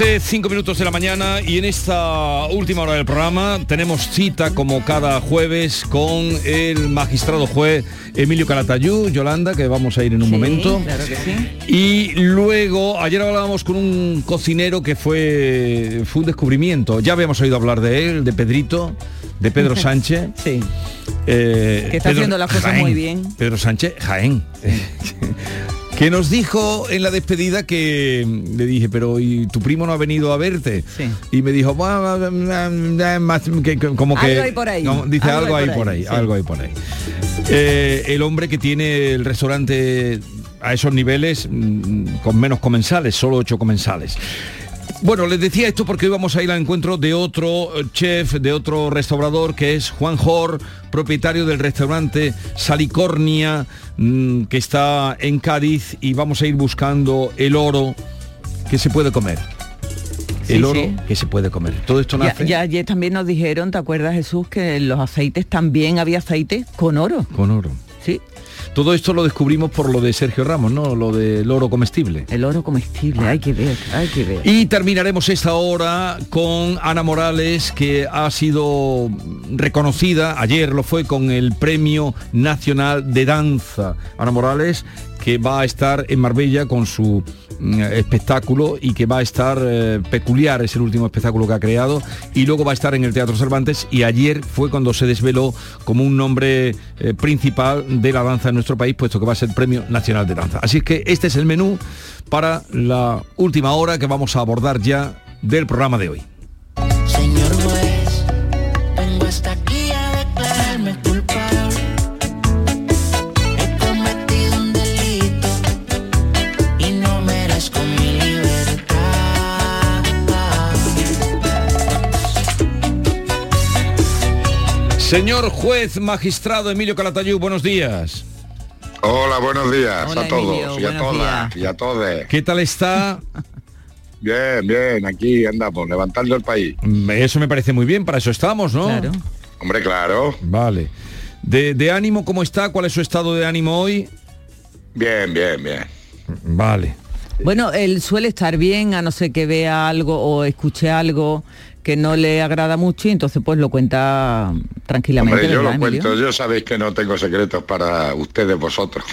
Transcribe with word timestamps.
11, 0.00 0.18
5 0.18 0.48
minutos 0.48 0.78
de 0.78 0.84
la 0.86 0.90
mañana 0.90 1.42
y 1.46 1.58
en 1.58 1.66
esta 1.66 2.46
última 2.46 2.80
hora 2.82 2.94
del 2.94 3.04
programa 3.04 3.60
tenemos 3.66 4.08
cita 4.08 4.54
como 4.54 4.82
cada 4.82 5.20
jueves 5.20 5.84
con 5.86 6.26
el 6.46 6.88
magistrado 6.88 7.46
juez 7.46 7.84
Emilio 8.14 8.46
Calatayú, 8.46 9.10
Yolanda, 9.10 9.54
que 9.54 9.68
vamos 9.68 9.98
a 9.98 10.04
ir 10.04 10.14
en 10.14 10.22
un 10.22 10.28
Sí, 10.30 10.34
momento. 10.34 10.80
claro 10.82 11.04
que 11.04 11.16
sí. 11.16 11.48
Y 11.68 12.12
luego, 12.14 12.98
ayer 12.98 13.20
hablábamos 13.20 13.62
con 13.62 13.76
un 13.76 14.22
cocinero 14.24 14.82
que 14.82 14.96
fue, 14.96 16.00
fue 16.06 16.20
un 16.20 16.26
descubrimiento. 16.26 17.00
Ya 17.00 17.12
habíamos 17.12 17.38
oído 17.42 17.56
hablar 17.56 17.82
de 17.82 18.08
él, 18.08 18.24
de 18.24 18.32
Pedrito, 18.32 18.96
de 19.38 19.50
Pedro 19.50 19.76
Sánchez. 19.76 20.30
Sí. 20.42 20.60
Eh, 21.26 21.88
Que 21.90 21.98
está 21.98 22.08
haciendo 22.08 22.38
las 22.38 22.48
cosas 22.48 22.64
Jaén. 22.70 22.80
muy 22.80 22.94
bien. 22.94 23.22
Pedro 23.36 23.58
Sánchez, 23.58 23.96
Jaén. 23.98 24.42
que 26.00 26.10
nos 26.10 26.30
dijo 26.30 26.88
en 26.88 27.02
la 27.02 27.10
despedida 27.10 27.66
que 27.66 28.26
le 28.56 28.64
dije, 28.64 28.88
pero 28.88 29.20
¿y 29.20 29.46
tu 29.48 29.60
primo 29.60 29.86
no 29.86 29.92
ha 29.92 29.98
venido 29.98 30.32
a 30.32 30.38
verte? 30.38 30.82
Y 31.30 31.42
me 31.42 31.52
dijo, 31.52 31.74
"Bueno, 31.74 32.00
más 33.20 33.42
que- 33.62 33.76
que- 33.78 33.94
como 33.94 34.14
que... 34.18 34.26
Algo 34.26 34.42
hay 34.44 34.52
por 34.52 34.68
ahí. 34.70 34.82
no, 34.82 35.04
dice, 35.04 35.30
algo, 35.30 35.54
hay 35.54 35.68
por 35.68 35.90
ahí, 35.90 36.00
sí. 36.04 36.08
algo 36.08 36.32
hay 36.32 36.42
por 36.42 36.58
ahí. 36.58 36.70
Eh, 37.50 38.04
el 38.06 38.22
hombre 38.22 38.48
que 38.48 38.56
tiene 38.56 39.12
el 39.12 39.26
restaurante 39.26 40.20
a 40.62 40.72
esos 40.72 40.94
niveles 40.94 41.46
mm, 41.50 42.04
con 42.24 42.40
menos 42.40 42.60
comensales, 42.60 43.14
solo 43.14 43.36
ocho 43.36 43.58
comensales. 43.58 44.16
Bueno, 45.02 45.26
les 45.26 45.40
decía 45.40 45.66
esto 45.66 45.86
porque 45.86 46.06
hoy 46.06 46.12
vamos 46.12 46.36
a 46.36 46.42
ir 46.42 46.50
al 46.50 46.60
encuentro 46.60 46.98
de 46.98 47.14
otro 47.14 47.74
eh, 47.74 47.86
chef, 47.92 48.34
de 48.34 48.52
otro 48.52 48.90
restaurador 48.90 49.54
que 49.54 49.74
es 49.74 49.88
Juan 49.88 50.18
Jor, 50.18 50.60
propietario 50.90 51.46
del 51.46 51.58
restaurante 51.58 52.34
Salicornia, 52.54 53.66
mm, 53.96 54.44
que 54.44 54.58
está 54.58 55.16
en 55.18 55.38
Cádiz 55.38 55.96
y 56.02 56.12
vamos 56.12 56.42
a 56.42 56.46
ir 56.46 56.54
buscando 56.54 57.32
el 57.38 57.56
oro 57.56 57.94
que 58.70 58.76
se 58.76 58.90
puede 58.90 59.10
comer. 59.10 59.38
El 60.48 60.64
oro 60.64 60.80
sí. 60.80 60.96
que 61.08 61.16
se 61.16 61.26
puede 61.26 61.50
comer. 61.50 61.74
Todo 61.86 62.00
esto 62.00 62.18
Ya, 62.18 62.24
nace 62.24 62.46
ya 62.46 62.60
ayer 62.60 62.84
también 62.84 63.14
nos 63.14 63.26
dijeron, 63.26 63.70
¿te 63.70 63.78
acuerdas 63.78 64.14
Jesús? 64.14 64.48
Que 64.48 64.76
en 64.76 64.88
los 64.88 65.00
aceites 65.00 65.46
también 65.46 65.98
había 65.98 66.18
aceite 66.18 66.66
con 66.76 66.98
oro. 66.98 67.24
con 67.34 67.50
oro. 67.50 67.70
Todo 68.74 68.94
esto 68.94 69.12
lo 69.12 69.24
descubrimos 69.24 69.70
por 69.70 69.90
lo 69.90 70.00
de 70.00 70.12
Sergio 70.12 70.44
Ramos, 70.44 70.72
¿no? 70.72 70.94
Lo 70.94 71.12
del 71.12 71.50
oro 71.50 71.68
comestible. 71.70 72.26
El 72.30 72.44
oro 72.44 72.62
comestible, 72.62 73.26
hay 73.26 73.38
que 73.38 73.52
ver, 73.52 73.76
hay 73.92 74.08
que 74.08 74.24
ver. 74.24 74.40
Y 74.44 74.66
terminaremos 74.66 75.28
esta 75.28 75.54
hora 75.54 76.18
con 76.30 76.78
Ana 76.82 77.02
Morales, 77.02 77.72
que 77.72 78.06
ha 78.10 78.30
sido 78.30 79.10
reconocida, 79.50 80.40
ayer 80.40 80.72
lo 80.72 80.82
fue, 80.82 81.04
con 81.04 81.30
el 81.30 81.52
Premio 81.54 82.14
Nacional 82.32 83.12
de 83.12 83.24
Danza. 83.24 83.96
Ana 84.18 84.30
Morales, 84.30 84.84
que 85.22 85.38
va 85.38 85.60
a 85.60 85.64
estar 85.64 86.06
en 86.08 86.18
Marbella 86.18 86.66
con 86.66 86.86
su 86.86 87.22
mm, 87.58 87.80
espectáculo 87.80 88.76
y 88.80 88.94
que 88.94 89.06
va 89.06 89.18
a 89.18 89.22
estar 89.22 89.58
eh, 89.60 90.00
peculiar, 90.10 90.62
es 90.62 90.74
el 90.76 90.82
último 90.82 91.06
espectáculo 91.06 91.46
que 91.46 91.52
ha 91.52 91.60
creado, 91.60 92.02
y 92.34 92.46
luego 92.46 92.64
va 92.64 92.72
a 92.72 92.74
estar 92.74 92.94
en 92.94 93.04
el 93.04 93.12
Teatro 93.12 93.36
Cervantes 93.36 93.86
y 93.90 94.02
ayer 94.02 94.42
fue 94.42 94.70
cuando 94.70 94.92
se 94.94 95.06
desveló 95.06 95.54
como 95.84 96.04
un 96.04 96.16
nombre 96.16 96.74
eh, 96.98 97.14
principal 97.14 98.00
de 98.00 98.12
la 98.12 98.22
danza 98.22 98.48
en 98.48 98.54
nuestro 98.54 98.76
país, 98.76 98.94
puesto 98.94 99.20
que 99.20 99.26
va 99.26 99.32
a 99.32 99.36
ser 99.36 99.50
Premio 99.54 99.84
Nacional 99.88 100.26
de 100.26 100.34
Danza. 100.34 100.58
Así 100.62 100.80
que 100.80 101.02
este 101.06 101.26
es 101.26 101.36
el 101.36 101.46
menú 101.46 101.78
para 102.28 102.62
la 102.72 103.22
última 103.36 103.72
hora 103.72 103.98
que 103.98 104.06
vamos 104.06 104.36
a 104.36 104.40
abordar 104.40 104.80
ya 104.80 105.22
del 105.42 105.66
programa 105.66 105.98
de 105.98 106.08
hoy. 106.08 106.29
Señor 125.10 125.50
juez 125.50 125.98
magistrado 125.98 126.70
Emilio 126.70 126.94
Calatayud, 126.94 127.40
buenos 127.40 127.64
días. 127.64 128.24
Hola, 129.02 129.38
buenos 129.38 129.72
días 129.72 130.08
Hola, 130.08 130.20
a 130.20 130.28
todos 130.28 130.56
Emilio, 130.56 130.78
y 130.78 130.84
a 130.84 130.98
todas 130.98 131.56
y 131.56 131.66
a 131.66 131.74
todos. 131.74 132.26
¿Qué 132.28 132.42
tal 132.42 132.60
está? 132.60 133.18
Bien, 134.20 134.64
bien, 134.64 135.04
aquí 135.06 135.46
andamos, 135.46 135.88
levantando 135.88 136.36
el 136.36 136.42
país. 136.42 136.76
Eso 137.08 137.40
me 137.40 137.48
parece 137.48 137.72
muy 137.72 137.86
bien, 137.86 138.04
para 138.04 138.18
eso 138.18 138.30
estamos, 138.30 138.72
¿no? 138.72 138.84
Claro. 138.84 139.10
Hombre, 139.58 139.82
claro. 139.82 140.36
Vale. 140.42 140.90
De, 141.42 141.74
de 141.74 141.90
ánimo, 141.90 142.24
¿cómo 142.24 142.44
está? 142.44 142.68
¿Cuál 142.68 142.84
es 142.84 142.92
su 142.92 143.00
estado 143.00 143.34
de 143.34 143.46
ánimo 143.46 143.80
hoy? 143.80 144.08
Bien, 144.94 145.34
bien, 145.34 145.60
bien. 145.64 145.86
Vale. 146.44 146.94
Bueno, 147.44 147.72
él 147.72 148.00
suele 148.02 148.28
estar 148.28 148.56
bien, 148.56 148.94
a 148.94 149.02
no 149.02 149.10
ser 149.10 149.32
que 149.32 149.46
vea 149.46 149.88
algo 149.88 150.20
o 150.20 150.44
escuche 150.44 150.90
algo 150.90 151.42
que 151.82 151.96
no 151.96 152.14
le 152.14 152.42
agrada 152.42 152.76
mucho 152.76 153.08
y 153.08 153.12
entonces 153.12 153.42
pues 153.44 153.58
lo 153.58 153.70
cuenta 153.70 154.52
tranquilamente. 154.86 155.40
Hombre, 155.40 155.52
yo 155.54 155.62
¿verdad, 155.62 155.78
lo 155.78 155.86
Emilio? 155.86 156.02
cuento, 156.02 156.20
yo 156.22 156.32
sabéis 156.32 156.64
que 156.64 156.76
no 156.76 156.92
tengo 156.92 157.16
secretos 157.16 157.62
para 157.64 158.14
ustedes 158.14 158.58
vosotros. 158.58 159.04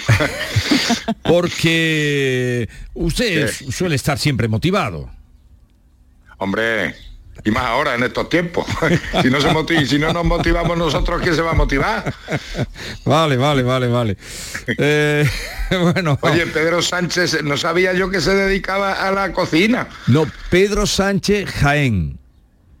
Porque 1.22 2.68
usted 2.94 3.50
¿Qué? 3.58 3.72
suele 3.72 3.96
estar 3.96 4.18
siempre 4.18 4.48
motivado. 4.48 5.08
Hombre, 6.36 6.94
y 7.44 7.50
más 7.50 7.64
ahora 7.64 7.94
en 7.94 8.02
estos 8.02 8.28
tiempos. 8.28 8.66
si 9.22 9.30
no 9.30 9.40
se 9.40 9.52
motiva, 9.52 9.84
si 9.84 9.98
no 9.98 10.12
nos 10.12 10.24
motivamos 10.24 10.76
nosotros, 10.76 11.20
¿quién 11.22 11.34
se 11.34 11.42
va 11.42 11.52
a 11.52 11.54
motivar? 11.54 12.12
Vale, 13.04 13.36
vale, 13.36 13.62
vale, 13.62 13.88
vale. 13.88 14.16
Eh, 14.66 15.28
bueno. 15.94 16.18
Oye, 16.20 16.46
Pedro 16.46 16.82
Sánchez, 16.82 17.42
no 17.42 17.56
sabía 17.56 17.92
yo 17.92 18.10
que 18.10 18.20
se 18.20 18.34
dedicaba 18.34 19.06
a 19.06 19.10
la 19.10 19.32
cocina. 19.32 19.88
No, 20.06 20.26
Pedro 20.50 20.86
Sánchez 20.86 21.50
Jaén. 21.50 22.18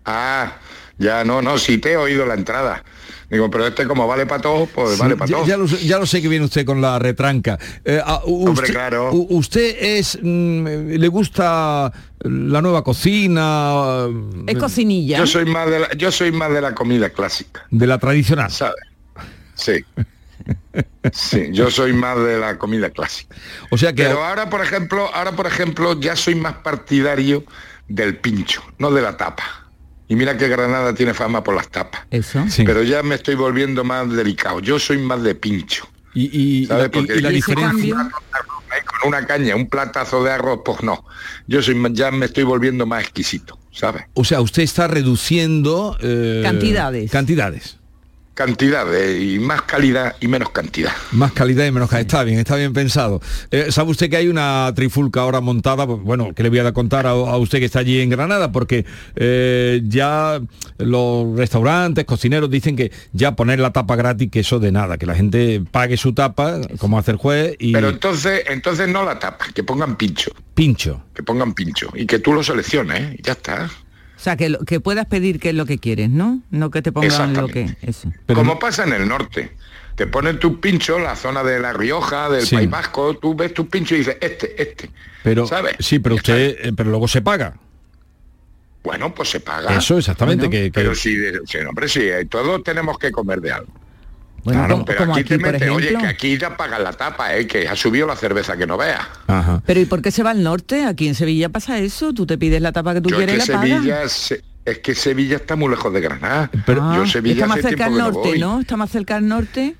Ah, 0.04 0.56
ya 0.98 1.24
no, 1.24 1.42
no, 1.42 1.58
sí 1.58 1.78
te 1.78 1.92
he 1.92 1.96
oído 1.96 2.26
la 2.26 2.34
entrada. 2.34 2.82
Digo, 3.30 3.50
pero 3.50 3.66
este 3.66 3.86
como 3.86 4.06
vale 4.06 4.24
para 4.24 4.40
todos, 4.40 4.68
pues 4.70 4.94
Sí, 4.94 5.00
vale 5.00 5.14
para 5.16 5.30
todos. 5.30 5.46
ya 5.46 5.56
lo, 5.58 5.68
sé- 5.68 5.86
ya 5.86 5.98
lo 5.98 6.06
sé 6.06 6.22
que 6.22 6.28
viene 6.28 6.46
usted 6.46 6.64
con 6.64 6.80
la 6.80 6.98
retranca. 6.98 7.58
Eh, 7.84 8.00
ah, 8.02 8.22
Hombre, 8.24 8.68
claro. 8.70 9.10
¿Usted 9.12 9.76
es 9.80 10.18
mm, 10.22 10.66
le 10.66 11.08
gusta 11.08 11.92
la 12.20 12.62
nueva 12.62 12.82
cocina? 12.82 14.06
Es 14.46 14.56
cocinilla. 14.56 15.18
Yo 15.18 15.26
soy 15.26 15.44
más 15.44 15.68
de 15.70 15.78
la, 15.80 15.92
yo 15.94 16.10
soy 16.10 16.32
más 16.32 16.50
de 16.52 16.60
la 16.62 16.74
comida 16.74 17.10
clásica, 17.10 17.66
De 17.70 17.86
la 17.86 17.98
tradicional. 17.98 18.50
¿sabes? 18.50 18.76
Sí. 19.54 19.84
Sí, 21.12 21.48
yo 21.52 21.70
soy 21.70 21.92
más 21.92 22.16
de 22.18 22.38
la 22.38 22.56
comida 22.58 22.90
clásica. 22.90 23.34
O 23.70 23.76
sea 23.76 23.92
que 23.92 24.04
Pero 24.04 24.24
ahora, 24.24 24.48
por 24.48 24.62
ejemplo, 24.62 25.10
ahora 25.14 25.32
por 25.32 25.46
ejemplo, 25.46 25.98
ya 26.00 26.16
soy 26.16 26.34
más 26.34 26.54
partidario 26.54 27.44
del 27.88 28.16
pincho, 28.16 28.62
no 28.78 28.90
de 28.90 29.02
la 29.02 29.16
tapa. 29.16 29.67
Y 30.08 30.16
mira 30.16 30.36
que 30.38 30.48
Granada 30.48 30.94
tiene 30.94 31.12
fama 31.14 31.44
por 31.44 31.54
las 31.54 31.68
tapas. 31.68 32.02
Eso. 32.10 32.44
Sí. 32.48 32.64
Pero 32.64 32.82
ya 32.82 33.02
me 33.02 33.16
estoy 33.16 33.34
volviendo 33.34 33.84
más 33.84 34.10
delicado. 34.10 34.60
Yo 34.60 34.78
soy 34.78 34.98
más 34.98 35.22
de 35.22 35.34
pincho. 35.34 35.86
y, 36.14 36.62
y- 36.62 36.66
¿sabes? 36.66 36.88
Porque 36.88 37.16
y 37.16 37.20
la 37.20 37.30
¿Y 37.30 37.38
ese 37.38 37.52
diferencia. 37.54 38.10
con 39.00 39.08
una 39.08 39.26
caña, 39.26 39.54
un 39.56 39.68
platazo 39.68 40.24
de 40.24 40.32
arroz, 40.32 40.60
pues 40.64 40.82
no. 40.82 41.04
Yo 41.46 41.62
soy 41.62 41.76
ya 41.92 42.10
me 42.10 42.26
estoy 42.26 42.44
volviendo 42.44 42.86
más 42.86 43.02
exquisito, 43.04 43.58
¿sabes? 43.70 44.04
O 44.14 44.24
sea, 44.24 44.40
usted 44.40 44.62
está 44.62 44.88
reduciendo 44.88 45.96
eh, 46.00 46.40
Cantidades. 46.42 47.10
Cantidades. 47.10 47.77
Cantidad 48.42 48.86
de- 48.86 49.20
y 49.20 49.38
más 49.40 49.62
calidad 49.62 50.14
y 50.20 50.28
menos 50.28 50.50
cantidad. 50.50 50.92
Más 51.10 51.32
calidad 51.32 51.66
y 51.66 51.72
menos 51.72 51.90
calidad. 51.90 52.06
Está 52.06 52.22
bien, 52.22 52.38
está 52.38 52.54
bien 52.54 52.72
pensado. 52.72 53.20
Eh, 53.50 53.72
¿Sabe 53.72 53.90
usted 53.90 54.08
que 54.08 54.16
hay 54.16 54.28
una 54.28 54.72
trifulca 54.76 55.22
ahora 55.22 55.40
montada? 55.40 55.86
Pues, 55.88 56.00
Bueno, 56.04 56.32
que 56.32 56.44
le 56.44 56.48
voy 56.48 56.60
a 56.60 56.72
contar 56.72 57.08
a, 57.08 57.10
a 57.10 57.36
usted 57.36 57.58
que 57.58 57.64
está 57.64 57.80
allí 57.80 58.00
en 58.00 58.10
Granada, 58.10 58.52
porque 58.52 58.86
eh, 59.16 59.82
ya 59.88 60.40
los 60.78 61.36
restaurantes, 61.36 62.04
cocineros 62.04 62.48
dicen 62.48 62.76
que 62.76 62.92
ya 63.12 63.34
poner 63.34 63.58
la 63.58 63.72
tapa 63.72 63.96
gratis, 63.96 64.30
que 64.30 64.38
eso 64.40 64.60
de 64.60 64.70
nada, 64.70 64.98
que 64.98 65.06
la 65.06 65.16
gente 65.16 65.60
pague 65.72 65.96
su 65.96 66.12
tapa, 66.12 66.60
como 66.78 66.96
hace 66.96 67.10
el 67.10 67.16
juez, 67.16 67.56
y 67.58 67.72
Pero 67.72 67.88
entonces, 67.88 68.44
entonces 68.48 68.86
no 68.88 69.04
la 69.04 69.18
tapas, 69.18 69.52
que 69.52 69.64
pongan 69.64 69.96
pincho, 69.96 70.30
pincho. 70.54 71.02
que 71.12 71.24
pongan 71.24 71.54
pincho 71.54 71.88
y 71.94 72.06
que 72.06 72.20
tú 72.20 72.32
lo 72.32 72.44
selecciones 72.44 73.18
y 73.18 73.22
ya 73.22 73.32
está. 73.32 73.68
O 74.18 74.20
sea, 74.20 74.36
que, 74.36 74.48
lo- 74.48 74.58
que 74.64 74.80
puedas 74.80 75.06
pedir 75.06 75.38
qué 75.38 75.50
es 75.50 75.54
lo 75.54 75.64
que 75.64 75.78
quieres, 75.78 76.10
¿no? 76.10 76.42
No 76.50 76.70
que 76.72 76.82
te 76.82 76.90
pongan 76.90 77.34
lo 77.34 77.46
que... 77.46 77.76
Eso. 77.82 78.12
Pero 78.26 78.40
Como 78.40 78.54
no- 78.54 78.58
pasa 78.58 78.82
en 78.82 78.92
el 78.92 79.06
norte. 79.06 79.52
Te 79.94 80.06
ponen 80.08 80.38
tu 80.40 80.60
pincho, 80.60 80.98
la 80.98 81.14
zona 81.16 81.42
de 81.44 81.58
La 81.60 81.72
Rioja, 81.72 82.28
del 82.28 82.44
Sí. 82.46 82.56
País 82.56 82.70
Vasco, 82.70 83.14
tú 83.16 83.34
ves 83.34 83.54
tu 83.54 83.68
pincho 83.68 83.94
y 83.94 83.98
dices, 83.98 84.16
este, 84.20 84.60
este. 84.60 84.90
Pero, 85.22 85.46
¿Sabes? 85.46 85.74
sí, 85.80 85.98
pero 86.00 86.16
usted, 86.16 86.56
eh, 86.60 86.72
pero 86.76 86.90
luego 86.90 87.06
se 87.08 87.22
paga. 87.22 87.54
Bueno, 88.84 89.12
pues 89.14 89.28
se 89.30 89.40
paga. 89.40 89.76
Eso 89.76 89.98
exactamente, 89.98 90.46
Bueno, 90.46 90.50
que, 90.50 90.62
que- 90.66 90.70
Pero 90.72 90.94
sí, 90.94 91.16
de- 91.16 91.40
sí, 91.46 91.58
hombre, 91.58 91.88
sí, 91.88 92.00
eh, 92.02 92.24
todos 92.26 92.62
tenemos 92.62 92.98
que 92.98 93.10
comer 93.10 93.40
de 93.40 93.52
algo. 93.52 93.72
Bueno, 94.44 94.60
Claro, 94.60 94.74
como, 94.74 94.84
Pero 94.86 94.98
como 95.00 95.12
aquí, 95.12 95.20
aquí, 95.20 95.28
te 95.28 95.38
por 95.40 95.52
mete, 95.52 95.70
oye, 95.70 95.88
que 95.98 96.06
aquí 96.06 96.38
ya 96.38 96.56
pagan 96.56 96.82
la 96.84 96.92
tapa, 96.92 97.36
¿eh? 97.36 97.46
que 97.46 97.68
ha 97.68 97.76
subido 97.76 98.06
la 98.06 98.16
cerveza 98.16 98.56
que 98.56 98.66
no 98.66 98.76
veas. 98.76 99.02
Pero 99.66 99.80
¿y 99.80 99.84
por 99.84 100.00
qué 100.00 100.10
se 100.10 100.22
va 100.22 100.30
al 100.30 100.42
norte? 100.42 100.84
Aquí 100.84 101.08
en 101.08 101.14
Sevilla 101.14 101.48
pasa 101.48 101.78
eso. 101.78 102.12
Tú 102.14 102.24
te 102.26 102.38
pides 102.38 102.62
la 102.62 102.72
tapa 102.72 102.94
que 102.94 103.00
tú 103.00 103.10
Yo 103.10 103.20
es 103.20 103.26
quieres 103.26 103.44
que 103.46 103.52
y 103.52 103.54
la. 103.54 103.62
Sevilla, 103.62 104.08
se- 104.08 104.42
es 104.64 104.78
que 104.78 104.94
Sevilla 104.94 105.36
está 105.36 105.56
muy 105.56 105.68
lejos 105.70 105.92
de 105.92 106.00
Granada. 106.00 106.50
Pero- 106.66 106.82
Ah, 106.82 106.94
yo 106.96 107.06
Sevilla 107.06 107.34
está 107.44 107.46
más 107.48 107.60
cerca 107.62 107.86
al 107.86 107.92
que 107.92 107.98
no 107.98 108.04
norte, 108.12 108.28
voy. 108.28 108.38
¿no? 108.38 108.60
Está 108.60 108.76
más 108.76 108.90
cerca 108.90 109.16
al 109.16 109.26
norte. 109.28 109.74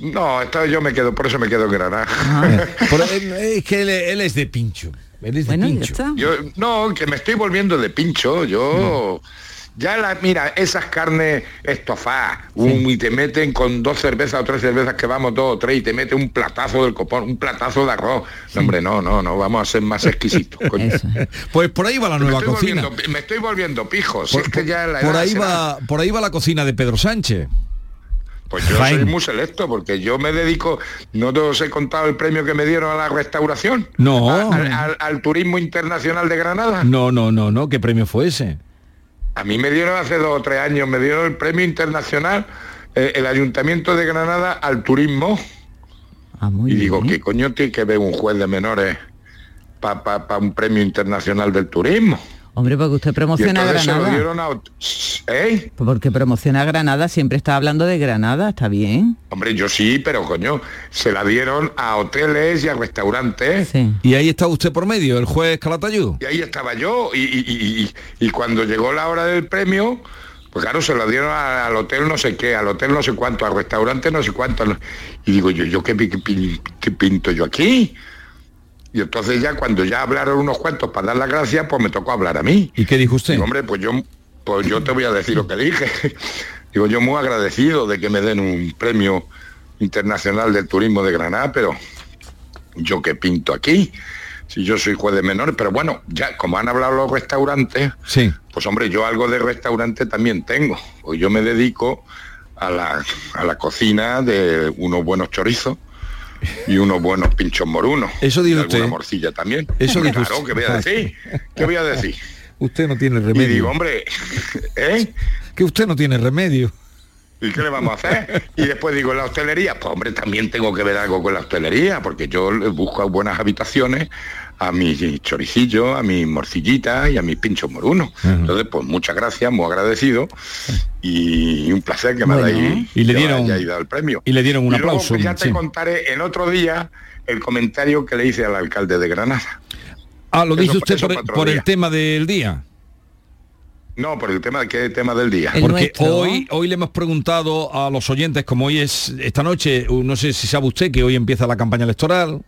No, 0.00 0.40
esta 0.40 0.64
yo 0.66 0.80
me 0.80 0.92
quedo, 0.94 1.14
por 1.14 1.26
eso 1.26 1.38
me 1.38 1.48
quedo 1.48 1.66
en 1.66 1.72
Granada. 1.72 2.06
Pero 2.90 3.04
él- 3.04 3.32
es 3.32 3.64
que 3.64 3.82
él, 3.82 3.88
él 3.90 4.20
es 4.22 4.34
de 4.34 4.46
pincho. 4.46 4.90
Él 5.22 5.36
es 5.36 5.46
de 5.46 5.56
Bueno, 5.56 5.66
ya 5.66 5.72
pincho. 5.74 5.92
está. 5.92 6.12
Yo, 6.16 6.30
no, 6.56 6.94
que 6.94 7.06
me 7.06 7.16
estoy 7.16 7.34
volviendo 7.34 7.76
de 7.76 7.90
pincho. 7.90 8.44
Yo, 8.46 9.20
ya 9.76 9.96
la, 9.96 10.16
mira, 10.20 10.48
esas 10.56 10.86
carnes 10.86 11.42
estofadas, 11.62 12.38
y 12.54 12.96
te 12.96 13.10
meten 13.10 13.52
con 13.52 13.82
dos 13.82 13.98
cervezas 13.98 14.40
o 14.40 14.44
tres 14.44 14.60
cervezas 14.60 14.94
que 14.94 15.06
vamos 15.06 15.34
dos 15.34 15.56
o 15.56 15.58
tres 15.58 15.78
y 15.78 15.80
te 15.82 15.92
mete 15.92 16.14
un 16.14 16.28
platazo 16.30 16.84
del 16.84 16.92
copón, 16.94 17.24
un 17.24 17.36
platazo 17.36 17.86
de 17.86 17.92
arroz. 17.92 18.24
No, 18.54 18.60
hombre, 18.60 18.80
no, 18.82 19.00
no, 19.00 19.22
no, 19.22 19.38
vamos 19.38 19.62
a 19.62 19.64
ser 19.70 19.82
más 19.82 20.04
exquisitos. 20.06 20.60
Pues 21.52 21.68
por 21.70 21.86
ahí 21.86 21.98
va 21.98 22.08
la 22.08 22.18
Me 22.18 22.24
nueva 22.26 22.40
estoy, 22.40 22.54
cocina. 22.54 22.82
me 23.08 23.18
estoy 23.20 23.38
volviendo 23.38 23.88
pijo. 23.88 24.26
si 24.26 24.34
Por, 24.36 24.42
es 24.42 24.48
que 24.50 24.64
ya 24.64 24.86
la 24.86 25.00
por 25.00 25.10
edad 25.10 25.18
ahí 25.20 25.34
va, 25.34 25.78
por 25.86 26.00
ahí 26.00 26.10
va 26.10 26.20
la 26.20 26.30
cocina 26.30 26.64
de 26.64 26.74
Pedro 26.74 26.96
Sánchez. 26.96 27.48
Pues 28.48 28.68
yo 28.68 28.76
soy 28.78 29.04
muy 29.04 29.20
selecto 29.20 29.68
porque 29.68 30.00
yo 30.00 30.18
me 30.18 30.32
dedico, 30.32 30.80
no 31.12 31.32
te 31.32 31.38
os 31.38 31.60
he 31.60 31.70
contado 31.70 32.08
el 32.08 32.16
premio 32.16 32.44
que 32.44 32.52
me 32.52 32.66
dieron 32.66 32.90
a 32.90 32.96
la 32.96 33.08
restauración. 33.08 33.86
No. 33.96 34.28
A- 34.28 34.52
Al, 34.56 34.72
al- 34.72 34.96
al 34.98 35.22
turismo 35.22 35.56
internacional 35.56 36.28
de 36.28 36.36
Granada. 36.36 36.82
No, 36.82 37.12
no, 37.12 37.30
no, 37.30 37.52
no. 37.52 37.68
¿Qué 37.68 37.78
premio 37.78 38.06
fue 38.06 38.26
ese? 38.26 38.58
A 39.40 39.44
mí 39.44 39.56
me 39.56 39.70
dieron 39.70 39.96
hace 39.96 40.18
dos 40.18 40.38
o 40.38 40.42
tres 40.42 40.58
años, 40.58 40.86
me 40.86 40.98
dieron 40.98 41.24
el 41.24 41.36
premio 41.38 41.64
internacional, 41.64 42.44
eh, 42.94 43.12
el 43.14 43.26
Ayuntamiento 43.26 43.96
de 43.96 44.04
Granada 44.04 44.52
al 44.52 44.82
turismo. 44.82 45.40
Ah, 46.38 46.50
muy 46.50 46.72
y 46.72 46.74
digo, 46.74 47.00
bien. 47.00 47.14
¿qué 47.14 47.20
coño 47.20 47.54
tiene 47.54 47.72
que 47.72 47.84
ver 47.84 47.96
un 47.96 48.12
juez 48.12 48.36
de 48.36 48.46
menores 48.46 48.98
para 49.80 50.36
un 50.36 50.52
premio 50.52 50.82
internacional 50.82 51.54
del 51.54 51.68
turismo? 51.68 52.18
Hombre, 52.54 52.76
porque 52.76 52.96
usted 52.96 53.14
promociona 53.14 53.60
entonces 53.62 53.82
se 53.84 53.92
lo 53.92 54.02
Granada. 54.02 54.54
a... 54.54 55.32
¿Eh? 55.32 55.70
Porque 55.76 56.10
promociona 56.10 56.64
Granada, 56.64 57.08
siempre 57.08 57.36
está 57.38 57.54
hablando 57.56 57.86
de 57.86 57.98
Granada, 57.98 58.50
está 58.50 58.68
bien. 58.68 59.16
Hombre, 59.28 59.54
yo 59.54 59.68
sí, 59.68 59.98
pero 60.00 60.24
coño, 60.24 60.60
se 60.90 61.12
la 61.12 61.24
dieron 61.24 61.72
a 61.76 61.96
hoteles 61.96 62.64
y 62.64 62.68
a 62.68 62.74
restaurantes. 62.74 63.68
Sí. 63.68 63.92
Y 64.02 64.14
ahí 64.14 64.28
está 64.28 64.46
usted 64.48 64.72
por 64.72 64.86
medio, 64.86 65.18
el 65.18 65.24
juez 65.24 65.58
Calatayud. 65.60 66.14
Y 66.20 66.24
ahí 66.24 66.40
estaba 66.40 66.74
yo. 66.74 67.10
Y, 67.14 67.20
y- 67.20 67.44
y- 67.46 67.82
y- 68.20 68.26
y 68.26 68.30
cuando 68.30 68.64
llegó 68.64 68.92
la 68.92 69.06
hora 69.08 69.24
del 69.26 69.46
premio, 69.46 70.00
pues 70.52 70.64
claro, 70.64 70.82
se 70.82 70.94
lo 70.94 71.06
dieron 71.08 71.30
a- 71.30 71.66
al 71.66 71.76
hotel 71.76 72.08
no 72.08 72.18
sé 72.18 72.34
qué, 72.36 72.56
al 72.56 72.66
hotel 72.66 72.92
no 72.92 73.02
sé 73.02 73.12
cuánto, 73.12 73.46
al 73.46 73.54
restaurante 73.54 74.10
no 74.10 74.22
sé 74.22 74.32
cuánto. 74.32 74.64
Y 75.24 75.30
digo 75.32 75.50
yo, 75.52 75.64
¿yo 75.64 75.82
qué, 75.82 75.96
qué 75.96 76.58
qué 76.80 76.90
pinto 76.90 77.30
yo 77.30 77.44
aquí? 77.44 77.94
Y 78.92 79.00
entonces 79.00 79.40
ya 79.40 79.54
cuando 79.54 79.84
ya 79.84 80.02
hablaron 80.02 80.38
unos 80.38 80.58
cuantos 80.58 80.90
para 80.90 81.08
dar 81.08 81.16
las 81.16 81.28
gracias, 81.28 81.66
pues 81.68 81.82
me 81.82 81.90
tocó 81.90 82.12
hablar 82.12 82.36
a 82.38 82.42
mí. 82.42 82.72
¿Y 82.74 82.84
qué 82.86 82.96
dijo 82.96 83.14
usted? 83.16 83.34
Digo, 83.34 83.44
hombre, 83.44 83.62
pues 83.62 83.80
yo, 83.80 83.92
pues 84.44 84.66
yo 84.66 84.82
te 84.82 84.90
voy 84.92 85.04
a 85.04 85.12
decir 85.12 85.36
lo 85.36 85.46
que 85.46 85.56
dije. 85.56 85.86
Digo, 86.72 86.86
yo 86.86 87.00
muy 87.00 87.16
agradecido 87.18 87.86
de 87.86 87.98
que 88.00 88.08
me 88.10 88.20
den 88.20 88.38
un 88.40 88.72
premio 88.78 89.26
internacional 89.80 90.52
del 90.52 90.68
turismo 90.68 91.02
de 91.02 91.12
Granada, 91.12 91.52
pero 91.52 91.74
yo 92.76 93.02
que 93.02 93.14
pinto 93.14 93.52
aquí, 93.52 93.92
si 94.46 94.64
yo 94.64 94.78
soy 94.78 94.94
juez 94.94 95.14
de 95.14 95.22
menores, 95.22 95.54
pero 95.56 95.70
bueno, 95.70 96.02
ya 96.08 96.36
como 96.36 96.58
han 96.58 96.68
hablado 96.68 96.92
los 96.94 97.10
restaurantes, 97.10 97.92
Sí. 98.06 98.32
pues 98.52 98.66
hombre, 98.66 98.88
yo 98.90 99.06
algo 99.06 99.28
de 99.28 99.38
restaurante 99.38 100.06
también 100.06 100.44
tengo. 100.44 100.78
Pues 101.02 101.18
yo 101.18 101.30
me 101.30 101.42
dedico 101.42 102.04
a 102.56 102.70
la, 102.70 103.04
a 103.34 103.44
la 103.44 103.56
cocina 103.56 104.22
de 104.22 104.72
unos 104.76 105.04
buenos 105.04 105.30
chorizos 105.30 105.78
y 106.66 106.78
unos 106.78 107.00
buenos 107.02 107.34
pinchos 107.34 107.66
morunos. 107.66 108.10
Eso 108.20 108.42
dijo 108.42 108.58
Y 108.58 108.62
alguna 108.62 108.78
usted. 108.78 108.90
morcilla 108.90 109.32
también. 109.32 109.66
Eso 109.78 110.00
dijo 110.00 110.22
claro, 110.24 110.38
usted. 110.38 110.46
¿qué 110.46 110.52
voy 110.54 110.64
a 110.64 110.76
decir? 110.76 111.14
¿Qué 111.54 111.64
voy 111.64 111.76
a 111.76 111.82
decir? 111.82 112.14
Usted 112.60 112.88
no 112.88 112.98
tiene 112.98 113.20
Y 113.20 113.22
remedio. 113.22 113.48
digo, 113.54 113.70
hombre, 113.70 114.04
¿eh? 114.76 115.12
Que 115.54 115.64
usted 115.64 115.86
no 115.86 115.96
tiene 115.96 116.18
remedio. 116.18 116.70
¿Y 117.40 117.52
qué 117.52 117.62
le 117.62 117.70
vamos 117.70 117.92
a 117.92 117.94
hacer? 117.94 118.50
Y 118.54 118.66
después 118.66 118.94
digo, 118.94 119.14
la 119.14 119.24
hostelería, 119.24 119.80
pues 119.80 119.90
hombre, 119.94 120.12
también 120.12 120.50
tengo 120.50 120.74
que 120.74 120.82
ver 120.82 120.98
algo 120.98 121.22
con 121.22 121.32
la 121.32 121.40
hostelería, 121.40 122.02
porque 122.02 122.28
yo 122.28 122.50
busco 122.72 123.08
buenas 123.08 123.40
habitaciones 123.40 124.10
a 124.62 124.72
mis 124.72 125.20
choricillos, 125.22 125.98
a 125.98 126.02
mis 126.02 126.26
morcillitas 126.26 127.10
y 127.10 127.16
a 127.16 127.22
mis 127.22 127.36
pinchos 127.36 127.70
morunos. 127.70 128.10
Entonces, 128.22 128.66
pues 128.70 128.84
muchas 128.84 129.16
gracias, 129.16 129.50
muy 129.50 129.64
agradecido 129.64 130.28
y 131.00 131.72
un 131.72 131.80
placer 131.80 132.14
que 132.14 132.26
me 132.26 132.34
Bueno. 132.34 132.46
hayáis 132.46 132.88
Y 132.94 133.04
le 133.04 133.14
dieron- 133.14 133.44
hayáis 133.44 133.66
dado 133.66 133.80
el 133.80 133.86
premio. 133.86 134.22
y 134.24 134.32
le 134.32 134.42
dieron 134.42 134.66
un 134.66 134.74
Y 134.74 134.78
luego, 134.78 134.90
aplauso, 134.90 135.14
pues, 135.14 135.22
ya 135.24 135.34
te 135.34 135.44
sí. 135.46 135.50
contaré 135.50 136.12
en 136.12 136.20
otro 136.20 136.50
día 136.50 136.90
el 137.26 137.40
comentario 137.40 138.04
que 138.04 138.16
le 138.16 138.26
hice 138.26 138.44
al 138.44 138.54
alcalde 138.54 138.98
de 138.98 139.08
Granada. 139.08 139.62
Ah, 140.30 140.44
lo 140.44 140.54
Eso- 140.54 140.62
dice 140.62 140.76
usted 140.76 140.98
por, 141.34 141.48
el 141.48 141.64
tema 141.64 141.88
del 141.88 142.26
día. 142.26 142.62
No, 143.96 144.18
por 144.18 144.30
el 144.30 144.40
tema, 144.40 144.66
¿qué 144.66 144.88
tema 144.90 145.14
del 145.14 145.30
día? 145.30 145.52
El 145.54 145.62
Porque 145.62 145.72
nuestro. 145.84 146.16
hoy, 146.16 146.46
hoy 146.50 146.68
le 146.68 146.74
hemos 146.74 146.90
preguntado 146.90 147.74
a 147.74 147.90
los 147.90 148.08
oyentes, 148.10 148.44
como 148.44 148.66
hoy 148.66 148.78
es 148.78 149.14
esta 149.20 149.42
noche, 149.42 149.86
no 149.90 150.16
sé 150.16 150.32
si 150.32 150.46
sabe 150.46 150.66
usted 150.66 150.90
que 150.90 151.02
hoy 151.02 151.16
empieza 151.16 151.46
la 151.46 151.56
campaña 151.56 151.84
electoral. 151.84 152.40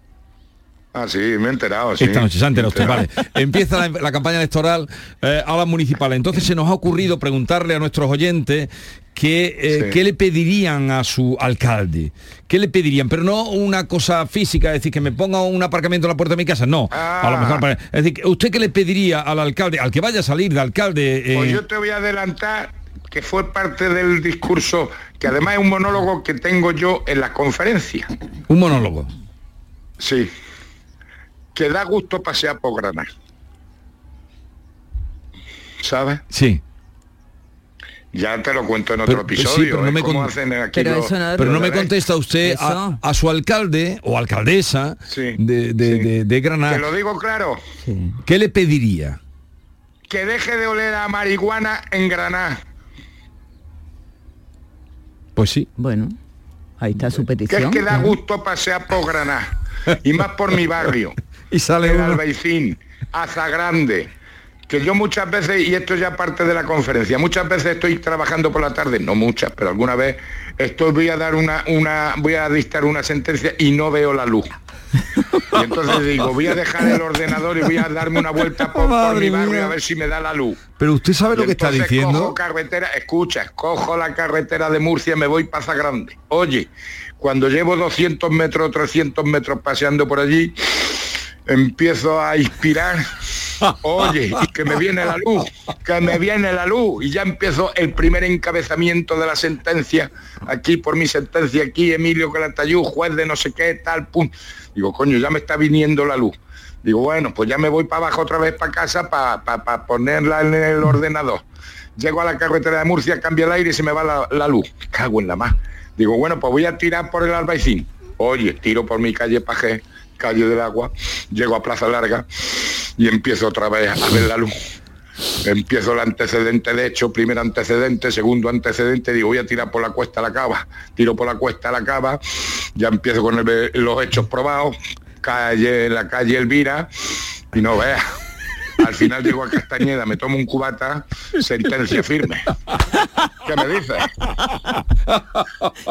Ah, 0.95 1.07
sí, 1.09 1.19
me 1.19 1.47
he 1.49 1.51
enterado, 1.53 1.97
sí. 1.97 2.05
Esta 2.05 2.21
noche, 2.21 2.39
se 2.39 2.45
ha 2.45 2.49
enterado 2.49 2.69
usted, 2.69 2.87
vale. 2.87 3.09
Empieza 3.35 3.89
la, 3.89 4.01
la 4.01 4.13
campaña 4.13 4.37
electoral 4.37 4.87
eh, 5.23 5.43
a 5.47 5.57
las 5.57 5.67
municipales. 5.67 6.17
Entonces 6.17 6.45
se 6.45 6.55
nos 6.55 6.69
ha 6.69 6.73
ocurrido 6.75 7.19
preguntarle 7.19 7.75
a 7.75 7.79
nuestros 7.79 8.11
oyentes 8.11 8.69
que, 9.15 9.57
eh, 9.59 9.81
Sí. 9.85 9.91
qué 9.91 10.05
le 10.05 10.13
pedirían 10.13 10.91
a 10.91 11.03
su 11.03 11.37
alcalde. 11.41 12.13
¿Qué 12.47 12.59
le 12.59 12.69
pedirían? 12.69 13.09
Pero 13.09 13.23
no 13.25 13.45
una 13.45 13.89
cosa 13.89 14.27
física, 14.27 14.69
es 14.69 14.75
decir, 14.81 14.93
que 14.93 15.01
me 15.01 15.13
ponga 15.13 15.41
un 15.43 15.63
aparcamiento 15.63 16.07
en 16.07 16.11
la 16.11 16.17
puerta 16.17 16.35
de 16.35 16.37
mi 16.37 16.45
casa. 16.45 16.67
No. 16.67 16.91
A 16.93 17.27
lo 17.31 17.37
Ah. 17.39 17.41
mejor 17.41 17.61
para- 17.61 17.73
es 17.75 18.05
decir, 18.05 18.21
¿usted 18.27 18.51
qué 18.51 18.59
le 18.59 18.69
pediría 18.69 19.21
al 19.23 19.39
alcalde, 19.39 19.79
al 19.79 19.91
que 19.91 20.03
vaya 20.03 20.21
a 20.21 20.23
salir 20.23 20.53
de 20.53 20.61
alcalde? 20.61 21.33
eh, 21.33 21.37
Pues 21.37 21.51
yo 21.53 21.67
te 21.67 21.77
voy 21.79 21.89
a 21.89 21.97
adelantar 21.97 22.71
que 23.11 23.23
fue 23.23 23.51
parte 23.51 23.89
del 23.89 24.23
discurso, 24.23 24.91
que 25.19 25.27
además 25.27 25.55
es 25.55 25.61
un 25.61 25.69
monólogo 25.71 26.23
que 26.23 26.35
tengo 26.35 26.73
yo 26.73 27.03
en 27.07 27.21
la 27.21 27.33
conferencia. 27.33 28.07
un 28.49 28.59
monólogo. 28.59 29.09
Sí. 29.99 30.29
Que 31.55 31.69
da 31.69 31.85
gusto 31.85 32.23
pasear 32.23 32.59
por 32.59 32.75
Granada. 32.81 33.09
¿Sabes? 35.83 36.21
Sí. 36.29 36.61
Ya 38.15 38.41
te 38.43 38.53
lo 38.53 38.67
cuento 38.67 38.93
en 38.95 39.01
otro 39.01 39.27
Pero- 39.27 39.29
sí, 39.37 39.43
episodio. 39.43 39.71
pero 39.77 39.87
no 39.87 39.93
me 39.93 40.03
como 40.03 40.21
con- 40.21 40.29
hacen 40.29 40.53
aquí 40.53 40.71
Pero 40.83 40.97
los- 40.97 41.07
eso 41.07 41.19
no- 41.19 41.35
Pero 41.37 41.51
no 41.51 41.61
me 41.61 41.69
los- 41.69 41.77
contesta 41.79 42.15
usted 42.17 42.57
a, 42.61 43.15
su 43.15 43.31
alcalde 43.31 43.99
o 44.03 44.19
alcaldesa 44.19 44.97
Sí, 45.09 45.35
de, 45.39 45.73
de- 45.73 45.97
sí. 45.97 46.03
de- 46.09 46.25
de 46.25 46.41
Granada. 46.41 46.75
Te 46.75 46.79
lo 46.79 46.93
digo 46.93 47.19
claro. 47.19 47.59
Sí. 47.85 48.13
¿Qué 48.27 48.39
le 48.39 48.49
pediría? 48.51 49.21
Que 50.11 50.27
deje 50.27 50.57
de 50.59 50.67
oler 50.67 50.95
a 50.95 51.09
marihuana 51.09 51.81
en 51.91 52.09
Granada. 52.11 52.61
Pues 55.35 55.49
sí. 55.51 55.67
Bueno, 55.77 56.11
ahí 56.79 56.93
está 56.93 57.11
su 57.11 57.25
Que 57.25 57.33
es 57.33 57.39
petición. 57.39 57.71
que 57.71 57.81
da 57.81 57.97
gusto 57.97 58.45
pasear 58.45 58.87
por 58.87 59.07
Granada. 59.07 59.59
Y 60.05 60.13
más 60.13 60.29
por 60.37 60.55
mi 60.55 60.67
barrio. 60.67 61.15
Y 61.53 61.59
sale 61.59 61.91
el 61.91 62.01
Albaicín, 62.01 62.79
Azagrande, 63.13 64.09
que 64.67 64.83
yo 64.83 64.95
muchas 64.95 65.31
veces, 65.31 65.69
y 65.69 65.75
esto 65.75 65.95
ya 65.95 66.17
parte 66.17 66.47
de 66.47 66.55
la 66.55 66.65
conferencia, 66.65 67.19
muchas 67.19 67.47
veces 67.47 67.73
estoy 67.75 67.99
trabajando 67.99 68.51
por 68.51 68.63
la 68.63 68.73
tarde, 68.73 68.99
no 68.99 69.15
muchas, 69.15 69.53
pero 69.53 69.69
alguna 69.69 69.95
vez 69.95 70.17
estoy, 70.57 70.93
voy 70.93 71.11
a 71.11 71.19
dar 71.19 71.35
una, 71.35 71.63
una, 71.67 72.15
voy 72.17 72.37
a 72.37 72.49
dictar 72.49 72.87
una 72.87 73.03
sentencia 73.03 73.55
y 73.59 73.71
no 73.73 73.91
veo 73.91 74.15
la 74.15 74.25
luz. 74.25 74.47
Y 75.53 75.65
entonces 75.65 76.05
digo, 76.07 76.33
voy 76.33 76.47
a 76.47 76.55
dejar 76.55 76.89
el 76.89 77.03
ordenador 77.03 77.59
y 77.59 77.61
voy 77.61 77.77
a 77.77 77.89
darme 77.91 78.21
una 78.21 78.31
vuelta 78.31 78.73
por, 78.73 78.89
por 78.89 79.21
mi 79.21 79.29
barrio 79.29 79.65
a 79.65 79.69
ver 79.69 79.83
si 79.83 79.95
me 79.95 80.07
da 80.07 80.21
la 80.21 80.33
luz. 80.33 80.59
Pero 80.79 80.95
usted 80.95 81.13
sabe 81.13 81.37
lo 81.37 81.45
que 81.45 81.53
está 81.53 81.71
diciendo. 81.71 82.19
Cojo 82.19 82.35
carretera, 82.35 82.89
escucha, 82.89 83.51
cojo 83.55 83.97
la 83.97 84.15
carretera 84.15 84.71
de 84.71 84.79
Murcia, 84.79 85.17
me 85.17 85.27
voy 85.27 85.45
Paza 85.45 85.75
Grande. 85.75 86.19
Oye, 86.29 86.69
cuando 87.19 87.49
llevo 87.49 87.77
200 87.77 88.31
metros, 88.31 88.71
300 88.71 89.25
metros 89.25 89.61
paseando 89.61 90.09
por 90.09 90.19
allí, 90.19 90.55
empiezo 91.47 92.21
a 92.21 92.37
inspirar. 92.37 92.97
Oye, 93.83 94.33
que 94.53 94.65
me 94.65 94.77
viene 94.77 95.05
la 95.05 95.17
luz, 95.19 95.45
que 95.85 96.01
me 96.01 96.19
viene 96.19 96.53
la 96.53 96.67
luz. 96.67 97.05
Y 97.05 97.11
ya 97.11 97.23
empiezo 97.23 97.73
el 97.75 97.93
primer 97.93 98.25
encabezamiento 98.25 99.19
de 99.19 99.27
la 99.27 99.37
sentencia. 99.37 100.11
Aquí 100.47 100.77
por 100.77 100.97
mi 100.97 101.07
sentencia, 101.07 101.63
aquí 101.65 101.93
Emilio 101.93 102.33
Calatayud, 102.33 102.83
juez 102.83 103.15
de 103.15 103.27
no 103.27 103.37
sé 103.37 103.53
qué, 103.53 103.75
tal, 103.75 104.09
pum. 104.09 104.31
Digo, 104.75 104.93
coño, 104.93 105.19
ya 105.19 105.31
me 105.31 105.39
está 105.39 105.57
viniendo 105.57 106.05
la 106.05 106.17
luz. 106.17 106.37
Digo, 106.83 107.01
bueno, 107.01 107.33
pues 107.33 107.49
ya 107.49 107.59
me 107.59 107.69
voy 107.69 107.85
para 107.85 108.07
abajo 108.07 108.23
otra 108.23 108.39
vez 108.39 108.55
para 108.55 108.73
casa 108.73 109.09
para 109.09 109.87
ponerla 109.87 110.41
en 110.41 110.55
el 110.55 110.83
ordenador. 110.83 111.43
Llego 111.97 112.21
a 112.21 112.25
la 112.25 112.39
carretera 112.39 112.79
de 112.79 112.85
Murcia, 112.85 113.21
cambio 113.21 113.47
el 113.47 113.53
aire 113.53 113.71
y 113.71 113.73
se 113.73 113.83
me 113.83 113.93
va 113.93 114.03
la, 114.03 114.29
la 114.31 114.49
luz. 114.49 114.73
Cago 114.91 115.21
en 115.21 115.29
la 115.29 115.37
más. 115.37 115.55
Digo, 115.97 116.17
bueno, 116.17 116.41
pues 116.41 116.51
voy 116.51 116.67
a 116.67 116.79
tirar 116.79 117.11
por 117.11 117.23
el 117.23 117.35
Albaicín. 117.35 117.87
Oye, 118.17 118.53
tiro 118.55 118.87
por 118.87 118.99
mi 118.99 119.13
calle 119.13 119.41
Pajé, 119.41 119.83
calle 120.23 120.47
del 120.47 120.61
agua, 120.61 120.93
llego 121.33 121.57
a 121.57 121.63
Plaza 121.63 121.89
Larga 121.89 122.25
y 122.97 123.09
empiezo 123.09 123.49
otra 123.49 123.69
vez 123.69 123.91
a 123.91 124.11
ver 124.11 124.23
la 124.29 124.37
luz. 124.37 124.53
Empiezo 125.45 125.93
el 125.93 126.01
antecedente 126.01 126.73
de 126.73 126.87
hecho, 126.87 127.13
primer 127.13 127.39
antecedente, 127.39 128.13
segundo 128.13 128.49
antecedente, 128.49 129.13
digo 129.13 129.29
voy 129.29 129.39
a 129.39 129.47
tirar 129.47 129.71
por 129.71 129.83
la 129.83 129.91
cuesta 129.91 130.21
a 130.21 130.23
la 130.23 130.33
cava, 130.33 130.67
tiro 130.95 131.15
por 131.17 131.27
la 131.27 131.35
cuesta 131.35 131.69
a 131.69 131.73
la 131.73 131.85
cava, 131.85 132.21
ya 132.75 132.89
empiezo 132.89 133.23
con 133.23 133.45
los 133.75 134.05
hechos 134.05 134.27
probados, 134.29 134.77
calle, 135.21 135.89
la 135.89 136.09
calle 136.09 136.39
Elvira, 136.39 136.89
y 137.53 137.61
no 137.61 137.77
veas. 137.77 138.22
Al 138.87 138.95
final 138.95 139.23
llego 139.23 139.45
a 139.45 139.51
Castañeda, 139.51 140.05
me 140.07 140.17
tomo 140.17 140.37
un 140.37 140.47
cubata, 140.47 141.07
sentencia 141.41 142.03
firme. 142.03 142.43
¿Qué 143.47 143.57
me 143.57 143.69
dices? 143.69 143.97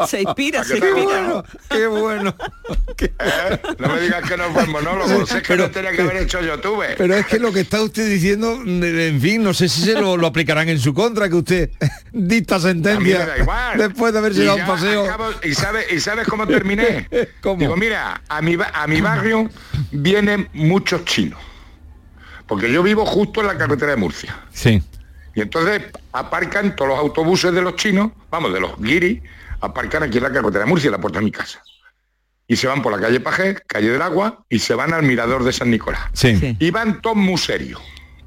Se 0.08 0.22
inspira, 0.22 0.60
¿A 0.60 0.64
se 0.64 0.78
inspira. 0.78 1.22
gusta? 1.32 1.44
Qué 1.70 1.86
bueno. 1.86 2.34
Qué- 2.96 3.12
¿Eh? 3.18 3.60
No 3.78 3.88
me 3.88 4.00
digas 4.00 4.28
que 4.28 4.36
no 4.36 4.44
fue 4.52 4.66
monólogo, 4.66 5.26
sé 5.26 5.36
que 5.42 5.48
Pero- 5.48 5.64
lo 5.64 5.70
tenía 5.70 5.92
que 5.92 6.02
haber 6.02 6.16
hecho 6.18 6.40
yo 6.40 6.58
tuve. 6.60 6.94
Pero 6.96 7.14
es 7.14 7.26
que 7.26 7.38
lo 7.38 7.52
que 7.52 7.60
está 7.60 7.82
usted 7.82 8.08
diciendo, 8.08 8.60
en 8.64 9.20
fin, 9.20 9.42
no 9.42 9.54
sé 9.54 9.68
si 9.68 9.82
se 9.82 9.94
lo, 9.94 10.16
lo 10.16 10.26
aplicarán 10.26 10.68
en 10.68 10.78
su 10.78 10.94
contra, 10.94 11.28
que 11.28 11.34
usted 11.36 11.70
dicta 12.12 12.56
A 12.56 12.58
mí 12.58 12.64
me 12.64 12.70
sentencia 12.70 13.26
da 13.26 13.38
igual. 13.38 13.78
después 13.78 14.12
de 14.12 14.18
haber 14.18 14.32
Y 14.32 14.34
llegado 14.36 14.52
a 14.52 14.54
un 14.62 14.66
ya 14.66 14.66
paseo. 14.74 15.04
acabo- 15.04 15.34
y, 15.44 15.54
sabes, 15.54 15.92
¿Y 15.92 16.00
sabes 16.00 16.26
cómo 16.26 16.46
terminé? 16.46 17.08
¿Cómo? 17.42 17.60
Digo, 17.60 17.76
mira, 17.76 18.20
a 18.28 18.40
mi, 18.42 18.56
a 18.72 18.86
mi 18.86 19.00
barrio 19.00 19.48
vienen 19.90 20.48
muchos 20.52 21.04
chinos. 21.04 21.38
Porque 22.52 22.70
yo 22.70 22.82
vivo 22.82 23.06
justo 23.06 23.40
en 23.40 23.46
la 23.46 23.56
carretera 23.56 23.92
de 23.92 23.96
Murcia. 23.96 24.38
Sí. 24.52 24.82
Y 25.34 25.40
entonces 25.40 25.84
aparcan 26.12 26.76
todos 26.76 26.90
los 26.90 26.98
autobuses 26.98 27.50
de 27.54 27.62
los 27.62 27.76
chinos, 27.76 28.10
vamos, 28.30 28.52
de 28.52 28.60
los 28.60 28.78
guiris, 28.78 29.22
aparcan 29.62 30.02
aquí 30.02 30.18
en 30.18 30.24
la 30.24 30.32
carretera 30.32 30.64
de 30.64 30.68
Murcia, 30.68 30.88
en 30.88 30.92
la 30.92 30.98
puerta 31.00 31.18
de 31.20 31.24
mi 31.24 31.30
casa. 31.32 31.62
Y 32.46 32.56
se 32.56 32.66
van 32.66 32.82
por 32.82 32.92
la 32.92 33.00
calle 33.00 33.20
Pajé, 33.20 33.54
calle 33.66 33.88
del 33.88 34.02
Agua, 34.02 34.44
y 34.50 34.58
se 34.58 34.74
van 34.74 34.92
al 34.92 35.02
mirador 35.04 35.44
de 35.44 35.54
San 35.54 35.70
Nicolás. 35.70 36.02
Sí. 36.12 36.36
Sí. 36.36 36.54
Y 36.60 36.70
van 36.70 37.00
todos 37.00 37.16
muy 37.16 37.38
serios. 37.38 37.80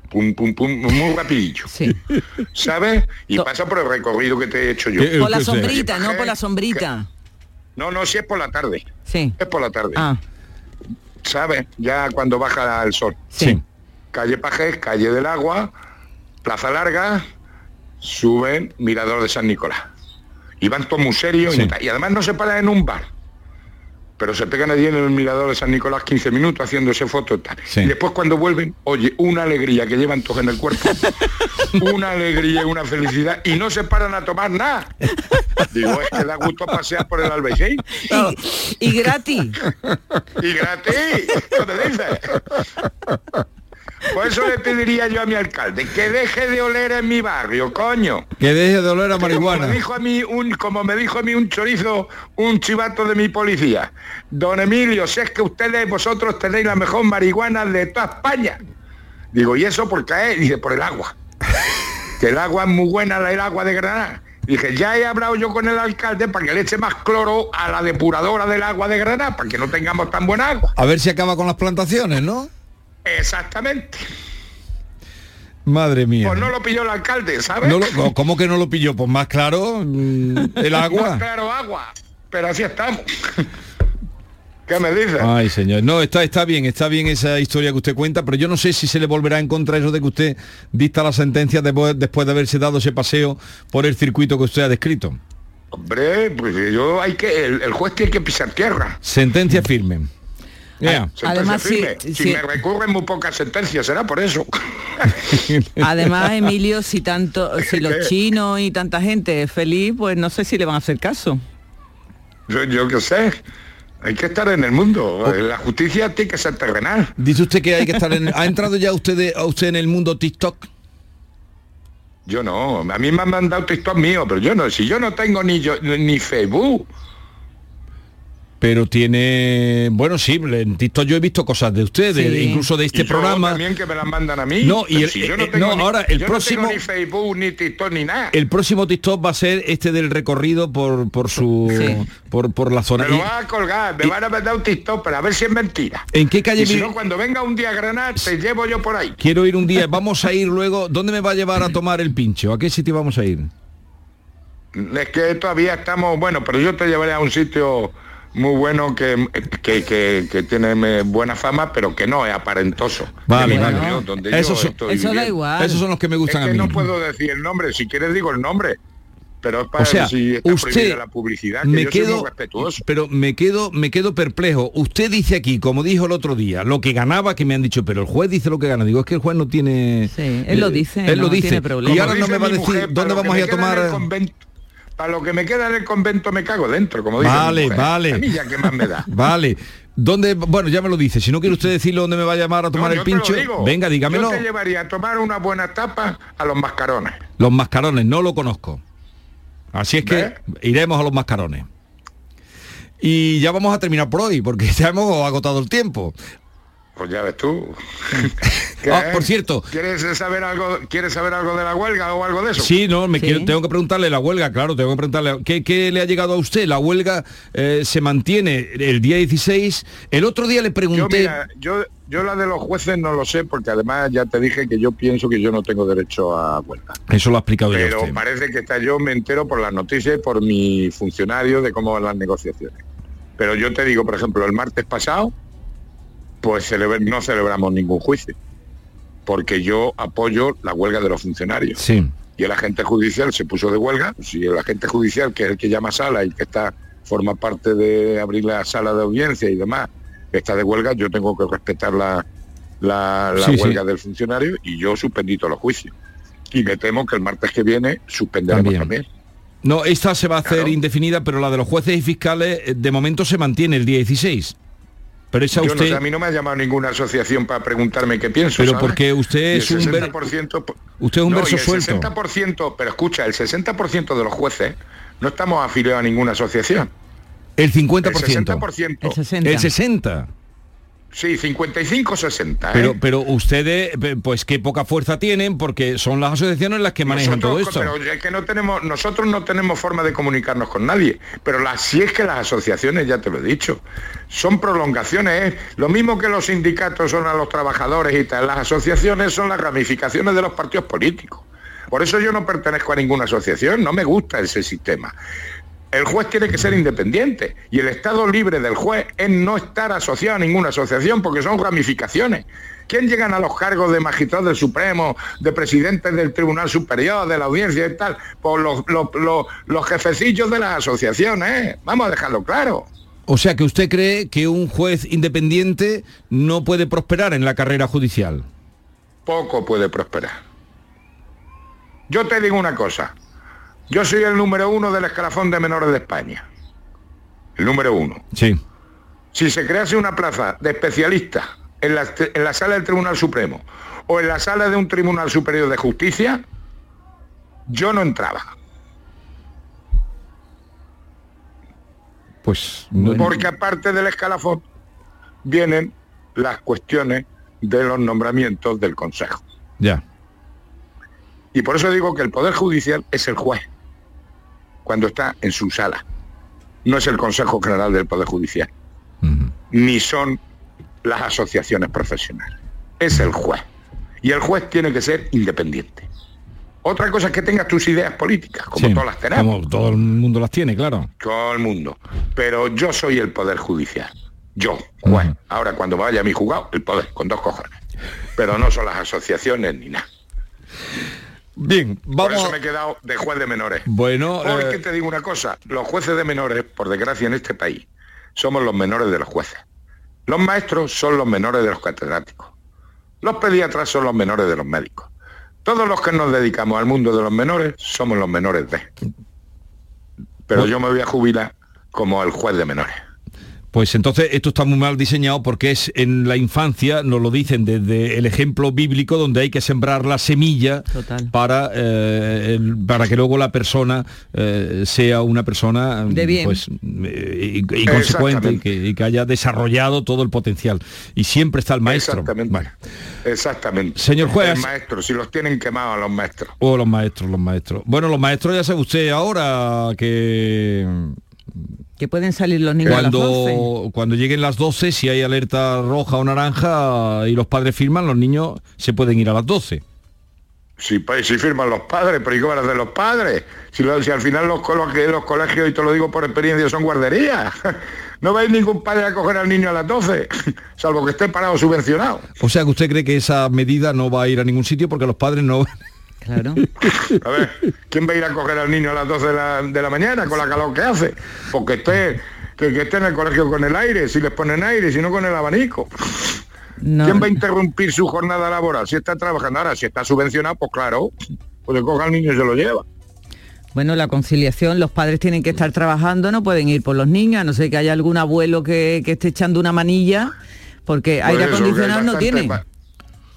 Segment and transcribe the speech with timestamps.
[0.09, 1.67] Pum, pum, pum, muy rapidillo.
[1.67, 1.95] Sí.
[2.51, 3.03] ¿Sabes?
[3.27, 5.01] Y pasa por el recorrido que te he hecho yo.
[5.01, 7.05] ¿Qué- Por la sombrita, no por la sombrita.
[7.75, 8.83] No, no, si es por la tarde.
[9.03, 9.31] Sí.
[9.37, 9.93] Es por la tarde.
[9.95, 10.17] Ah,
[11.21, 11.65] ¿Sabes?
[11.77, 13.15] Ya cuando baja el sol.
[13.29, 13.61] sí.
[14.15, 15.73] Calle Pajés, calle del Agua,
[16.41, 17.21] Plaza Larga,
[17.99, 19.83] suben Mirador de San Nicolás.
[20.61, 21.67] Y van todos muy serios y Sí.
[21.81, 23.13] y además no se paran en un bar.
[24.17, 27.41] Pero se pegan allí en el Mirador de San Nicolás 15 minutos haciéndose fotos y
[27.41, 27.57] tal.
[27.65, 27.81] Sí.
[27.81, 30.89] Y después cuando vuelven, oye, una alegría que llevan todos en el cuerpo.
[31.93, 33.41] una alegría y una felicidad.
[33.43, 34.87] Y no se paran a tomar nada.
[35.73, 37.75] Digo, es que da gusto pasear por el Albaicín.
[38.79, 39.51] Y, y gratis.
[40.41, 42.19] Y gratis, ¿qué me dices?
[44.25, 47.71] Por eso le pediría yo a mi alcalde que deje de oler en mi barrio,
[47.73, 48.25] coño.
[48.39, 49.67] Que deje de oler a Como marihuana.
[49.67, 53.15] me dijo a mí un, como me dijo a mí un chorizo, un chivato de
[53.15, 53.91] mi policía.
[54.31, 58.57] Don Emilio, si es que ustedes, vosotros tenéis la mejor marihuana de toda España.
[59.31, 60.35] Digo, ¿y eso por qué?
[60.39, 61.15] Dice, por el agua.
[62.19, 64.21] Que el agua es muy buena, la- el agua de Granada.
[64.43, 67.69] Dije, ya he hablado yo con el alcalde para que le eche más cloro a
[67.69, 70.73] la depuradora del agua de Granada, para que no tengamos tan buena agua.
[70.77, 72.47] A ver si acaba con las plantaciones, ¿no?
[73.19, 73.97] Exactamente.
[75.65, 76.27] Madre mía.
[76.27, 77.69] Pues no lo pilló el alcalde, ¿sabes?
[77.69, 78.95] No lo- ¿Cómo que no lo pilló?
[78.95, 81.17] Pues más claro, mm, el Más agua.
[81.17, 81.93] claro agua.
[82.29, 83.01] Pero así estamos.
[84.67, 85.19] ¿Qué me dices?
[85.21, 85.83] Ay, señor.
[85.83, 88.73] No, está, está bien, está bien esa historia que usted cuenta, pero yo no sé
[88.73, 90.37] si se le volverá en contra eso de que usted
[90.71, 93.37] dicta la sentencia después, después de haberse dado ese paseo
[93.71, 95.17] por el circuito que usted ha descrito.
[95.69, 98.97] Hombre, pues yo hay que, el, el juez tiene que pisar tierra.
[99.01, 100.07] Sentencia firme.
[101.23, 104.45] Además, si me recurren muy pocas sentencias, será por eso.
[105.81, 110.43] Además, Emilio, si tanto, si los chinos y tanta gente es feliz, pues no sé
[110.43, 111.39] si le van a hacer caso.
[112.47, 113.31] yo, yo qué sé.
[114.01, 115.03] Hay que estar en el mundo.
[115.25, 115.31] Oh.
[115.33, 117.11] La justicia tiene que ser terrenal.
[117.17, 118.27] Dice usted que hay que estar en...
[118.35, 120.67] ¿Ha entrado ya usted, de- a usted en el mundo TikTok?
[122.27, 122.81] Yo no.
[122.81, 124.69] A mí me han mandado TikTok mío, pero yo no.
[124.69, 126.87] Si yo no tengo ni yo ni Facebook.
[128.57, 129.89] Pero tiene...
[129.91, 132.37] Bueno, sí, en TikTok yo he visto cosas de usted, de- Sí.
[132.47, 133.49] incluso de Y este yo programa.
[133.49, 134.63] también que me las mandan a mí.
[134.63, 136.83] No, y el- si yo eh, no, ni- ahora, el yo próximo- No tengo ni
[136.83, 138.29] Facebook, ni TikTok, ni nada.
[138.31, 141.67] El próximo TikTok va a ser este del recorrido por, por su...
[141.77, 142.07] Sí.
[142.29, 143.03] Por, por la zona.
[143.03, 145.33] Me lo Y- van a colgar, me van a mandar un TikTok, pero a ver
[145.35, 146.05] si es mentira.
[146.13, 148.81] ¿En qué calle Y si no, cuando venga un día a Granada, te llevo yo
[148.81, 149.13] por ahí.
[149.17, 150.87] Quiero ir un día, vamos a ir luego.
[150.87, 152.53] ¿Dónde me va a llevar a tomar el pincho?
[152.53, 153.39] ¿A qué sitio vamos a ir?
[154.97, 157.91] Es que todavía estamos, bueno, pero yo te llevaré a un sitio
[158.35, 159.27] muy bueno que,
[159.61, 163.07] que, que- que tiene eh, buena fama, pero que no es aparentoso.
[163.27, 163.77] Vale, vale.
[164.05, 165.63] donde yo estoy Eso da igual.
[165.65, 166.57] Esos son los que me Es gustan que a mí.
[166.57, 168.75] no puedo decir el nombre, si quieres digo el nombre,
[169.41, 172.01] pero es para O sea, si está usted prohibida la publicidad, que me yo soy
[172.01, 172.83] quedo, muy respetuoso.
[172.85, 174.71] pero me quedo, me quedo perplejo.
[174.73, 177.85] Usted dice aquí, como dijo el otro día, lo que ganaba, que me han dicho,
[177.85, 178.85] pero el juez dice lo que gana.
[178.85, 180.09] Digo, es que el juez no tiene.
[180.15, 181.49] Sí, él lo dice, Él lo no dice.
[181.49, 181.95] tiene problema.
[181.95, 183.47] Y ahora no dice me va a decir mujer, dónde lo vamos a ir a
[183.49, 183.89] tomar.
[184.95, 187.63] Para lo que me queda en el convento me cago dentro, como dice mi Vale,
[187.63, 187.77] mujer.
[187.77, 188.13] vale.
[188.13, 189.03] A mí ya que más me da.
[189.07, 189.57] Vale.
[189.97, 190.33] ¿Dónde?
[190.33, 191.21] Bueno, ya me lo dice.
[191.21, 193.33] Si no quiere usted decirlo dónde me va a llamar a tomar No, el pincho,
[193.63, 194.29] venga, dígamelo.
[194.29, 197.13] Yo te llevaría a tomar una buena tapa a los mascarones.
[197.37, 198.81] Los mascarones, no lo conozco.
[199.71, 201.63] Así es que iremos a los mascarones.
[203.01, 206.13] Y ya vamos a terminar por hoy, porque ya hemos agotado el tiempo.
[206.95, 207.67] Pues ya ves tú.
[208.91, 209.63] Ah, por cierto.
[209.71, 210.77] ¿Quieres saber algo?
[210.87, 212.61] ¿Quieres saber algo de la huelga o algo de eso?
[212.61, 213.25] Sí, no, me Sí.
[213.25, 216.33] quiero- tengo que preguntarle la huelga, claro, tengo que preguntarle ¿qué, qué le ha llegado
[216.33, 216.67] a usted.
[216.67, 217.25] La huelga
[217.55, 219.85] eh, se mantiene el día 16.
[220.11, 221.19] El otro día le Yo pregunté.
[221.21, 224.67] mira, yo, yo la de los jueces no lo sé porque además ya te dije
[224.69, 226.93] que yo pienso que yo no tengo derecho a huelga.
[227.09, 228.13] Eso lo ha explicado ya Pero usted.
[228.13, 231.91] parece que está yo me entero por las noticias y por mi funcionario de cómo
[231.91, 232.77] van las negociaciones.
[233.35, 235.33] Pero yo te digo, por ejemplo, el martes pasado,
[236.45, 238.35] pues celebra- no celebramos ningún juicio,
[239.25, 241.79] porque yo apoyo la huelga de los funcionarios.
[241.79, 242.07] Sí.
[242.37, 245.57] Y el agente judicial se puso de huelga, si el agente judicial, que es el
[245.57, 246.73] que llama sala y que está
[247.03, 249.89] forma parte de abrir la sala de audiencia y demás,
[250.31, 252.25] está de huelga, yo tengo que respetar la,
[252.81, 253.63] la, la Sí, sí.
[253.63, 255.95] huelga del funcionario y yo suspendí todos los juicios.
[256.53, 258.81] Y me temo que el martes que viene suspenderemos También.
[258.81, 259.05] también.
[259.63, 260.69] No, esta se va a hacer Claro.
[260.69, 263.97] indefinida, pero la de los jueces y fiscales eh, de momento se mantiene el día
[263.97, 264.55] 16.
[265.31, 265.87] Pero esa Yo no usted.
[265.89, 268.57] sé, a mí no me ha llamado ninguna asociación para preguntarme qué pienso.
[268.57, 268.81] Pero ¿sabes?
[268.81, 271.65] porque usted el es un ver- 60%, po- usted es un No, verso y el
[271.65, 271.99] suelto.
[271.99, 274.75] 60%, pero escucha, el 60% de los jueces
[275.19, 276.89] no estamos afiliados a ninguna asociación.
[277.57, 278.11] El El 50%.
[278.13, 278.97] 60%.
[279.01, 279.49] El 60.
[279.49, 280.27] El 60.
[281.15, 282.55] Sí, 55-60.
[282.55, 282.69] ¿eh?
[282.73, 283.91] Pero, pero ustedes,
[284.21, 287.79] pues qué poca fuerza tienen, porque son las asociaciones las que manejan todo esto.
[287.79, 291.17] Pero es que no tenemos, nosotros no tenemos forma de comunicarnos con nadie.
[291.41, 293.79] Pero las, si es que las asociaciones, ya te lo he dicho,
[294.27, 295.53] son prolongaciones.
[295.53, 295.57] ¿eh?
[295.77, 299.57] Lo mismo que los sindicatos son a los trabajadores y tal, las asociaciones son las
[299.61, 301.39] ramificaciones de los partidos políticos.
[301.89, 305.15] Por eso yo no pertenezco a ninguna asociación, no me gusta ese sistema.
[305.91, 309.91] El juez tiene que ser independiente y el estado libre del juez es no estar
[309.93, 312.45] asociado a ninguna asociación porque son ramificaciones.
[312.87, 317.37] ¿Quién llegan a los cargos de magistrado del Supremo, de presidentes del Tribunal Superior, de
[317.37, 318.17] la audiencia y tal?
[318.41, 321.79] Por los, los, los- los jefecillos de las asociaciones, ¿eh?
[321.85, 322.85] Vamos a dejarlo claro.
[323.25, 327.87] O sea que usted cree que un juez independiente no puede prosperar en la carrera
[327.87, 328.43] judicial.
[329.23, 330.43] Poco puede prosperar.
[332.09, 333.15] Yo te digo una cosa.
[333.89, 336.47] Yo soy el número uno del escalafón de menores de España.
[337.55, 338.23] El número uno.
[338.33, 338.59] Sí.
[339.31, 343.61] si se crease una plaza de especialista en la, en la sala del Tribunal Supremo
[344.07, 346.41] o en la sala de un Tribunal Superior de Justicia,
[347.67, 348.55] yo no entraba.
[352.43, 354.61] Pues no- Porque aparte del escalafón
[355.43, 355.93] vienen
[356.35, 357.25] las cuestiones
[357.61, 359.41] de los nombramientos del Consejo.
[359.79, 360.03] ya.
[361.53, 363.61] Y por eso digo que el Poder Judicial es el juez,
[364.85, 366.05] cuando está en su sala.
[366.85, 368.69] No es el Consejo General del Poder Judicial,
[369.71, 370.39] ni son
[371.03, 372.57] las asociaciones profesionales.
[372.99, 373.61] Es el juez.
[374.21, 376.07] Y el juez tiene que ser independiente.
[376.83, 379.89] Otra cosa es que tengas tus ideas políticas, como Sí, todas las tenemos, Como todo
[379.89, 381.09] el mundo las tiene, claro.
[381.19, 381.97] todo el mundo.
[382.35, 384.11] Pero yo soy el Poder Judicial.
[384.53, 385.27] Yo, juez.
[385.49, 387.71] Ahora cuando vaya a mi juzgado, el poder, con dos cojones.
[388.37, 390.05] Pero no son las asociaciones ni nada.
[391.55, 392.33] Bien, Por vamos.
[392.33, 393.81] eso me he quedado de juez de menores.
[393.85, 397.53] Bueno, Porque eh, te digo una cosa, los jueces de menores, por desgracia en este
[397.53, 397.87] país,
[398.33, 399.57] somos los menores de los jueces.
[400.25, 402.47] Los maestros son los menores de los catedráticos.
[403.21, 405.07] Los pediatras son los menores de los médicos.
[405.63, 408.81] Todos los que nos dedicamos al mundo de los menores somos los menores de.
[410.47, 411.55] Pero yo me voy a jubilar
[411.91, 412.95] como el juez de menores.
[413.75, 417.65] Pues entonces esto está muy mal diseñado porque es en la infancia, nos lo dicen
[417.65, 421.29] desde el ejemplo bíblico, donde hay que sembrar la semilla Total.
[421.29, 426.45] para, eh, el- para que luego la persona eh, sea una persona De bien.
[426.45, 426.67] pues,
[427.03, 430.79] eh, y, y consecuente y que, y que haya desarrollado todo el potencial.
[431.13, 432.21] Y siempre está el maestro.
[432.21, 432.51] Exactamente.
[432.53, 432.69] Bueno,
[433.25, 433.99] Exactamente.
[433.99, 434.51] Señor juez.
[434.55, 436.49] El maestro, si los tienen quemados a los maestros.
[436.59, 437.81] o los maestros, los maestros.
[437.85, 440.87] Bueno, los maestros ya sabe usted ahora que
[441.97, 443.53] Que pueden salir los niños a las 12.
[443.53, 448.05] cuando, cuando lleguen las 12, si hay alerta roja o naranja y los padres firman,
[448.05, 449.81] los niños se pueden ir a las 12.
[450.77, 453.45] Si, si firman los padres, pero ¿y qué van a hacer los padres?
[453.71, 456.83] Si, lo- si al final los, los colegios, y te lo digo por experiencia, son
[456.83, 457.53] guarderías.
[458.21, 460.29] No va a ir ningún padre a coger al niño a las 12,
[460.77, 462.21] salvo que esté parado subvencionado.
[462.39, 464.87] O sea que usted cree que esa medida no va a ir a ningún sitio
[464.87, 465.65] porque los padres no...
[466.19, 466.55] Claro.
[467.23, 467.49] A ver,
[467.89, 469.89] ¿quién va a ir a coger al niño a las 12 de la, de la
[469.89, 471.13] mañana con la calor que hace?
[471.51, 472.19] Porque esté,
[472.57, 475.11] que, que esté en el colegio con el aire, si les ponen aire, si no
[475.11, 475.87] con el abanico.
[476.81, 477.05] No.
[477.05, 479.59] ¿Quién va a interrumpir su jornada laboral si está trabajando?
[479.59, 481.11] Ahora, si está subvencionado, pues claro,
[481.63, 482.83] pues le coge al niño y se lo lleva.
[483.73, 487.41] Bueno, la conciliación, los padres tienen que estar trabajando, no pueden ir por los niños,
[487.41, 490.31] a no ser que haya algún abuelo que, que esté echando una manilla,
[490.85, 492.49] porque Por aire acondicionado no tienen.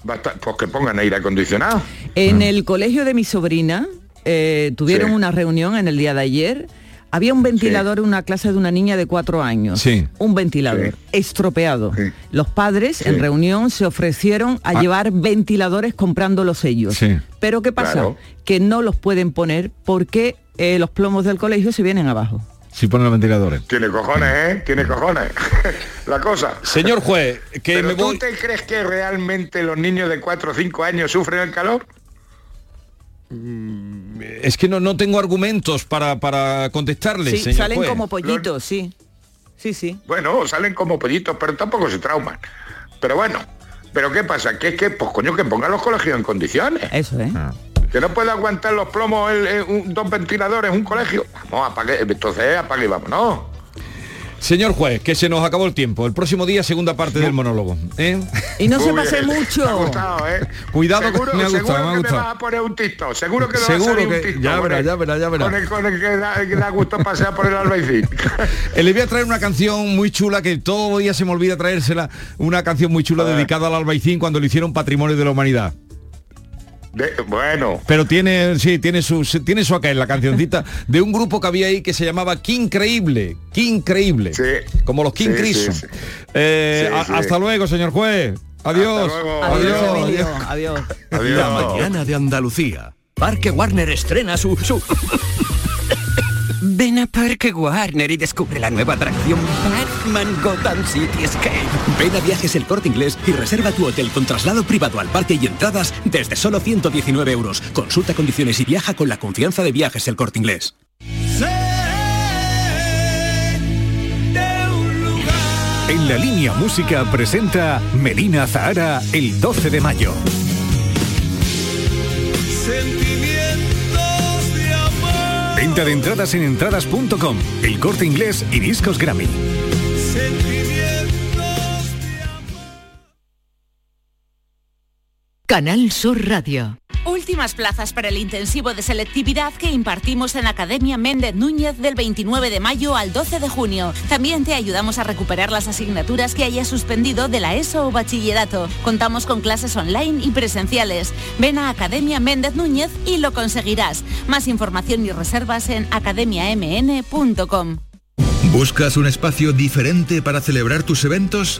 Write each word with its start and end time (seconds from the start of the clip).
Ba- 0.03 0.15
basta- 0.15 0.33
pues 0.39 0.55
que 0.57 0.67
pongan 0.67 0.99
aire 0.99 1.15
acondicionado. 1.17 1.81
En 2.15 2.41
el 2.41 2.63
colegio 2.65 3.05
de 3.05 3.13
mi 3.13 3.23
sobrina 3.23 3.87
eh, 4.25 4.73
tuvieron 4.75 5.09
Sí. 5.09 5.15
una 5.15 5.31
reunión 5.31 5.75
en 5.77 5.87
el 5.87 5.97
día 5.97 6.13
de 6.13 6.21
ayer. 6.21 6.67
Había 7.11 7.33
un 7.33 7.41
ventilador 7.41 7.97
en 7.97 8.03
una 8.05 8.21
clase 8.21 8.51
de 8.51 8.57
una 8.57 8.69
niña 8.69 8.95
de 8.95 9.07
cuatro 9.07 9.41
años. 9.41 9.81
Sí. 9.81 10.07
Un 10.19 10.35
ventilador 10.35 10.91
Sí. 10.91 10.95
estropeado. 11.11 11.91
Sí. 11.95 12.11
Los 12.31 12.47
padres 12.49 12.97
Sí. 12.97 13.05
en 13.09 13.17
reunión 13.19 13.71
se 13.71 13.85
ofrecieron 13.87 14.59
a 14.63 14.71
Ah. 14.77 14.81
llevar 14.81 15.09
ventiladores 15.11 15.95
comprándolos 15.95 16.63
ellos. 16.65 16.95
Sí. 16.97 17.17
Pero 17.39 17.61
¿qué 17.63 17.71
pasa? 17.71 17.93
Claro. 17.93 18.17
Que 18.45 18.59
no 18.59 18.81
los 18.83 18.95
pueden 18.95 19.31
poner 19.31 19.71
porque 19.85 20.35
eh, 20.57 20.77
los 20.77 20.89
plomos 20.89 21.23
del 21.25 21.37
colegio 21.37 21.71
se 21.71 21.81
vienen 21.81 22.07
abajo. 22.07 22.41
Si 22.79 22.87
ponen 22.87 23.03
los 23.03 23.11
ventiladores. 23.11 23.67
Tiene 23.67 23.89
cojones, 23.89 24.29
¿eh? 24.33 24.63
Tiene 24.65 24.87
cojones. 24.87 25.33
La 26.07 26.21
cosa. 26.21 26.59
Señor 26.63 27.01
juez, 27.01 27.41
que 27.61 27.73
¿Pero 27.73 27.89
me 27.89 27.95
tú 27.95 28.03
voy... 28.03 28.17
te 28.17 28.31
crees 28.37 28.61
que 28.61 28.83
realmente 28.85 29.63
los 29.63 29.77
niños 29.77 30.07
de 30.07 30.21
4 30.21 30.51
o 30.51 30.53
5 30.53 30.83
años 30.85 31.11
sufren 31.11 31.41
el 31.41 31.51
calor? 31.51 31.85
Es 34.41 34.55
que 34.55 34.69
no, 34.69 34.79
no 34.79 34.95
tengo 34.95 35.19
argumentos 35.19 35.83
para, 35.83 36.21
para 36.21 36.69
contestarle, 36.69 37.31
Sí, 37.31 37.39
señor 37.39 37.57
salen 37.57 37.77
juez. 37.79 37.89
como 37.89 38.07
pollitos, 38.07 38.63
sí. 38.63 38.93
Sí, 39.57 39.73
sí. 39.73 39.99
Bueno, 40.07 40.47
salen 40.47 40.73
como 40.73 40.97
pollitos, 40.97 41.35
pero 41.37 41.57
tampoco 41.57 41.89
se 41.89 41.99
trauman. 41.99 42.39
Pero 43.01 43.17
bueno, 43.17 43.39
¿pero 43.91 44.09
qué 44.09 44.23
pasa? 44.23 44.57
Que 44.57 44.69
es 44.69 44.75
que, 44.75 44.89
pues 44.89 45.11
coño, 45.11 45.35
que 45.35 45.43
pongan 45.43 45.69
los 45.71 45.81
colegios 45.81 46.15
en 46.15 46.23
condiciones. 46.23 46.83
Eso, 46.93 47.19
¿eh? 47.19 47.29
Ah. 47.35 47.51
Que 47.91 47.99
no 47.99 48.09
puede 48.13 48.29
aguantar 48.31 48.73
los 48.73 48.89
plomos 48.89 49.31
el- 49.31 49.47
el- 49.47 49.63
un- 49.63 49.93
dos 49.93 50.09
ventiladores 50.09 50.71
un 50.71 50.83
colegio. 50.83 51.25
Vamos, 51.49 51.71
apague, 51.71 51.99
entonces 52.01 52.57
apague 52.57 52.85
y 52.85 52.87
vámonos. 52.87 53.39
Señor 54.39 54.71
juez, 54.71 55.01
que 55.01 55.15
se 55.15 55.27
nos 55.27 55.43
acabó 55.43 55.65
el 55.65 55.73
tiempo. 55.73 56.05
El 56.05 56.13
próximo 56.13 56.45
día, 56.45 56.63
segunda 56.63 56.95
parte 56.95 57.19
del 57.19 57.33
monólogo. 57.33 57.77
¿eh? 57.97 58.21
Y 58.57 58.69
no 58.69 58.79
se 58.79 58.93
pase 58.93 59.15
bien. 59.17 59.27
Me 59.27 59.33
ha 59.35 59.39
mucho. 59.39 59.77
gustado, 59.79 60.27
¿eh? 60.29 60.47
Cuidado 60.71 61.01
que 61.01 61.11
seguro, 61.11 61.33
me 61.33 61.43
ha 61.43 61.49
gustado, 61.49 61.65
seguro 61.67 61.83
me 61.83 61.89
ha 61.89 61.91
que 61.91 61.97
gustado. 61.99 62.23
vas 62.23 62.35
a 62.35 62.37
poner 62.37 62.61
un 62.61 62.73
TikTok. 62.75 63.13
Seguro 63.15 63.49
que 63.49 63.57
me 63.57 63.63
Seguro 63.65 63.85
va 63.85 63.91
a 63.91 63.95
salir 63.95 64.07
que- 64.09 64.15
un 64.15 64.21
TikTok. 64.21 64.43
ya 64.43 64.53
con 64.53 64.63
verá, 64.63 64.79
el- 64.79 64.85
ya 64.85 64.95
verá, 64.95 65.17
ya 65.17 65.29
verá. 65.29 65.43
Con 65.45 65.55
el, 65.55 65.67
con 65.67 65.85
el 65.85 65.99
que, 65.99 66.17
da, 66.17 66.35
que 66.47 66.55
da 66.55 66.69
gusto 66.69 66.97
pasear 66.99 67.35
por 67.35 67.47
el 67.47 67.55
albaicín. 67.55 68.07
Eh, 68.75 68.83
Le 68.83 68.93
voy 68.93 69.01
a 69.01 69.07
traer 69.07 69.25
una 69.25 69.39
canción 69.39 69.93
muy 69.97 70.09
chula 70.09 70.41
que 70.41 70.57
todo 70.57 70.99
día 70.99 71.13
se 71.13 71.25
me 71.25 71.31
olvida 71.31 71.57
traérsela. 71.57 72.09
Una 72.37 72.63
canción 72.63 72.93
muy 72.93 73.03
chula 73.03 73.25
dedicada 73.25 73.67
al 73.67 73.75
albaicín 73.75 74.19
cuando 74.19 74.39
le 74.39 74.45
hicieron 74.47 74.71
patrimonio 74.71 75.17
de 75.17 75.25
la 75.25 75.31
humanidad. 75.31 75.73
De- 76.93 77.13
bueno, 77.27 77.79
Pero 77.85 78.05
tiene, 78.05 78.57
sí, 78.57 78.79
tiene 78.79 79.01
su, 79.01 79.23
tiene 79.45 79.63
su 79.63 79.75
aquel, 79.75 79.99
la 79.99 80.07
cancioncita 80.07 80.65
de 80.87 81.01
un 81.01 81.11
grupo 81.11 81.39
que 81.39 81.47
había 81.47 81.67
ahí 81.67 81.81
que 81.81 81.93
se 81.93 82.03
llamaba 82.05 82.41
King 82.41 82.61
Increíble. 82.61 83.37
King 83.53 83.75
Increíble. 83.75 84.33
Sí. 84.33 84.43
Como 84.85 85.03
los 85.03 85.13
King 85.13 85.29
Sí, 85.37 85.53
sí. 85.53 85.85
Eh, 86.33 86.87
Sí, 86.89 86.95
a- 86.95 87.05
sí. 87.05 87.11
Hasta 87.15 87.37
luego, 87.39 87.67
señor 87.67 87.91
juez. 87.91 88.39
Adiós. 88.63 89.11
Hasta 89.11 89.23
luego. 89.23 89.43
Adiós, 89.43 89.73
Adiós. 89.81 89.97
Emilio. 90.03 90.27
Adiós. 90.47 90.81
adiós. 91.11 91.37
La 91.37 91.49
mañana 91.49 92.05
de 92.05 92.15
Andalucía. 92.15 92.93
Parque 93.13 93.51
Warner 93.51 93.89
estrena 93.89 94.35
su... 94.37 94.55
su... 94.57 94.81
Ven 96.61 96.99
a 96.99 97.07
Parque 97.07 97.53
Warner 97.53 98.11
y 98.11 98.17
descubre 98.17 98.59
la 98.59 98.69
nueva 98.69 98.95
atracción 98.95 99.39
Batman 99.63 100.35
Gotham 100.43 100.85
City 100.85 101.23
Escape. 101.23 101.61
Ven 101.97 102.15
a 102.15 102.19
Viajes 102.19 102.55
El 102.55 102.65
Corte 102.65 102.89
Inglés 102.89 103.17
y 103.25 103.31
reserva 103.31 103.71
tu 103.71 103.85
hotel 103.85 104.09
con 104.11 104.25
traslado 104.25 104.63
privado 104.63 104.99
al 104.99 105.07
parque 105.07 105.39
y 105.41 105.45
entradas 105.47 105.93
desde 106.05 106.35
solo 106.35 106.59
119 106.59 107.31
euros. 107.31 107.61
Consulta 107.73 108.13
condiciones 108.13 108.59
y 108.59 108.65
viaja 108.65 108.93
con 108.93 109.07
la 109.07 109.17
confianza 109.17 109.63
de 109.63 109.71
Viajes 109.71 110.07
El 110.07 110.15
Corte 110.15 110.39
Inglés. 110.39 110.75
En 115.89 116.07
la 116.07 116.17
línea 116.17 116.53
música 116.53 117.09
presenta 117.09 117.81
Melina 117.95 118.45
Zahara 118.45 119.01
el 119.11 119.39
12 119.39 119.69
de 119.69 119.81
mayo. 119.81 120.13
Venta 125.79 125.85
de 125.85 125.93
entradas 125.93 126.33
en 126.33 126.43
entradas.com, 126.43 127.37
el 127.63 127.79
corte 127.79 128.05
inglés 128.05 128.45
y 128.51 128.59
discos 128.59 128.97
Grammy. 128.97 129.68
Canal 135.49 135.91
Sur 135.91 136.29
Radio. 136.29 136.77
Últimas 137.05 137.55
plazas 137.55 137.91
para 137.91 138.09
el 138.09 138.17
intensivo 138.17 138.75
de 138.75 138.83
selectividad 138.83 139.51
que 139.51 139.71
impartimos 139.71 140.35
en 140.35 140.43
la 140.43 140.51
Academia 140.51 140.99
Méndez 140.99 141.33
Núñez 141.33 141.75
del 141.79 141.95
29 141.95 142.51
de 142.51 142.59
mayo 142.59 142.95
al 142.95 143.11
12 143.13 143.39
de 143.39 143.49
junio. 143.49 143.91
También 144.09 144.45
te 144.45 144.53
ayudamos 144.53 144.99
a 144.99 145.03
recuperar 145.03 145.51
las 145.51 145.67
asignaturas 145.67 146.35
que 146.35 146.43
hayas 146.43 146.67
suspendido 146.67 147.29
de 147.29 147.39
la 147.39 147.55
ESO 147.55 147.87
o 147.87 147.91
bachillerato. 147.91 148.69
Contamos 148.83 149.25
con 149.25 149.41
clases 149.41 149.75
online 149.75 150.23
y 150.23 150.29
presenciales. 150.29 151.15
Ven 151.39 151.57
a 151.57 151.71
Academia 151.71 152.19
Méndez 152.19 152.53
Núñez 152.53 152.91
y 153.07 153.17
lo 153.17 153.33
conseguirás. 153.33 154.03
Más 154.27 154.47
información 154.47 155.03
y 155.03 155.09
reservas 155.09 155.69
en 155.69 155.87
academiamn.com. 155.89 157.77
¿Buscas 158.51 158.97
un 158.97 159.07
espacio 159.07 159.51
diferente 159.51 160.21
para 160.21 160.41
celebrar 160.41 160.83
tus 160.83 161.03
eventos? 161.05 161.59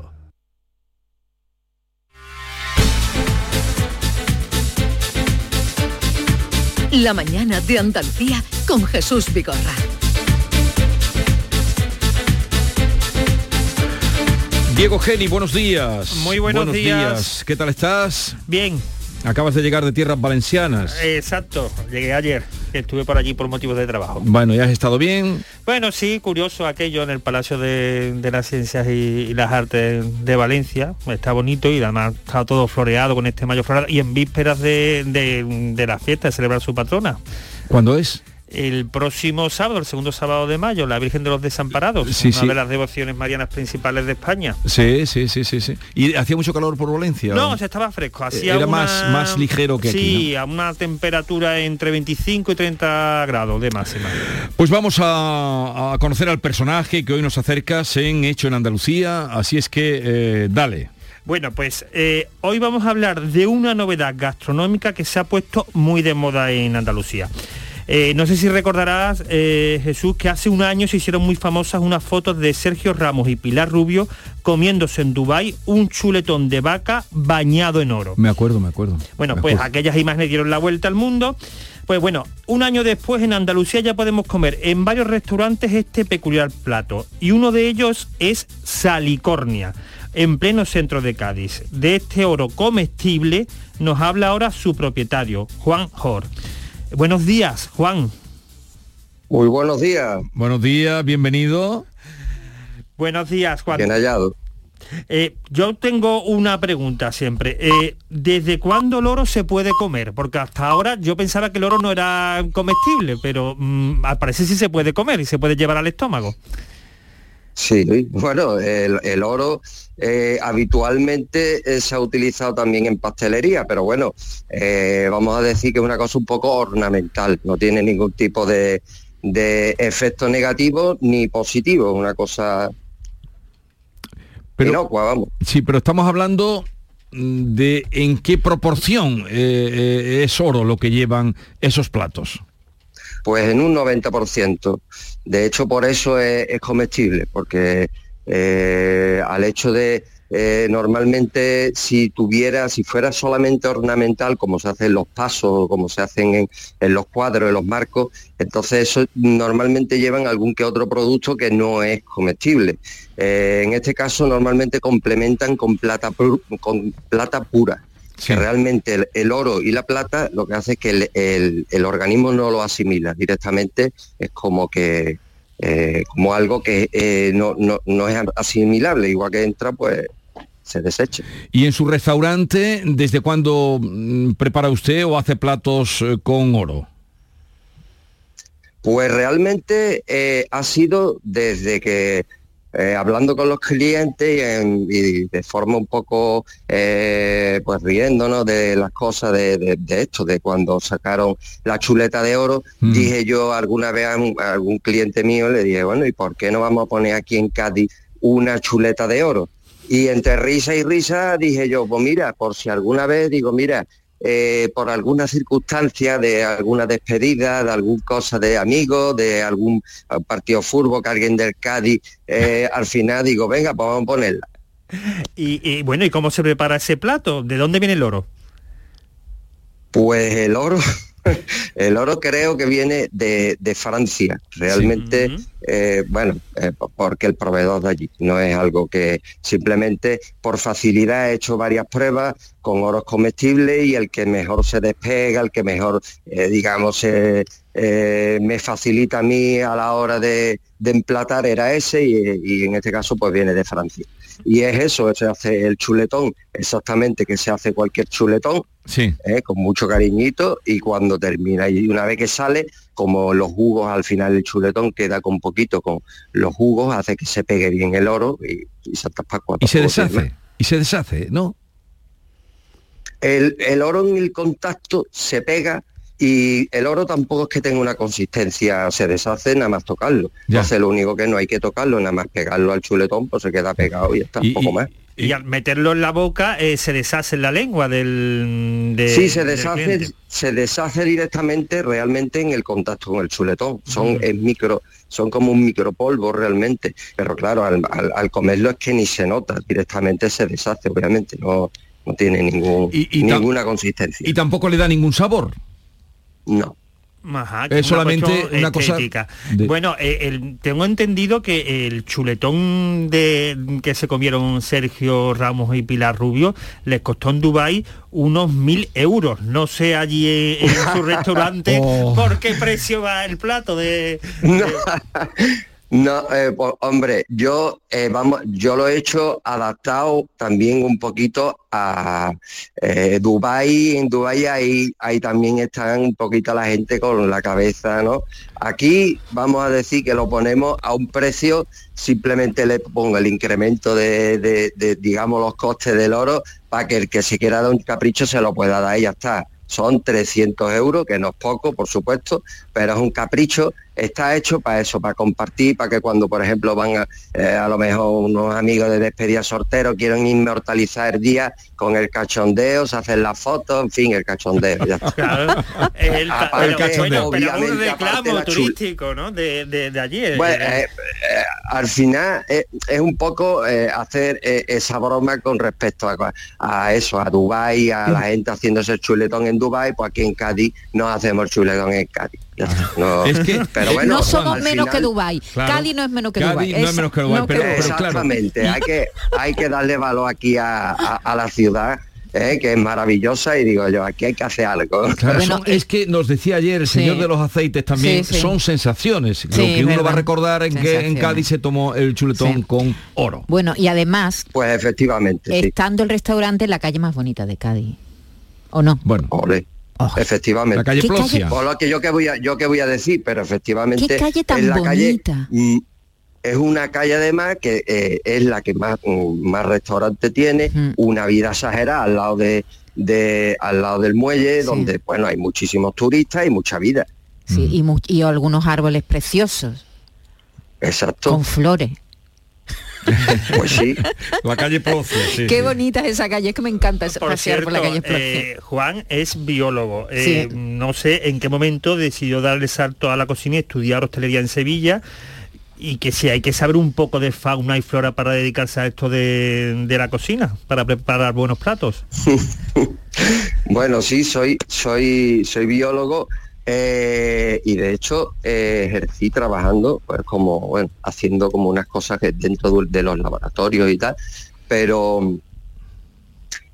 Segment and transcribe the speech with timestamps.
[6.91, 9.57] La mañana de Andalucía con Jesús Vigorra.
[14.75, 16.13] Diego Geni, buenos días.
[16.17, 17.43] Muy buenos días.
[17.45, 18.35] ¿Qué tal estás?
[18.45, 18.81] Bien.
[19.23, 20.95] Acabas de llegar de tierras valencianas.
[21.03, 24.19] Exacto, llegué ayer, estuve por allí por motivos de trabajo.
[24.25, 25.43] Bueno, ¿ya has estado bien?
[25.65, 30.25] Bueno, sí, curioso aquello en el Palacio de, de las Ciencias y, y las Artes
[30.25, 30.95] de Valencia.
[31.05, 35.03] Está bonito y además está todo floreado con este mayo floral y en vísperas de,
[35.05, 35.43] de-
[35.75, 37.17] de la fiesta, de celebrar su patrona.
[37.67, 38.23] ¿Cuándo es?
[38.51, 42.39] El próximo sábado, el segundo sábado de mayo, la Virgen de los Desamparados, Sí, una
[42.39, 42.47] sí.
[42.47, 44.55] de las devociones marianas principales de España.
[44.65, 45.77] Sí, sí, sí, sí, sí.
[45.95, 47.33] ¿Y hacía mucho calor por Valencia?
[47.33, 48.23] No, se estaba fresco.
[48.25, 52.55] Hacía Era una- más- más ligero que aquí, Sí, a una temperatura entre 25 y
[52.55, 54.09] 30 grados de máxima.
[54.55, 59.23] Pues vamos a, a conocer al personaje que hoy nos acercas en Hecho en Andalucía,
[59.31, 60.89] así es que eh, dale.
[61.23, 65.67] Bueno, pues eh, hoy vamos a hablar de una novedad gastronómica que se ha puesto
[65.73, 67.29] muy de moda en Andalucía.
[67.87, 71.81] Eh, no sé si recordarás, eh, Jesús, que hace un año se hicieron muy famosas
[71.81, 74.07] unas fotos de Sergio Ramos y Pilar Rubio
[74.43, 78.13] comiéndose en Dubái un chuletón de vaca bañado en oro.
[78.17, 78.97] Me acuerdo, me acuerdo.
[79.17, 79.69] Bueno, Me pues acuerdo.
[79.69, 81.35] aquellas imágenes dieron la vuelta al mundo.
[81.85, 86.49] Pues bueno, un año después en Andalucía ya podemos comer en varios restaurantes este peculiar
[86.63, 87.05] plato.
[87.19, 89.73] Y uno de ellos es Salicornia,
[90.13, 91.63] en pleno centro de Cádiz.
[91.71, 93.47] De este oro comestible
[93.79, 96.23] nos habla ahora su propietario, Juan Jor.
[96.95, 98.11] Buenos días, Juan.
[99.29, 100.21] Muy buenos días.
[100.33, 101.85] Buenos días, bienvenido.
[102.97, 103.77] Buenos días, Juan.
[103.77, 104.35] Bien hallado.
[105.07, 107.57] Eh, yo tengo una pregunta siempre.
[107.59, 110.13] Eh, ¿Desde cuándo el oro se puede comer?
[110.13, 114.45] Porque hasta ahora yo pensaba que el oro no era comestible, pero mm, al parecer
[114.45, 116.35] sí se puede comer y se puede llevar al estómago.
[117.53, 119.61] Sí, bueno, el, el oro
[119.97, 124.13] eh, habitualmente eh, se ha utilizado también en pastelería, pero bueno,
[124.49, 128.45] eh, vamos a decir que es una cosa un poco ornamental, no tiene ningún tipo
[128.45, 128.81] de,
[129.21, 132.69] de efecto negativo ni positivo, es una cosa
[134.55, 135.29] Pero- inocua, vamos.
[135.45, 136.63] Sí, pero estamos hablando
[137.11, 142.39] mm, de en qué proporción es oro lo que llevan esos platos.
[143.23, 144.79] Pues en un 90%.
[145.25, 147.89] De hecho, por eso es, es comestible, porque
[148.25, 150.03] eh, al hecho de
[150.33, 155.89] eh, normalmente si tuviera, si fuera solamente ornamental, como se hace en los pasos, como
[155.89, 156.47] se hacen
[156.79, 158.07] en, los cuadros, en los marcos,
[158.39, 162.79] entonces eso normalmente llevan algún que otro producto que no es comestible.
[163.17, 166.11] Eh, en este caso normalmente complementan con plata,
[166.61, 167.83] con plata pura
[168.25, 171.67] que realmente el, el oro y la plata lo que hace es que el, el-
[171.69, 175.19] el organismo no lo asimila directamente, es como que
[175.59, 180.05] eh, como algo que eh, no, no- no es asimilable, igual que entra pues
[180.63, 181.23] se desecha.
[181.51, 186.87] Y en su restaurante, ¿desde cuándo mm, prepara usted o hace platos eh, con oro?
[188.81, 192.25] Pues realmente eh, ha sido desde que
[192.73, 198.45] eh, hablando con los clientes y, en- y de forma un poco eh, pues riéndonos
[198.45, 202.93] de las cosas de, de- de esto, de cuando sacaron la chuleta de oro, Mm.
[202.93, 206.35] dije yo alguna vez a, un- a algún cliente mío, le dije, bueno, ¿y por
[206.35, 209.49] qué no vamos a poner aquí en Cádiz una chuleta de oro?
[209.89, 213.85] Y entre risa y risa dije yo, pues mira, por si alguna vez digo, mira,
[214.23, 220.17] eh, por alguna circunstancia de alguna despedida, de alguna cosa de amigos, de algún eh,
[220.25, 224.47] partido fútbol que alguien del Cádiz, eh, al final digo, venga, pues vamos a ponerla.
[225.35, 227.43] Y, y, bueno, ¿y cómo se prepara ese plato?
[227.43, 228.27] ¿De dónde viene el oro?
[229.89, 230.79] Pues el oro,
[231.75, 234.39] el oro creo que viene de, de Francia.
[234.55, 235.31] Realmente,
[235.67, 240.57] eh, bueno, eh, po- porque el proveedor de allí no es algo que simplemente por
[240.57, 245.51] facilidad he hecho varias pruebas con oros comestibles y el que mejor se despega, el
[245.51, 247.03] que mejor, eh, digamos,
[247.73, 252.75] me facilita a mí a la hora de, de emplatar era ese y, y en
[252.75, 254.05] este caso pues viene de Francia.
[254.43, 259.13] Y es eso, se hace el chuletón, exactamente que se hace cualquier chuletón, Sí.
[259.25, 259.43] ¿eh?
[259.43, 262.65] con mucho cariñito y cuando termina y una vez que sale
[262.95, 265.99] como los jugos al final del chuletón queda con poquito con
[266.31, 269.81] los jugos hace que se pegue bien el oro y, y se cuatro Y se
[269.81, 271.55] deshace, y se deshace, ¿no?
[273.21, 275.83] el, el oro en el contacto se pega
[276.21, 280.31] y el oro tampoco es que tenga una consistencia, se deshace nada más tocarlo.
[280.47, 283.51] Entonces lo único que no hay que tocarlo, nada más pegarlo al chuletón, pues se
[283.51, 284.87] queda pegado y ya está, un poco más.
[285.17, 288.93] Y al meterlo en la boca eh, se deshace en la lengua del...
[288.95, 293.81] de- sí, se deshace, se deshace directamente realmente en el contacto con el chuletón.
[293.85, 296.95] Son es micro, son como un micropolvo realmente.
[297.15, 301.37] Pero claro, al, al- al comerlo es que ni se nota, directamente se deshace, obviamente,
[301.39, 301.71] no,
[302.05, 304.27] no tiene ningún, Y- ninguna consistencia.
[304.27, 305.51] Y tampoco le da ningún sabor.
[306.45, 306.75] No.
[307.35, 313.11] Ajá, Es una solamente una cosa de- Bueno, eh, el- tengo entendido que el chuletón
[313.11, 318.89] de que se comieron Sergio Ramos y Pilar Rubio les costó en Dubai unos mil
[318.95, 319.39] euros.
[319.41, 322.15] No sé allí en, en su restaurante Oh.
[322.15, 324.19] por qué precio va el plato de...
[324.41, 324.65] No.
[325.93, 332.31] No, eh, hombre, yo eh, vamos, yo lo he hecho adaptado también un poquito a
[332.81, 333.97] eh, Dubai.
[333.97, 338.23] En Dubai ahí, ahí también están un poquito la gente con la cabeza, ¿no?
[338.61, 343.93] Aquí vamos a decir que lo ponemos a un precio, simplemente le pongo el incremento
[343.93, 347.71] de, de- de, digamos, los costes del oro para que el que se quiera dar
[347.71, 349.45] un capricho se lo pueda dar y ya está.
[349.67, 352.43] Son 300 euros, que no es poco, por supuesto,
[352.73, 353.73] pero es un capricho.
[353.93, 357.67] Está hecho para eso, para compartir, para que cuando, por ejemplo, van a, eh, a
[357.67, 362.95] lo mejor unos amigos de despedida sortero quieren inmortalizar el día con el cachondeo, se
[362.95, 364.85] hacen las fotos, en fin, el cachondeo.
[364.85, 365.11] Ya está.
[365.21, 365.63] Claro,
[365.95, 369.31] el, Aparte, pero, bueno, pero un reclamo turístico, ¿no?
[369.31, 370.21] De, de, de allí.
[370.37, 376.33] Bueno, Eh, eh, eh, al final es un poco hacer esa broma con respecto a,
[376.59, 380.33] a eso, a Dubai, a la gente haciéndose el chuletón en Dubai, pues aquí en
[380.33, 382.41] Cádiz no hacemos el chuletón en Cádiz.
[382.65, 385.39] Está, no- Es que- pero bueno, no somos menos que Dubái.
[385.53, 385.73] Claro.
[385.73, 386.71] Cádiz no es menos que Dubái.
[386.73, 388.05] no es menos que Dubái, no pero- pero claro.
[388.07, 389.05] Exactamente, hay que
[389.37, 391.99] hay que darle valor aquí a, a- a la ciudad,
[392.33, 395.03] eh, que es maravillosa y digo yo, aquí hay que hacer algo.
[395.17, 396.99] Claro, son- es que nos decía ayer el Sí.
[396.99, 398.39] señor de los aceites también, Sí, sí.
[398.39, 399.43] son sensaciones.
[399.45, 401.17] Lo que uno va a recordar en que en.
[401.17, 403.43] Cádiz se tomó el chuletón con oro.
[403.49, 407.95] Bueno, y además, Pues efectivamente, estando el restaurante en la calle más bonita de Cádiz.
[408.69, 408.97] ¿O no?
[409.03, 409.27] Bueno.
[410.13, 410.21] Ole.
[410.21, 410.77] Efectivamente.
[410.77, 414.07] La calle lo que yo que voy a, yo que voy a decir, pero efectivamente
[414.07, 415.47] ¿Qué calle tan es la calle, bonita?
[415.49, 415.77] mm,
[416.43, 421.25] es una calle además que eh, es la que más, mm, más restaurante tiene, una
[421.25, 426.45] vida exagerada al lado de, de- al lado del muelle, donde bueno hay muchísimos turistas
[426.47, 427.05] y mucha vida.
[427.45, 429.85] Sí, y, mu- y algunos árboles preciosos,
[430.79, 431.31] Exacto.
[431.31, 431.91] con flores.
[433.57, 433.95] Pues sí.
[434.43, 435.47] La calle sí.
[435.47, 435.61] Qué sí.
[435.61, 439.05] bonita es esa calle, es que me encanta Por pasear por la calle eh, Juan
[439.09, 440.07] es biólogo.
[440.09, 440.55] Eh, Sí.
[440.55, 444.47] No sé en qué momento decidió darle salto a la cocina y estudiar hostelería en
[444.47, 445.01] Sevilla
[445.77, 448.85] y que si hay que saber un poco de fauna y flora para dedicarse a
[448.85, 452.05] esto de, de la cocina, para preparar buenos platos.
[453.65, 456.27] Bueno, sí, soy, soy, soy biólogo
[456.65, 462.31] eh, y de hecho eh, ejercí trabajando, pues como, bueno, haciendo como unas cosas que
[462.31, 464.15] dentro de, los laboratorios y tal,
[464.67, 465.37] pero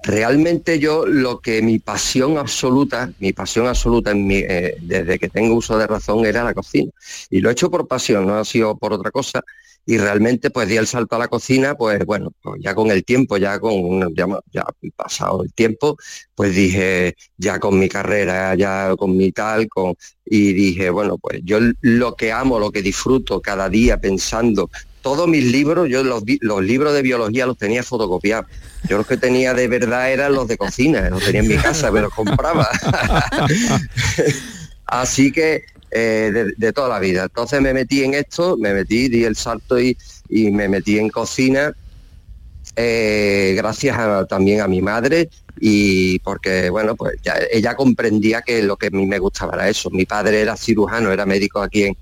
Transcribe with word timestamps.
realmente 0.03 0.79
yo 0.79 1.05
lo 1.05 1.39
que 1.39 1.61
mi 1.61 1.79
pasión 1.79 2.37
absoluta, 2.37 3.11
mi 3.19 3.33
pasión 3.33 3.67
absoluta 3.67 4.11
en 4.11 4.27
mi, 4.27 4.37
eh, 4.37 4.77
desde 4.81 5.19
que 5.19 5.29
tengo 5.29 5.55
uso 5.55 5.77
de 5.77 5.87
razón 5.87 6.25
era 6.25 6.43
la 6.43 6.53
cocina. 6.53 6.91
Y 7.29 7.39
lo 7.39 7.49
he 7.49 7.53
hecho 7.53 7.71
por 7.71 7.87
pasión, 7.87 8.27
no 8.27 8.35
ha 8.35 8.45
sido 8.45 8.77
por 8.77 8.93
otra 8.93 9.11
cosa. 9.11 9.43
Y 9.87 9.97
realmente 9.97 10.49
pues 10.49 10.67
di 10.67 10.75
el 10.75 10.85
salto 10.85 11.15
a 11.15 11.19
la 11.19 11.29
cocina, 11.29 11.75
pues 11.75 12.05
bueno, 12.05 12.31
pues 12.41 12.61
ya 12.61 12.75
con 12.75 12.91
el 12.91 13.05
tiempo, 13.05 13.37
ya 13.37 13.57
con 13.59 14.13
ya, 14.13 14.27
ya 14.51 14.65
pasado 14.95 15.43
el 15.43 15.53
tiempo, 15.53 15.97
pues 16.35 16.53
dije, 16.53 17.15
ya 17.37 17.57
con 17.59 17.79
mi 17.79 17.87
carrera, 17.87 18.53
ya 18.55 18.93
con 18.97 19.15
mi 19.15 19.31
tal, 19.31 19.69
con 19.69 19.95
y 20.25 20.51
dije, 20.51 20.89
bueno, 20.89 21.17
pues 21.17 21.39
yo 21.43 21.59
lo 21.79 22.15
que 22.15 22.33
amo, 22.33 22.59
lo 22.59 22.69
que 22.69 22.81
disfruto 22.81 23.41
cada 23.41 23.69
día 23.69 23.97
pensando, 23.97 24.69
todos 25.07 25.25
mis 25.25 25.45
libros, 25.45 25.87
yo 25.87 26.03
los, 26.03 26.23
los 26.41 26.61
libros 26.61 26.93
de 26.93 27.01
biología 27.01 27.45
los 27.45 27.57
tenía 27.57 27.81
fotocopiados. 27.81 28.51
Yo 28.89 28.97
los 28.97 29.07
que 29.07 29.15
tenía 29.15 29.53
de 29.53 29.69
verdad 29.69 30.11
eran 30.11 30.33
los 30.33 30.49
de 30.49 30.57
cocina, 30.57 31.09
los 31.09 31.23
tenía 31.23 31.39
en 31.39 31.47
mi 31.47 31.55
casa, 31.55 31.91
me 31.91 32.01
los 32.01 32.13
compraba. 32.13 32.67
Así 34.85 35.31
que 35.31 35.63
eh, 35.91 36.53
de, 36.57 36.73
toda 36.73 36.89
la 36.89 36.99
vida. 36.99 37.23
Entonces 37.23 37.61
me 37.61 37.73
metí 37.73 38.03
en 38.03 38.13
esto, 38.13 38.57
me 38.57 38.73
metí, 38.73 39.07
di 39.09 39.23
el 39.23 39.35
salto 39.35 39.79
y, 39.79 39.97
y 40.29 40.51
me 40.51 40.67
metí 40.67 40.99
en 40.99 41.09
cocina 41.09 41.73
eh, 42.75 43.53
gracias 43.57 43.97
a- 43.97 44.25
también 44.25 44.61
a 44.61 44.67
mi 44.67 44.81
madre 44.81 45.29
y 45.59 46.19
porque 46.19 46.69
bueno 46.69 46.95
pues 46.95 47.15
ella 47.51 47.75
comprendía 47.75 48.43
que 48.43 48.61
lo 48.61 48.77
que 48.77 48.87
a 48.87 48.91
mí 48.91 49.07
me 49.07 49.17
gustaba 49.17 49.55
era 49.55 49.67
eso 49.67 49.89
mi 49.89 50.05
padre 50.05 50.41
era 50.41 50.55
cirujano 50.55 51.11
era 51.11 51.25
médico 51.25 51.59
aquí 51.59 51.85
en, 51.85 51.97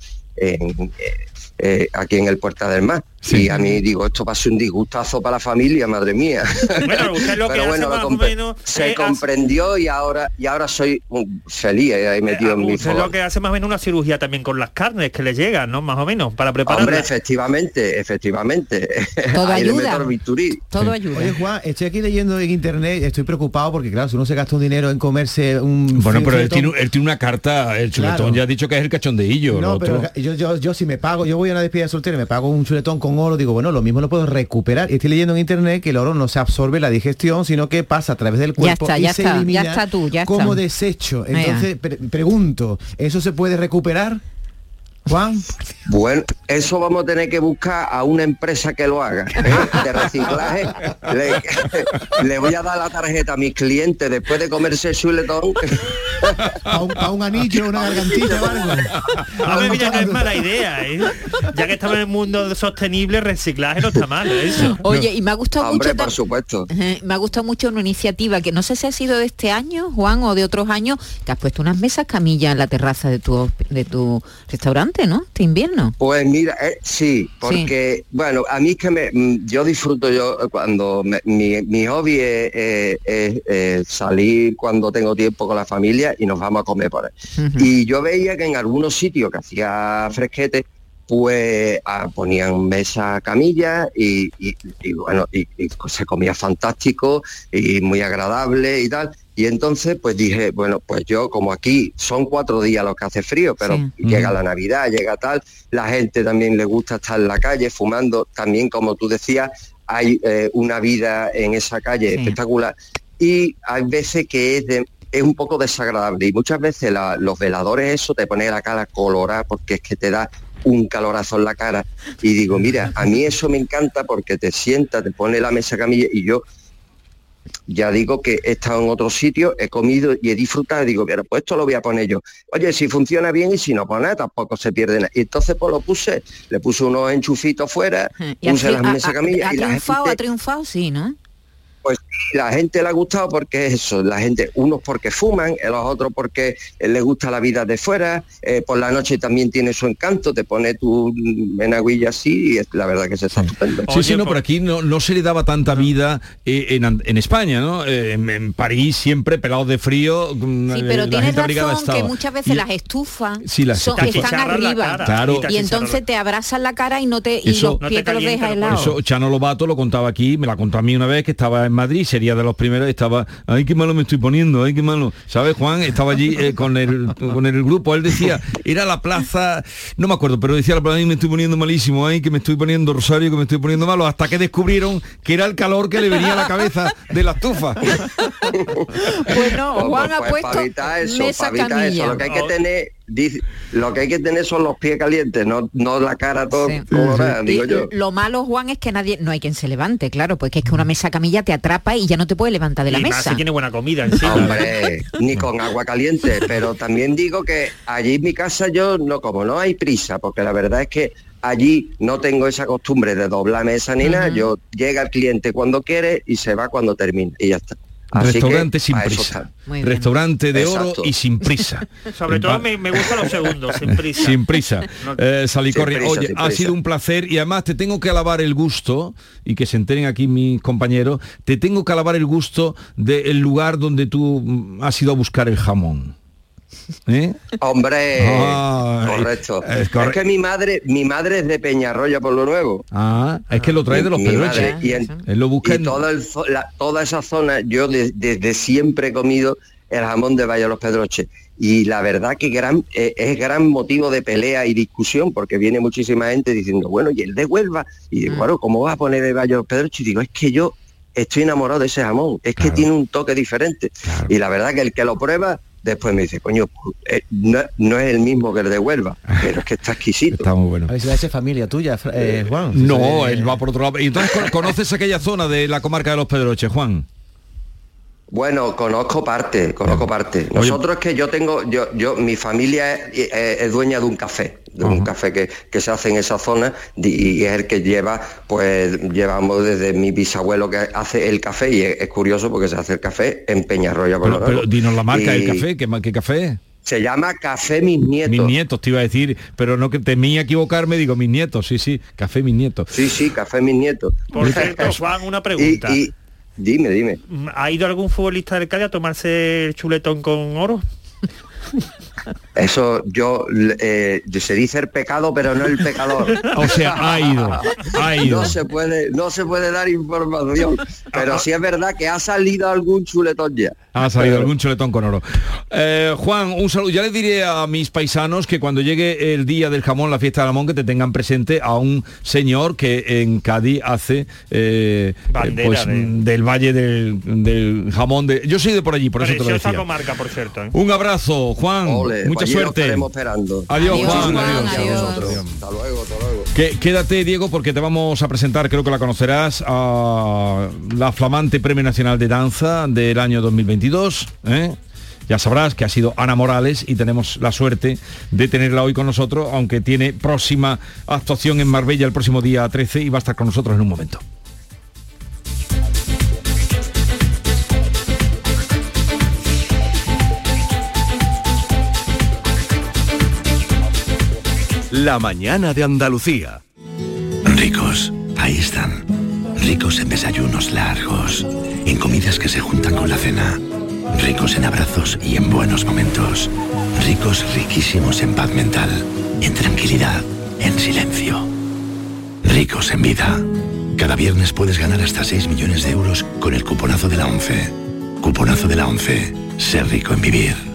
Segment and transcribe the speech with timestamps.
[1.58, 4.52] eh, aquí en el Puerta del Mar y a mí digo esto va a ser
[4.52, 6.44] un disgustazo para la familia madre mía
[6.86, 9.88] Bueno, usted lo que pero hace bueno lo más o compre- menos se comprendió y
[9.88, 11.02] ahora y ahora soy
[11.48, 13.04] feliz eh, ahí metido en mi Usted fogón.
[13.06, 15.72] lo que hace más o menos una cirugía también con las carnes que le llegan,
[15.72, 15.82] ¿no?
[15.82, 16.88] Más o menos, para prepararlas.
[16.88, 18.88] Hombre, efectivamente, efectivamente.
[19.34, 20.00] Todo Ahí le ayuda.
[20.00, 20.36] meto.
[20.70, 21.18] Todo ayuda.
[21.20, 24.56] Oye Juan, estoy aquí leyendo en internet, estoy preocupado porque claro, si uno se gasta
[24.56, 28.16] un dinero en comerse un Bueno, pero él tiene, él tiene una carta, el chuletón
[28.18, 28.36] Claro.
[28.36, 29.60] ya ha dicho que es el cachondeillo.
[29.62, 32.16] No, pero otro- yo, yo, yo si me pago, yo voy a una despedida soltera
[32.16, 34.90] y me pago un chuletón con oro, digo, bueno, lo mismo lo puedo recuperar.
[34.92, 37.84] Y estoy leyendo en internet que el oro no se absorbe la digestión, sino que
[37.84, 40.10] pasa a través del Ya cuerpo está, y ya se está, elimina ya está tú,
[40.10, 41.26] ya como desecho.
[41.28, 44.20] Entonces, pre- pregunto, ¿eso se puede recuperar?
[45.10, 45.42] Juan.
[45.88, 49.84] Bueno, eso vamos a tener que buscar a una empresa que lo haga, ¿eh?
[49.84, 50.68] de reciclaje.
[51.14, 55.54] Le, le voy a dar la tarjeta a mis clientes después de comerse el chuletón.
[56.64, 58.72] A un, a un anillo, una gargantilla o algo.
[59.46, 61.00] A ver, mira, no es mala idea, ¿eh?
[61.56, 64.78] Ya que estamos en el mundo sostenible, reciclaje no está mal, eso.
[64.84, 66.66] Oye, y me ha gustado Hombre, mucho por supuesto.
[66.70, 69.52] Ajá, Me ha gustado mucho una iniciativa que no sé si ha sido de este
[69.52, 73.10] año, Juan, o de otros años, que has puesto unas mesas camillas en la terraza
[73.10, 75.24] de tu, de tu restaurante, ¿no?
[75.28, 75.94] Este invierno.
[75.98, 80.38] Pues mira, eh, sí, porque, bueno, a mí es que me, mm, yo disfruto yo
[80.42, 85.56] eh, cuando me- mi, mi hobby es, eh, es, eh, salir cuando tengo tiempo con
[85.58, 87.12] la familia y nos vamos a comer por ahí.
[87.60, 90.66] Y yo veía que en algunos sitios que hacía fresquete,
[91.08, 97.80] pues ah, ponían mesa camilla y, y- y, bueno, y, y se comía fantástico y
[97.82, 99.16] muy agradable y tal.
[99.36, 103.22] Y entonces pues dije, bueno, pues yo como aquí son cuatro días los que hace
[103.22, 103.92] frío, pero Sí.
[104.08, 108.28] llega la Navidad, llega tal, la gente también le gusta estar en la calle fumando,
[108.34, 109.50] también como tú decías,
[109.88, 112.76] hay eh, una vida en esa calle espectacular.
[113.20, 116.28] Y hay veces que es, de- es un poco desagradable.
[116.28, 119.96] Y muchas veces la- los veladores eso te pone la cara colorada porque es que
[119.96, 120.30] te da
[120.64, 121.86] un calorazo en la cara.
[122.22, 125.78] Y digo, mira, a mí eso me encanta porque te sienta, te pone la mesa
[125.78, 126.42] camilla y yo
[127.68, 131.06] ya digo que he estado en otro sitio, he comido y he disfrutado, y digo,
[131.06, 132.22] pero pues esto lo voy a poner yo.
[132.52, 135.12] Oye, si funciona bien y si no, pues nada, tampoco se pierde nada.
[135.14, 138.10] Y entonces pues lo puse, le puse unos enchufitos fuera,
[138.42, 140.66] Y puse ha, las ha- mesas ha- camillas ha y la triunfado, gente, ha triunfado,
[140.66, 141.16] sí, ¿no?
[141.86, 145.54] Pues sí, la gente le ha gustado porque es eso, la gente, unos porque fuman,
[145.64, 149.52] los otros porque eh, les gusta la vida de fuera, eh, por la noche también
[149.52, 153.28] tiene su encanto, te pone tu mm, enagüilla así y es- la verdad que se
[153.28, 153.84] está estupendo.
[153.94, 157.18] Sí, sí, no, por aquí no, no se le daba tanta vida eh, en, en
[157.20, 157.86] España, ¿no?
[157.86, 160.34] Eh, en, en París siempre pelados de frío.
[160.36, 162.08] mm, Sí, pero la tienes razón que estaba.
[162.08, 165.06] muchas veces Y- las estufas Sí, las son- están Te arriba cara.
[165.06, 165.42] Claro.
[165.50, 168.24] y entonces te abrazan la cara y no te y Eso- los pies te los
[168.24, 168.82] deja helados.
[168.82, 171.66] Eso Chano Lobato lo contaba aquí, me la contó a mí una vez que estaba
[171.66, 174.82] en Madrid, sería de los primeros, estaba, ay qué malo me estoy poniendo, ay qué
[174.82, 175.14] malo.
[175.28, 175.84] ¿Sabes, Juan?
[175.84, 179.64] Estaba allí eh, con, el, con el grupo, él decía, era la plaza,
[179.98, 182.40] no me acuerdo, pero decía la plaza, ay me estoy poniendo malísimo, ay que me
[182.40, 185.90] estoy poniendo rosario, que me estoy poniendo malo, hasta que descubrieron que era el calor
[185.90, 187.76] que le venía a la cabeza de la estufa.
[189.36, 192.04] Bueno, Pues, Juan ha pues, puesto para evitar eso, mesa para evitar camilla.
[192.04, 193.40] eso, lo que hay que tener, dice-
[193.72, 197.42] lo que hay que tener son los pies calientes, no, no la cara todo colorada,
[197.44, 197.88] Y digo yo.
[197.92, 200.74] Lo malo, Juan, es que nadie, no hay quien se levante, claro, porque es que
[200.74, 203.18] una mesa camilla te atrapa y ya no te puedes levantar de la y más
[203.18, 203.30] mesa.
[203.32, 204.34] si tiene buena comida encima.
[204.34, 209.22] Hombre, ni con agua caliente, pero también digo que allí en mi casa yo no
[209.22, 213.28] como, no hay prisa, porque la verdad es que allí no tengo esa costumbre de
[213.28, 217.34] doblar mesa ni nada, yo llega el cliente cuando quiere y se va cuando termine
[217.38, 217.76] y ya está.
[218.18, 219.52] Así Restaurante sin prisa.
[219.68, 221.88] Restaurante de oro y sin prisa.
[222.18, 224.26] Sobre todo me, me gustan los segundos, sin prisa.
[224.26, 224.82] Sin prisa.
[225.06, 228.00] No- Eh, Salicornia, Sin prisa, oye, sin ha sido un placer y además te tengo
[228.00, 229.14] que alabar el gusto,
[229.44, 233.78] y que se enteren aquí mis compañeros, te tengo que alabar el gusto del lugar
[233.80, 236.16] donde tú has ido a buscar el jamón.
[237.08, 237.34] ¿Eh?
[237.62, 238.20] Hombre,
[239.08, 239.64] correcto.
[239.64, 242.86] es que mi madre, mi madre es de Peñarroya por lo nuevo.
[242.92, 244.76] Ah, es que lo trae de los pedroches.
[244.84, 247.88] Y, en- Él lo busca y en- toda, el zo- la- toda esa zona, yo
[247.88, 249.58] de- desde siempre he comido
[249.90, 251.28] el jamón de Valle de los Pedroches.
[251.58, 255.80] Y la verdad que gran, eh, es gran motivo de pelea y discusión, porque viene
[255.80, 257.86] muchísima gente diciendo, bueno, y el de Huelva.
[258.10, 258.20] Y Mm.
[258.24, 260.02] digo, bueno, ¿cómo vas a poner el Valle de los Pedroches?
[260.02, 260.74] Y digo, es que yo
[261.14, 263.90] estoy enamorado de ese jamón, es que tiene un toque diferente.
[264.28, 266.66] Y la verdad que el que lo prueba, después me dice, coño,
[267.10, 270.36] eh, no, no es el mismo que el de Huelva, pero es que está exquisito.
[270.40, 270.88] Está muy bueno.
[270.90, 272.72] A ver si va a ser familia tuya, Fra- eh, Juan.
[272.88, 274.00] No, Eh, él va por otro lado.
[274.00, 277.06] Y entonces ¿con- conoces aquella zona de la comarca de los pedroches, Juan.
[278.32, 280.48] Bueno, conozco parte, conozco parte.
[280.54, 284.16] Nosotros es que yo tengo, yo, yo, mi familia es, es- es dueña de un
[284.16, 287.82] café, de un café que, que se hace en esa zona y es el que
[287.82, 292.68] lleva, pues llevamos desde mi bisabuelo que hace el café y es, es curioso porque
[292.68, 295.88] se hace el café en Peñarroya por Pero, pero dinos la marca del café, ¿qué,
[296.02, 296.54] qué café es?
[296.82, 298.32] Se llama Café Mis Nietos.
[298.32, 301.80] Mis nietos, te iba a decir, pero no que temía equivocarme, digo mis nietos, sí,
[301.80, 302.90] sí, café mis nietos.
[302.92, 304.14] Sí, sí, Café Mis Nietos.
[304.32, 305.90] Por cierto, Juan, una pregunta.
[305.96, 306.14] Y, y-
[306.58, 307.20] dime, dime.
[307.54, 310.82] ¿Ha ido algún futbolista del Cádiz a tomarse el chuletón con oro?
[312.56, 313.46] Eso yo
[313.80, 316.26] eh, se dice el pecado, pero no el pecador.
[316.58, 317.50] O sea, ha ido,
[318.02, 318.42] ha ido.
[318.42, 320.78] No se puede, no se puede dar información.
[321.12, 323.72] Pero sí es verdad que ha salido algún chuletón ya.
[323.94, 325.22] Ha salido algún chuletón con oro.
[325.70, 326.90] Eh, Juan, un saludo.
[326.92, 330.42] Ya les diré a mis paisanos que cuando llegue el día del jamón, la fiesta
[330.42, 335.68] del jamón, que te tengan presente a un señor que en Cádiz hace eh, Bandera
[335.68, 335.94] pues, de-
[336.32, 338.28] del valle del, del jamón.
[338.28, 338.42] De...
[338.48, 339.74] Yo soy de por allí, por eso te lo decía.
[339.74, 340.64] comarca, por cierto.
[340.64, 340.70] ¿eh?
[340.74, 341.88] Un abrazo, Juan.
[341.90, 342.82] Ole, Mucha pues suerte.
[342.82, 343.66] estaremos esperando.
[343.68, 344.38] Adiós, Juan.
[344.38, 344.98] Adiós.
[344.98, 345.30] a vosotros.
[345.36, 346.44] Hasta luego, hasta luego.
[346.56, 351.60] Que- quédate, Diego, porque te vamos a presentar, creo que la conocerás, a la flamante
[351.60, 354.28] Premio Nacional de Danza del año 2022.
[354.48, 354.76] ¿eh?
[355.28, 357.98] Ya sabrás que ha sido Ana Morales y tenemos la suerte
[358.32, 363.02] de tenerla hoy con nosotros, aunque tiene próxima actuación en Marbella el próximo día 13
[363.02, 364.20] y va a estar con nosotros en un momento.
[375.06, 376.64] La mañana de Andalucía.
[377.44, 379.06] Ricos, ahí están.
[379.56, 381.46] Ricos en desayunos largos,
[381.86, 383.60] en comidas que se juntan con la cena.
[384.20, 386.50] Ricos en abrazos y en buenos momentos.
[387.06, 388.90] Ricos riquísimos en paz mental,
[389.42, 390.24] en tranquilidad,
[390.60, 391.38] en silencio.
[392.44, 393.40] Ricos en vida.
[393.98, 397.72] Cada viernes puedes ganar hasta 6 millones de euros con el cuponazo de la 11.
[398.22, 399.36] Cuponazo de la 11.
[399.60, 400.75] Ser rico en vivir.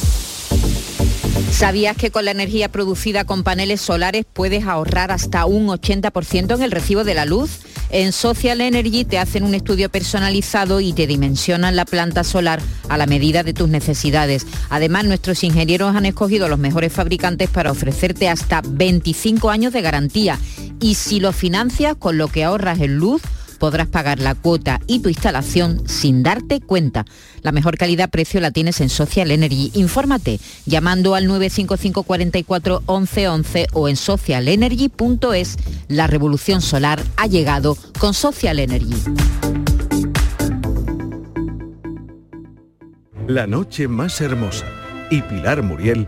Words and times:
¿Sabías 1.51 1.95
que 1.95 2.11
con 2.11 2.25
la 2.25 2.31
energía 2.31 2.69
producida 2.69 3.25
con 3.25 3.43
paneles 3.43 3.81
solares 3.81 4.25
puedes 4.31 4.65
ahorrar 4.65 5.11
hasta 5.11 5.45
un 5.45 5.67
80% 5.67 6.55
en 6.55 6.61
el 6.63 6.71
recibo 6.71 7.03
de 7.03 7.13
la 7.13 7.25
luz? 7.25 7.59
En 7.91 8.13
Social 8.13 8.61
Energy 8.61 9.03
te 9.03 9.19
hacen 9.19 9.43
un 9.43 9.53
estudio 9.53 9.89
personalizado 9.89 10.79
y 10.79 10.93
te 10.93 11.07
dimensionan 11.07 11.75
la 11.75 11.85
planta 11.85 12.23
solar 12.23 12.61
a 12.89 12.97
la 12.97 13.05
medida 13.05 13.43
de 13.43 13.53
tus 13.53 13.69
necesidades. 13.69 14.47
Además, 14.69 15.05
nuestros 15.05 15.43
ingenieros 15.43 15.95
han 15.95 16.05
escogido 16.05 16.47
los 16.47 16.57
mejores 16.57 16.93
fabricantes 16.93 17.49
para 17.49 17.71
ofrecerte 17.71 18.29
hasta 18.29 18.61
25 18.65 19.49
años 19.49 19.73
de 19.73 19.81
garantía. 19.81 20.39
Y 20.79 20.95
si 20.95 21.19
lo 21.19 21.33
financias 21.33 21.95
con 21.99 22.17
lo 22.17 22.29
que 22.29 22.43
ahorras 22.45 22.79
en 22.79 22.95
luz, 22.95 23.21
podrás 23.61 23.87
pagar 23.87 24.17
la 24.17 24.33
cuota 24.33 24.79
y 24.87 25.01
tu 25.01 25.09
instalación 25.09 25.87
sin 25.87 26.23
darte 26.23 26.61
cuenta. 26.61 27.05
La 27.43 27.51
mejor 27.51 27.77
calidad-precio 27.77 28.41
la 28.41 28.49
tienes 28.49 28.81
en 28.81 28.89
Social 28.89 29.29
Energy. 29.29 29.69
Infórmate 29.75 30.39
llamando 30.65 31.13
al 31.13 31.27
955 31.27 32.01
44 32.01 32.81
11 32.87 33.27
11 33.27 33.67
o 33.73 33.87
en 33.87 33.97
socialenergy.es. 33.97 35.57
La 35.89 36.07
revolución 36.07 36.63
solar 36.63 37.03
ha 37.17 37.27
llegado 37.27 37.77
con 37.99 38.15
Social 38.15 38.57
Energy. 38.57 38.95
La 43.27 43.45
noche 43.45 43.87
más 43.87 44.19
hermosa 44.21 44.65
y 45.11 45.21
Pilar 45.21 45.61
Muriel 45.61 46.07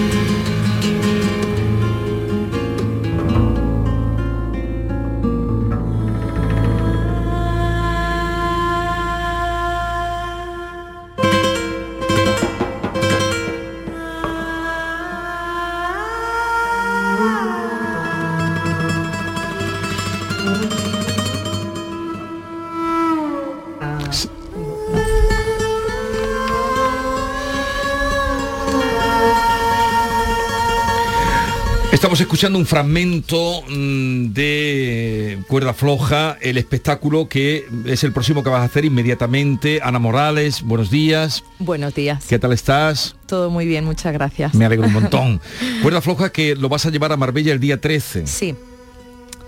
Estamos 32.01 32.19
escuchando 32.19 32.57
un 32.57 32.65
fragmento 32.65 33.61
mm, 33.69 34.33
de 34.33 35.37
Cuerda 35.47 35.71
Floja, 35.75 36.35
el 36.41 36.57
espectáculo 36.57 37.29
que 37.29 37.67
es 37.85 38.03
el 38.03 38.11
próximo 38.11 38.41
que 38.41 38.49
vas 38.49 38.61
a 38.61 38.63
hacer 38.63 38.85
inmediatamente. 38.85 39.81
Ana 39.83 39.99
Morales, 39.99 40.63
buenos 40.63 40.89
días. 40.89 41.43
Buenos 41.59 41.93
días. 41.93 42.25
¿Qué 42.25 42.39
tal 42.39 42.53
estás? 42.53 43.15
Todo 43.27 43.51
muy 43.51 43.67
bien, 43.67 43.85
muchas 43.85 44.13
gracias. 44.13 44.55
Me 44.55 44.65
alegro 44.65 44.87
un 44.87 44.93
montón. 44.93 45.41
Cuerda 45.83 46.01
Floja 46.01 46.31
que 46.31 46.55
lo 46.55 46.69
vas 46.69 46.87
a 46.87 46.89
llevar 46.89 47.11
a 47.11 47.17
Marbella 47.17 47.53
el 47.53 47.59
día 47.59 47.79
13. 47.79 48.25
Sí. 48.25 48.55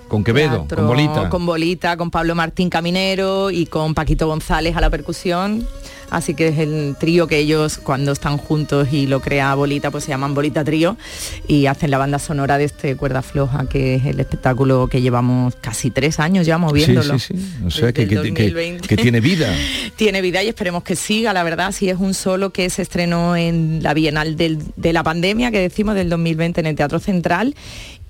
Con 0.07 0.23
Quevedo, 0.23 0.57
Teatro 0.57 0.77
con 0.77 0.87
Bolita. 0.89 1.29
Con 1.29 1.45
Bolita, 1.47 1.97
con 1.97 2.11
Pablo 2.11 2.35
Martín 2.35 2.69
Caminero 2.69 3.49
y 3.49 3.65
con 3.65 3.95
Paquito 3.95 4.27
González 4.27 4.77
a 4.77 4.81
la 4.81 4.91
percusión. 4.91 5.67
Así 6.09 6.33
que 6.33 6.47
es 6.49 6.59
el 6.59 6.95
trío 6.99 7.27
que 7.27 7.37
ellos 7.39 7.79
cuando 7.81 8.11
están 8.11 8.37
juntos 8.37 8.89
y 8.91 9.07
lo 9.07 9.19
crea 9.21 9.53
Bolita, 9.55 9.91
pues 9.91 10.03
se 10.03 10.09
llaman 10.11 10.33
Bolita 10.33 10.63
Trío 10.63 10.97
y 11.47 11.65
hacen 11.65 11.91
la 11.91 11.97
banda 11.97 12.19
sonora 12.19 12.57
de 12.57 12.65
este 12.65 12.95
Cuerda 12.95 13.21
Floja, 13.21 13.65
que 13.69 13.95
es 13.95 14.05
el 14.05 14.19
espectáculo 14.19 14.87
que 14.87 15.01
llevamos 15.01 15.55
casi 15.61 15.91
tres 15.91 16.19
años 16.19 16.45
ya 16.45 16.57
moviéndolo. 16.57 17.17
Sí, 17.19 17.33
sí, 17.35 17.41
sí. 17.59 17.65
O 17.65 17.71
sea, 17.71 17.91
que, 17.93 18.03
que- 18.03 18.09
que- 18.09 18.15
2020. 18.15 18.87
que 18.87 18.97
tiene 18.97 19.19
vida. 19.21 19.53
Tiene 19.95 20.21
vida 20.21 20.41
y 20.43 20.47
esperemos 20.49 20.83
que 20.83 20.95
siga, 20.95 21.33
la 21.33 21.43
verdad, 21.43 21.71
si 21.71 21.89
es 21.89 21.97
un 21.99 22.13
solo 22.13 22.51
que 22.51 22.69
se 22.69 22.81
estrenó 22.81 23.35
en 23.35 23.81
la 23.83 23.93
Bienal 23.93 24.35
del- 24.35 24.59
de 24.75 24.91
la 24.93 25.03
pandemia, 25.03 25.51
que 25.51 25.59
decimos, 25.59 25.95
del 25.95 26.09
2020 26.09 26.59
en 26.61 26.65
el 26.67 26.75
Teatro 26.75 26.99
Central. 26.99 27.55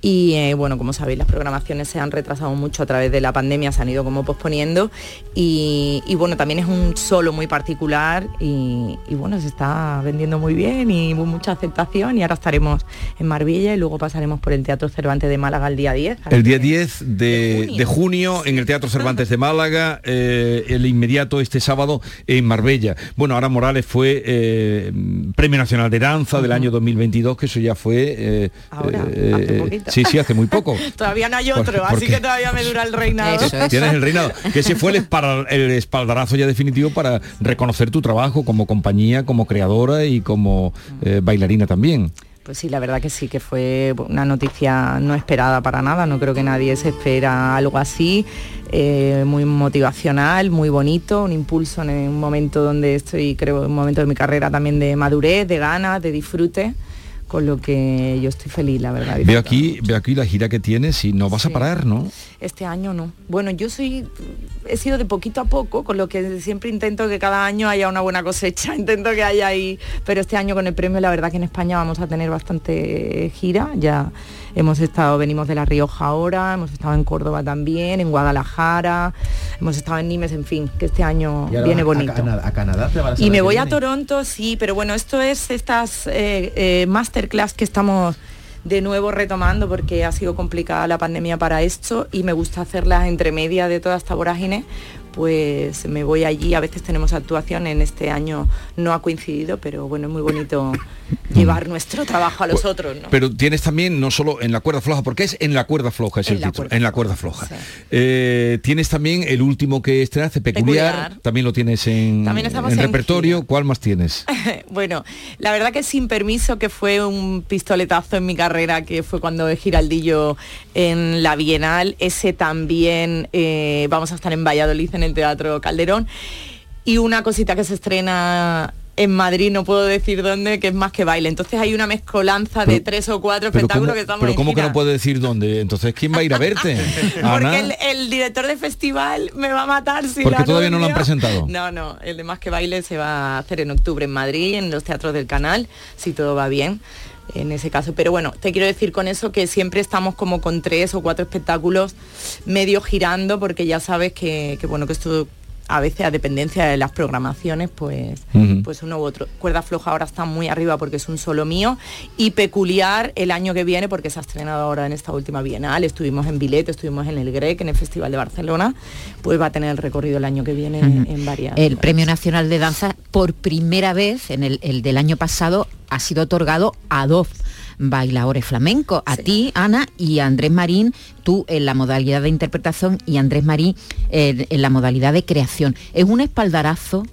Y 0.05 0.33
eh, 0.33 0.53
bueno, 0.53 0.77
como 0.77 0.91
sabéis, 0.91 1.17
las 1.17 1.27
programaciones 1.27 1.87
se 1.87 1.97
han 1.97 2.11
retrasado 2.11 2.53
mucho 2.55 2.83
a 2.83 2.85
través 2.85 3.09
de 3.09 3.21
la 3.21 3.31
pandemia, 3.31 3.71
se 3.71 3.81
han 3.81 3.87
ido 3.87 4.03
como 4.03 4.25
posponiendo. 4.25 4.91
Y, 5.33 6.03
y 6.05 6.15
bueno, 6.15 6.35
también 6.35 6.59
es 6.59 6.65
un 6.65 6.97
solo 6.97 7.31
muy 7.31 7.47
particular 7.47 7.92
y, 8.39 8.97
y 9.07 9.15
bueno, 9.15 9.39
se 9.39 9.47
está 9.47 10.01
vendiendo 10.03 10.39
muy 10.39 10.53
bien 10.53 10.89
y 10.91 11.13
hubo 11.13 11.25
mucha 11.25 11.51
aceptación 11.51 12.17
y 12.17 12.21
ahora 12.21 12.33
estaremos 12.35 12.85
en 13.19 13.27
Marbella 13.27 13.73
y 13.73 13.77
luego 13.77 13.97
pasaremos 13.97 14.39
por 14.39 14.53
el 14.53 14.63
Teatro 14.63 14.89
Cervantes 14.89 15.29
de 15.29 15.37
Málaga 15.37 15.67
el 15.67 15.75
día 15.75 15.93
10. 15.93 16.17
El 16.31 16.43
día 16.43 16.59
10 16.59 17.17
de, 17.17 17.73
de 17.77 17.85
junio 17.85 18.43
en 18.45 18.57
el 18.57 18.65
Teatro 18.65 18.89
Cervantes 18.89 19.29
de 19.29 19.37
Málaga, 19.37 20.01
eh, 20.03 20.65
el 20.69 20.85
inmediato 20.85 21.39
este 21.41 21.59
sábado 21.59 22.01
en 22.27 22.45
Marbella. 22.45 22.95
Bueno, 23.15 23.35
ahora 23.35 23.49
Morales 23.49 23.85
fue 23.85 24.21
eh, 24.25 24.91
Premio 25.35 25.57
Nacional 25.59 25.89
de 25.89 25.99
Danza 25.99 26.41
del 26.41 26.51
año 26.51 26.71
2022, 26.71 27.37
que 27.37 27.45
eso 27.45 27.59
ya 27.59 27.75
fue... 27.75 28.15
eh, 28.17 28.49
Ahora, 28.71 29.05
eh, 29.11 29.31
hace 29.35 29.53
poquito. 29.59 29.91
sí, 29.91 30.03
sí, 30.09 30.19
hace 30.19 30.33
muy 30.33 30.47
poco. 30.47 30.75
Todavía 30.95 31.29
no 31.29 31.37
hay 31.37 31.51
otro, 31.51 31.83
¿Por 31.83 31.97
así 31.97 32.07
que 32.07 32.19
todavía 32.19 32.51
me 32.51 32.63
dura 32.63 32.83
el 32.83 32.93
reinado. 32.93 33.37
Tienes 33.69 33.93
el 33.93 34.01
reinado. 34.01 34.31
Que 34.51 34.59
ese 34.59 34.75
fue 34.75 34.91
el, 34.91 34.97
espal- 35.07 35.45
el 35.49 35.71
espaldarazo 35.71 36.35
ya 36.35 36.47
definitivo 36.47 36.89
para 36.91 37.21
reconocer 37.39 37.72
tu 37.91 38.01
trabajo 38.01 38.43
como 38.43 38.65
compañía, 38.65 39.25
como 39.25 39.45
creadora 39.45 40.05
y 40.05 40.21
como 40.21 40.73
eh, 41.01 41.21
bailarina 41.23 41.67
también. 41.67 42.11
Pues 42.43 42.57
sí, 42.57 42.67
la 42.67 42.79
verdad 42.79 43.01
que 43.01 43.09
sí, 43.09 43.29
que 43.29 43.39
fue 43.39 43.95
una 44.09 44.25
noticia 44.25 44.99
no 44.99 45.15
esperada 45.15 45.61
para 45.61 45.81
nada, 45.81 46.05
no 46.05 46.19
creo 46.19 46.33
que 46.33 46.43
nadie 46.43 46.75
se 46.75 46.89
espera 46.89 47.55
algo 47.55 47.77
así, 47.77 48.25
eh, 48.69 49.23
muy 49.25 49.45
motivacional, 49.45 50.51
muy 50.51 50.67
bonito, 50.67 51.23
un 51.23 51.31
impulso 51.31 51.83
en 51.83 51.89
un 51.89 52.19
momento 52.19 52.61
donde 52.61 52.95
estoy, 52.95 53.35
creo, 53.35 53.61
un 53.61 53.73
momento 53.73 54.01
de 54.01 54.07
mi 54.07 54.15
carrera 54.15 54.51
también 54.51 54.77
de 54.77 54.97
madurez, 54.97 55.47
de 55.47 55.57
ganas, 55.57 56.01
de 56.01 56.11
disfrute, 56.11 56.73
con 57.33 57.47
lo 57.47 57.57
que 57.57 58.19
yo 58.21 58.29
estoy 58.29 58.51
feliz, 58.51 58.79
la 58.79 58.91
verdad. 58.91 59.17
Veo 59.25 59.39
aquí, 59.39 59.79
veo 59.81 59.97
aquí 59.97 60.13
la 60.13 60.23
gira 60.23 60.49
que 60.49 60.59
tienes 60.59 61.03
y 61.03 61.13
no 61.13 61.31
vas 61.31 61.47
a 61.47 61.49
parar, 61.49 61.83
¿no? 61.83 62.07
Este 62.39 62.63
año 62.63 62.93
no. 62.93 63.11
Bueno, 63.27 63.49
yo 63.49 63.71
soy, 63.71 64.07
he 64.67 64.77
sido 64.77 64.99
de 64.99 65.05
poquito 65.05 65.41
a 65.41 65.45
poco, 65.45 65.83
con 65.83 65.97
lo 65.97 66.07
que 66.07 66.39
siempre 66.41 66.69
intento 66.69 67.09
que 67.09 67.17
cada 67.17 67.43
año 67.43 67.69
haya 67.69 67.89
una 67.89 68.01
buena 68.01 68.21
cosecha, 68.21 68.75
intento 68.77 69.13
que 69.15 69.23
haya 69.23 69.47
ahí, 69.47 69.79
pero 70.05 70.21
este 70.21 70.37
año 70.37 70.53
con 70.53 70.67
el 70.67 70.75
premio 70.75 70.99
la 70.99 71.09
verdad 71.09 71.31
que 71.31 71.37
en 71.37 71.43
España 71.43 71.77
vamos 71.77 71.97
a 71.97 72.05
tener 72.05 72.29
bastante 72.29 73.31
gira, 73.33 73.71
ya 73.77 74.11
hemos 74.55 74.79
estado, 74.79 75.17
venimos 75.17 75.47
de 75.47 75.55
La 75.55 75.65
Rioja 75.65 76.05
ahora, 76.05 76.53
hemos 76.53 76.71
estado 76.71 76.93
en 76.93 77.03
Córdoba 77.03 77.43
también, 77.43 77.99
en 77.99 78.11
Guadalajara, 78.11 79.13
hemos 79.59 79.77
estado 79.77 79.97
en 79.99 80.07
Nimes, 80.07 80.31
en 80.31 80.45
fin, 80.45 80.69
que 80.77 80.85
este 80.85 81.03
año 81.03 81.47
viene 81.47 81.81
a- 81.81 81.85
bonito. 81.85 82.11
A, 82.11 82.15
Cana- 82.15 82.41
a 82.43 82.51
Canadá 82.51 82.89
te 82.89 83.01
vas 83.01 83.19
Y 83.19 83.29
me 83.29 83.41
voy 83.41 83.57
a. 83.57 83.65
Toronto, 83.67 84.23
sí, 84.25 84.55
pero 84.59 84.75
bueno, 84.75 84.93
esto 84.93 85.19
es 85.21 85.49
estas 85.49 86.05
eh, 86.07 86.53
eh, 86.55 86.85
masterclass 86.87 87.53
que 87.53 87.63
estamos 87.63 88.15
de 88.65 88.81
nuevo 88.81 89.11
retomando 89.11 89.67
porque 89.67 90.05
ha 90.05 90.11
sido 90.11 90.35
complicada 90.35 90.87
la 90.87 90.97
pandemia 90.97 91.37
para 91.37 91.61
esto 91.63 92.07
y 92.11 92.23
me 92.23 92.31
gusta 92.33 92.61
hacerlas 92.61 93.07
entre 93.07 93.31
media 93.31 93.67
de 93.67 93.79
toda 93.79 93.97
esta 93.97 94.15
vorágine, 94.15 94.63
pues 95.11 95.85
me 95.87 96.03
voy 96.03 96.23
allí, 96.23 96.53
a 96.53 96.59
veces 96.59 96.81
tenemos 96.81 97.13
actuación, 97.13 97.67
en 97.67 97.81
este 97.81 98.09
año 98.09 98.47
no 98.77 98.93
ha 98.93 99.01
coincidido, 99.01 99.57
pero 99.57 99.87
bueno, 99.87 100.07
es 100.07 100.13
muy 100.13 100.21
bonito 100.21 100.71
llevar 101.33 101.67
nuestro 101.67 102.05
trabajo 102.05 102.43
a 102.43 102.47
los 102.47 102.65
otros, 102.65 102.95
¿no? 103.01 103.09
Pero 103.09 103.31
tienes 103.31 103.61
también, 103.61 103.99
no 103.99 104.11
solo 104.11 104.41
en 104.41 104.51
la 104.51 104.59
cuerda 104.59 104.81
floja, 104.81 105.03
porque 105.03 105.23
es 105.23 105.37
en 105.39 105.53
la 105.53 105.65
cuerda 105.65 105.91
floja, 105.91 106.21
es 106.21 106.29
En 106.29 106.35
el 106.35 106.41
la 106.41 106.51
título, 106.51 106.69
en 106.71 106.83
la 106.83 106.91
cuerda 106.91 107.15
floja. 107.15 107.47
Eh, 107.91 108.59
tienes 108.63 108.89
también 108.89 109.23
el 109.27 109.41
último 109.41 109.81
que 109.81 110.01
estrenaste, 110.01 110.41
peculiar, 110.41 110.93
Peculiar. 110.93 111.21
también 111.21 111.45
lo 111.45 111.53
tienes 111.53 111.83
También 111.83 112.45
en 112.45 112.77
repertorio. 112.77 113.45
¿Cuál 113.45 113.65
más 113.65 113.79
tienes? 113.79 114.25
bueno, 114.69 115.03
la 115.39 115.51
verdad 115.51 115.71
que 115.71 115.83
sin 115.83 116.07
permiso, 116.07 116.57
que 116.57 116.69
fue 116.69 117.05
un 117.05 117.41
pistoletazo 117.41 118.17
en 118.17 118.25
mi 118.25 118.35
carrera, 118.35 118.83
que 118.83 119.03
fue 119.03 119.19
cuando 119.19 119.45
de 119.45 119.55
Giraldillo 119.55 120.37
en 120.73 121.23
la 121.23 121.35
Bienal, 121.35 121.95
ese 121.99 122.33
también 122.33 123.29
eh, 123.33 123.87
vamos 123.89 124.11
a 124.11 124.15
estar 124.15 124.33
en 124.33 124.43
Valladolid 124.43 124.93
en 124.93 125.03
el 125.03 125.13
Teatro 125.13 125.61
Calderón. 125.61 126.07
Y 126.85 126.97
una 126.97 127.23
cosita 127.23 127.55
que 127.55 127.63
se 127.63 127.75
estrena 127.75 128.73
en 128.95 129.11
Madrid, 129.11 129.51
no 129.51 129.63
puedo 129.63 129.85
decir 129.85 130.21
dónde, 130.21 130.59
que 130.59 130.67
es 130.67 130.73
más 130.73 130.91
que 130.91 131.03
baile. 131.03 131.27
Entonces 131.27 131.59
hay 131.59 131.73
una 131.73 131.87
mezcolanza 131.87 132.59
de 132.61 132.73
Pero- 132.73 132.83
tres 132.83 133.09
o 133.09 133.19
cuatro 133.21 133.49
espectáculos 133.49 133.87
¿cómo, 133.87 133.93
que 133.95 133.99
estamos 134.01 134.19
pero 134.19 134.31
en 134.31 134.35
¿cómo 134.35 134.51
que 134.51 134.55
gira. 134.61 134.67
no 134.67 134.73
puede 134.73 134.91
decir 134.91 135.19
dónde? 135.19 135.61
Entonces, 135.61 135.93
¿quién 135.95 136.13
va 136.13 136.17
a 136.19 136.23
ir 136.23 136.33
a 136.33 136.37
verte? 136.37 136.77
Porque 137.21 137.59
el, 137.59 137.73
el 137.89 138.09
director 138.11 138.45
de 138.45 138.55
festival 138.55 139.31
me 139.35 139.51
va 139.51 139.63
a 139.63 139.65
matar 139.65 140.07
si 140.07 140.21
Porque 140.21 140.39
la 140.39 140.45
todavía 140.45 140.69
no 140.69 140.77
lo 140.79 140.85
han 140.85 140.93
presentado. 140.93 141.47
No, 141.53 141.71
no, 141.71 141.97
el 142.03 142.17
de 142.17 142.23
Más 142.23 142.37
que 142.39 142.49
Baile 142.51 142.83
se 142.83 142.97
va 142.97 143.35
a 143.35 143.39
hacer 143.39 143.61
en 143.61 143.71
octubre 143.71 144.05
en 144.05 144.11
Madrid, 144.11 144.53
en 144.55 144.69
los 144.69 144.83
teatros 144.83 145.13
del 145.13 145.25
canal, 145.25 145.67
si 145.97 146.13
todo 146.13 146.35
va 146.35 146.47
bien 146.47 146.79
en 147.35 147.51
ese 147.51 147.71
caso. 147.71 147.93
Pero 147.95 148.11
bueno, 148.11 148.31
te 148.39 148.51
quiero 148.51 148.67
decir 148.67 148.91
con 148.91 149.07
eso 149.07 149.31
que 149.31 149.47
siempre 149.47 149.79
estamos 149.79 150.13
como 150.13 150.41
con 150.41 150.61
tres 150.61 150.93
o 150.93 151.01
cuatro 151.01 151.23
espectáculos 151.23 151.95
medio 152.45 152.81
girando, 152.81 153.39
porque 153.39 153.65
ya 153.65 153.79
sabes 153.79 154.13
que, 154.13 154.57
que, 154.59 154.67
bueno, 154.67 154.85
que 154.85 154.93
esto 154.93 155.27
a 155.67 155.79
veces 155.79 156.05
a 156.05 156.11
dependencia 156.11 156.65
de 156.65 156.77
las 156.77 156.91
programaciones, 156.91 157.69
pues, 157.69 158.21
pues 158.63 158.83
uno 158.83 158.97
u 158.99 159.01
otro. 159.01 159.27
Cuerda 159.39 159.61
floja 159.61 159.91
ahora 159.91 160.05
está 160.05 160.25
muy 160.25 160.47
arriba 160.47 160.77
porque 160.77 160.97
es 160.97 161.07
un 161.07 161.17
solo 161.17 161.45
mío 161.45 161.77
y 162.17 162.31
peculiar 162.31 163.11
el 163.15 163.31
año 163.31 163.53
que 163.53 163.63
viene 163.63 163.89
porque 163.89 164.09
se 164.09 164.19
ha 164.19 164.21
estrenado 164.21 164.63
ahora 164.63 164.85
en 164.85 164.93
esta 164.93 165.11
última 165.11 165.41
bienal, 165.41 165.83
estuvimos 165.83 166.27
en 166.27 166.39
Bilet, 166.39 166.69
estuvimos 166.69 167.07
en 167.07 167.17
el 167.17 167.31
GREC, 167.31 167.61
en 167.61 167.69
el 167.69 167.75
Festival 167.75 168.11
de 168.11 168.17
Barcelona, 168.17 168.75
pues 169.21 169.39
va 169.39 169.47
a 169.47 169.51
tener 169.51 169.69
el 169.69 169.77
recorrido 169.77 170.17
el 170.17 170.25
año 170.25 170.43
que 170.43 170.53
viene 170.53 170.79
en, 170.79 171.07
en 171.09 171.25
varias. 171.25 171.57
El 171.57 171.77
Premio 171.77 172.05
Nacional 172.05 172.49
de 172.49 172.59
Danza, 172.59 172.95
por 173.11 173.33
primera 173.33 173.93
vez, 173.93 174.29
en 174.29 174.43
el, 174.43 174.59
el 174.61 174.81
del 174.81 174.97
año 174.97 175.17
pasado, 175.17 175.67
ha 175.89 175.99
sido 175.99 176.23
otorgado 176.23 176.73
a 176.89 177.07
dos 177.07 177.27
bailadores 177.77 178.45
flamencos, 178.45 179.03
a 179.05 179.17
ti, 179.17 179.51
Ana, 179.55 179.87
y 179.97 180.19
a 180.19 180.25
Andrés 180.25 180.51
Marín, 180.51 180.93
tú 181.23 181.45
en 181.47 181.65
la 181.65 181.73
modalidad 181.73 182.21
de 182.21 182.29
interpretación 182.29 182.97
y 183.05 183.17
Andrés 183.17 183.43
Marín 183.43 183.75
eh, 184.09 184.45
en 184.49 184.61
la 184.61 184.69
modalidad 184.69 185.13
de 185.13 185.25
creación. 185.25 185.75
Es 185.93 186.05
un 186.05 186.21
espaldarazo 186.21 187.03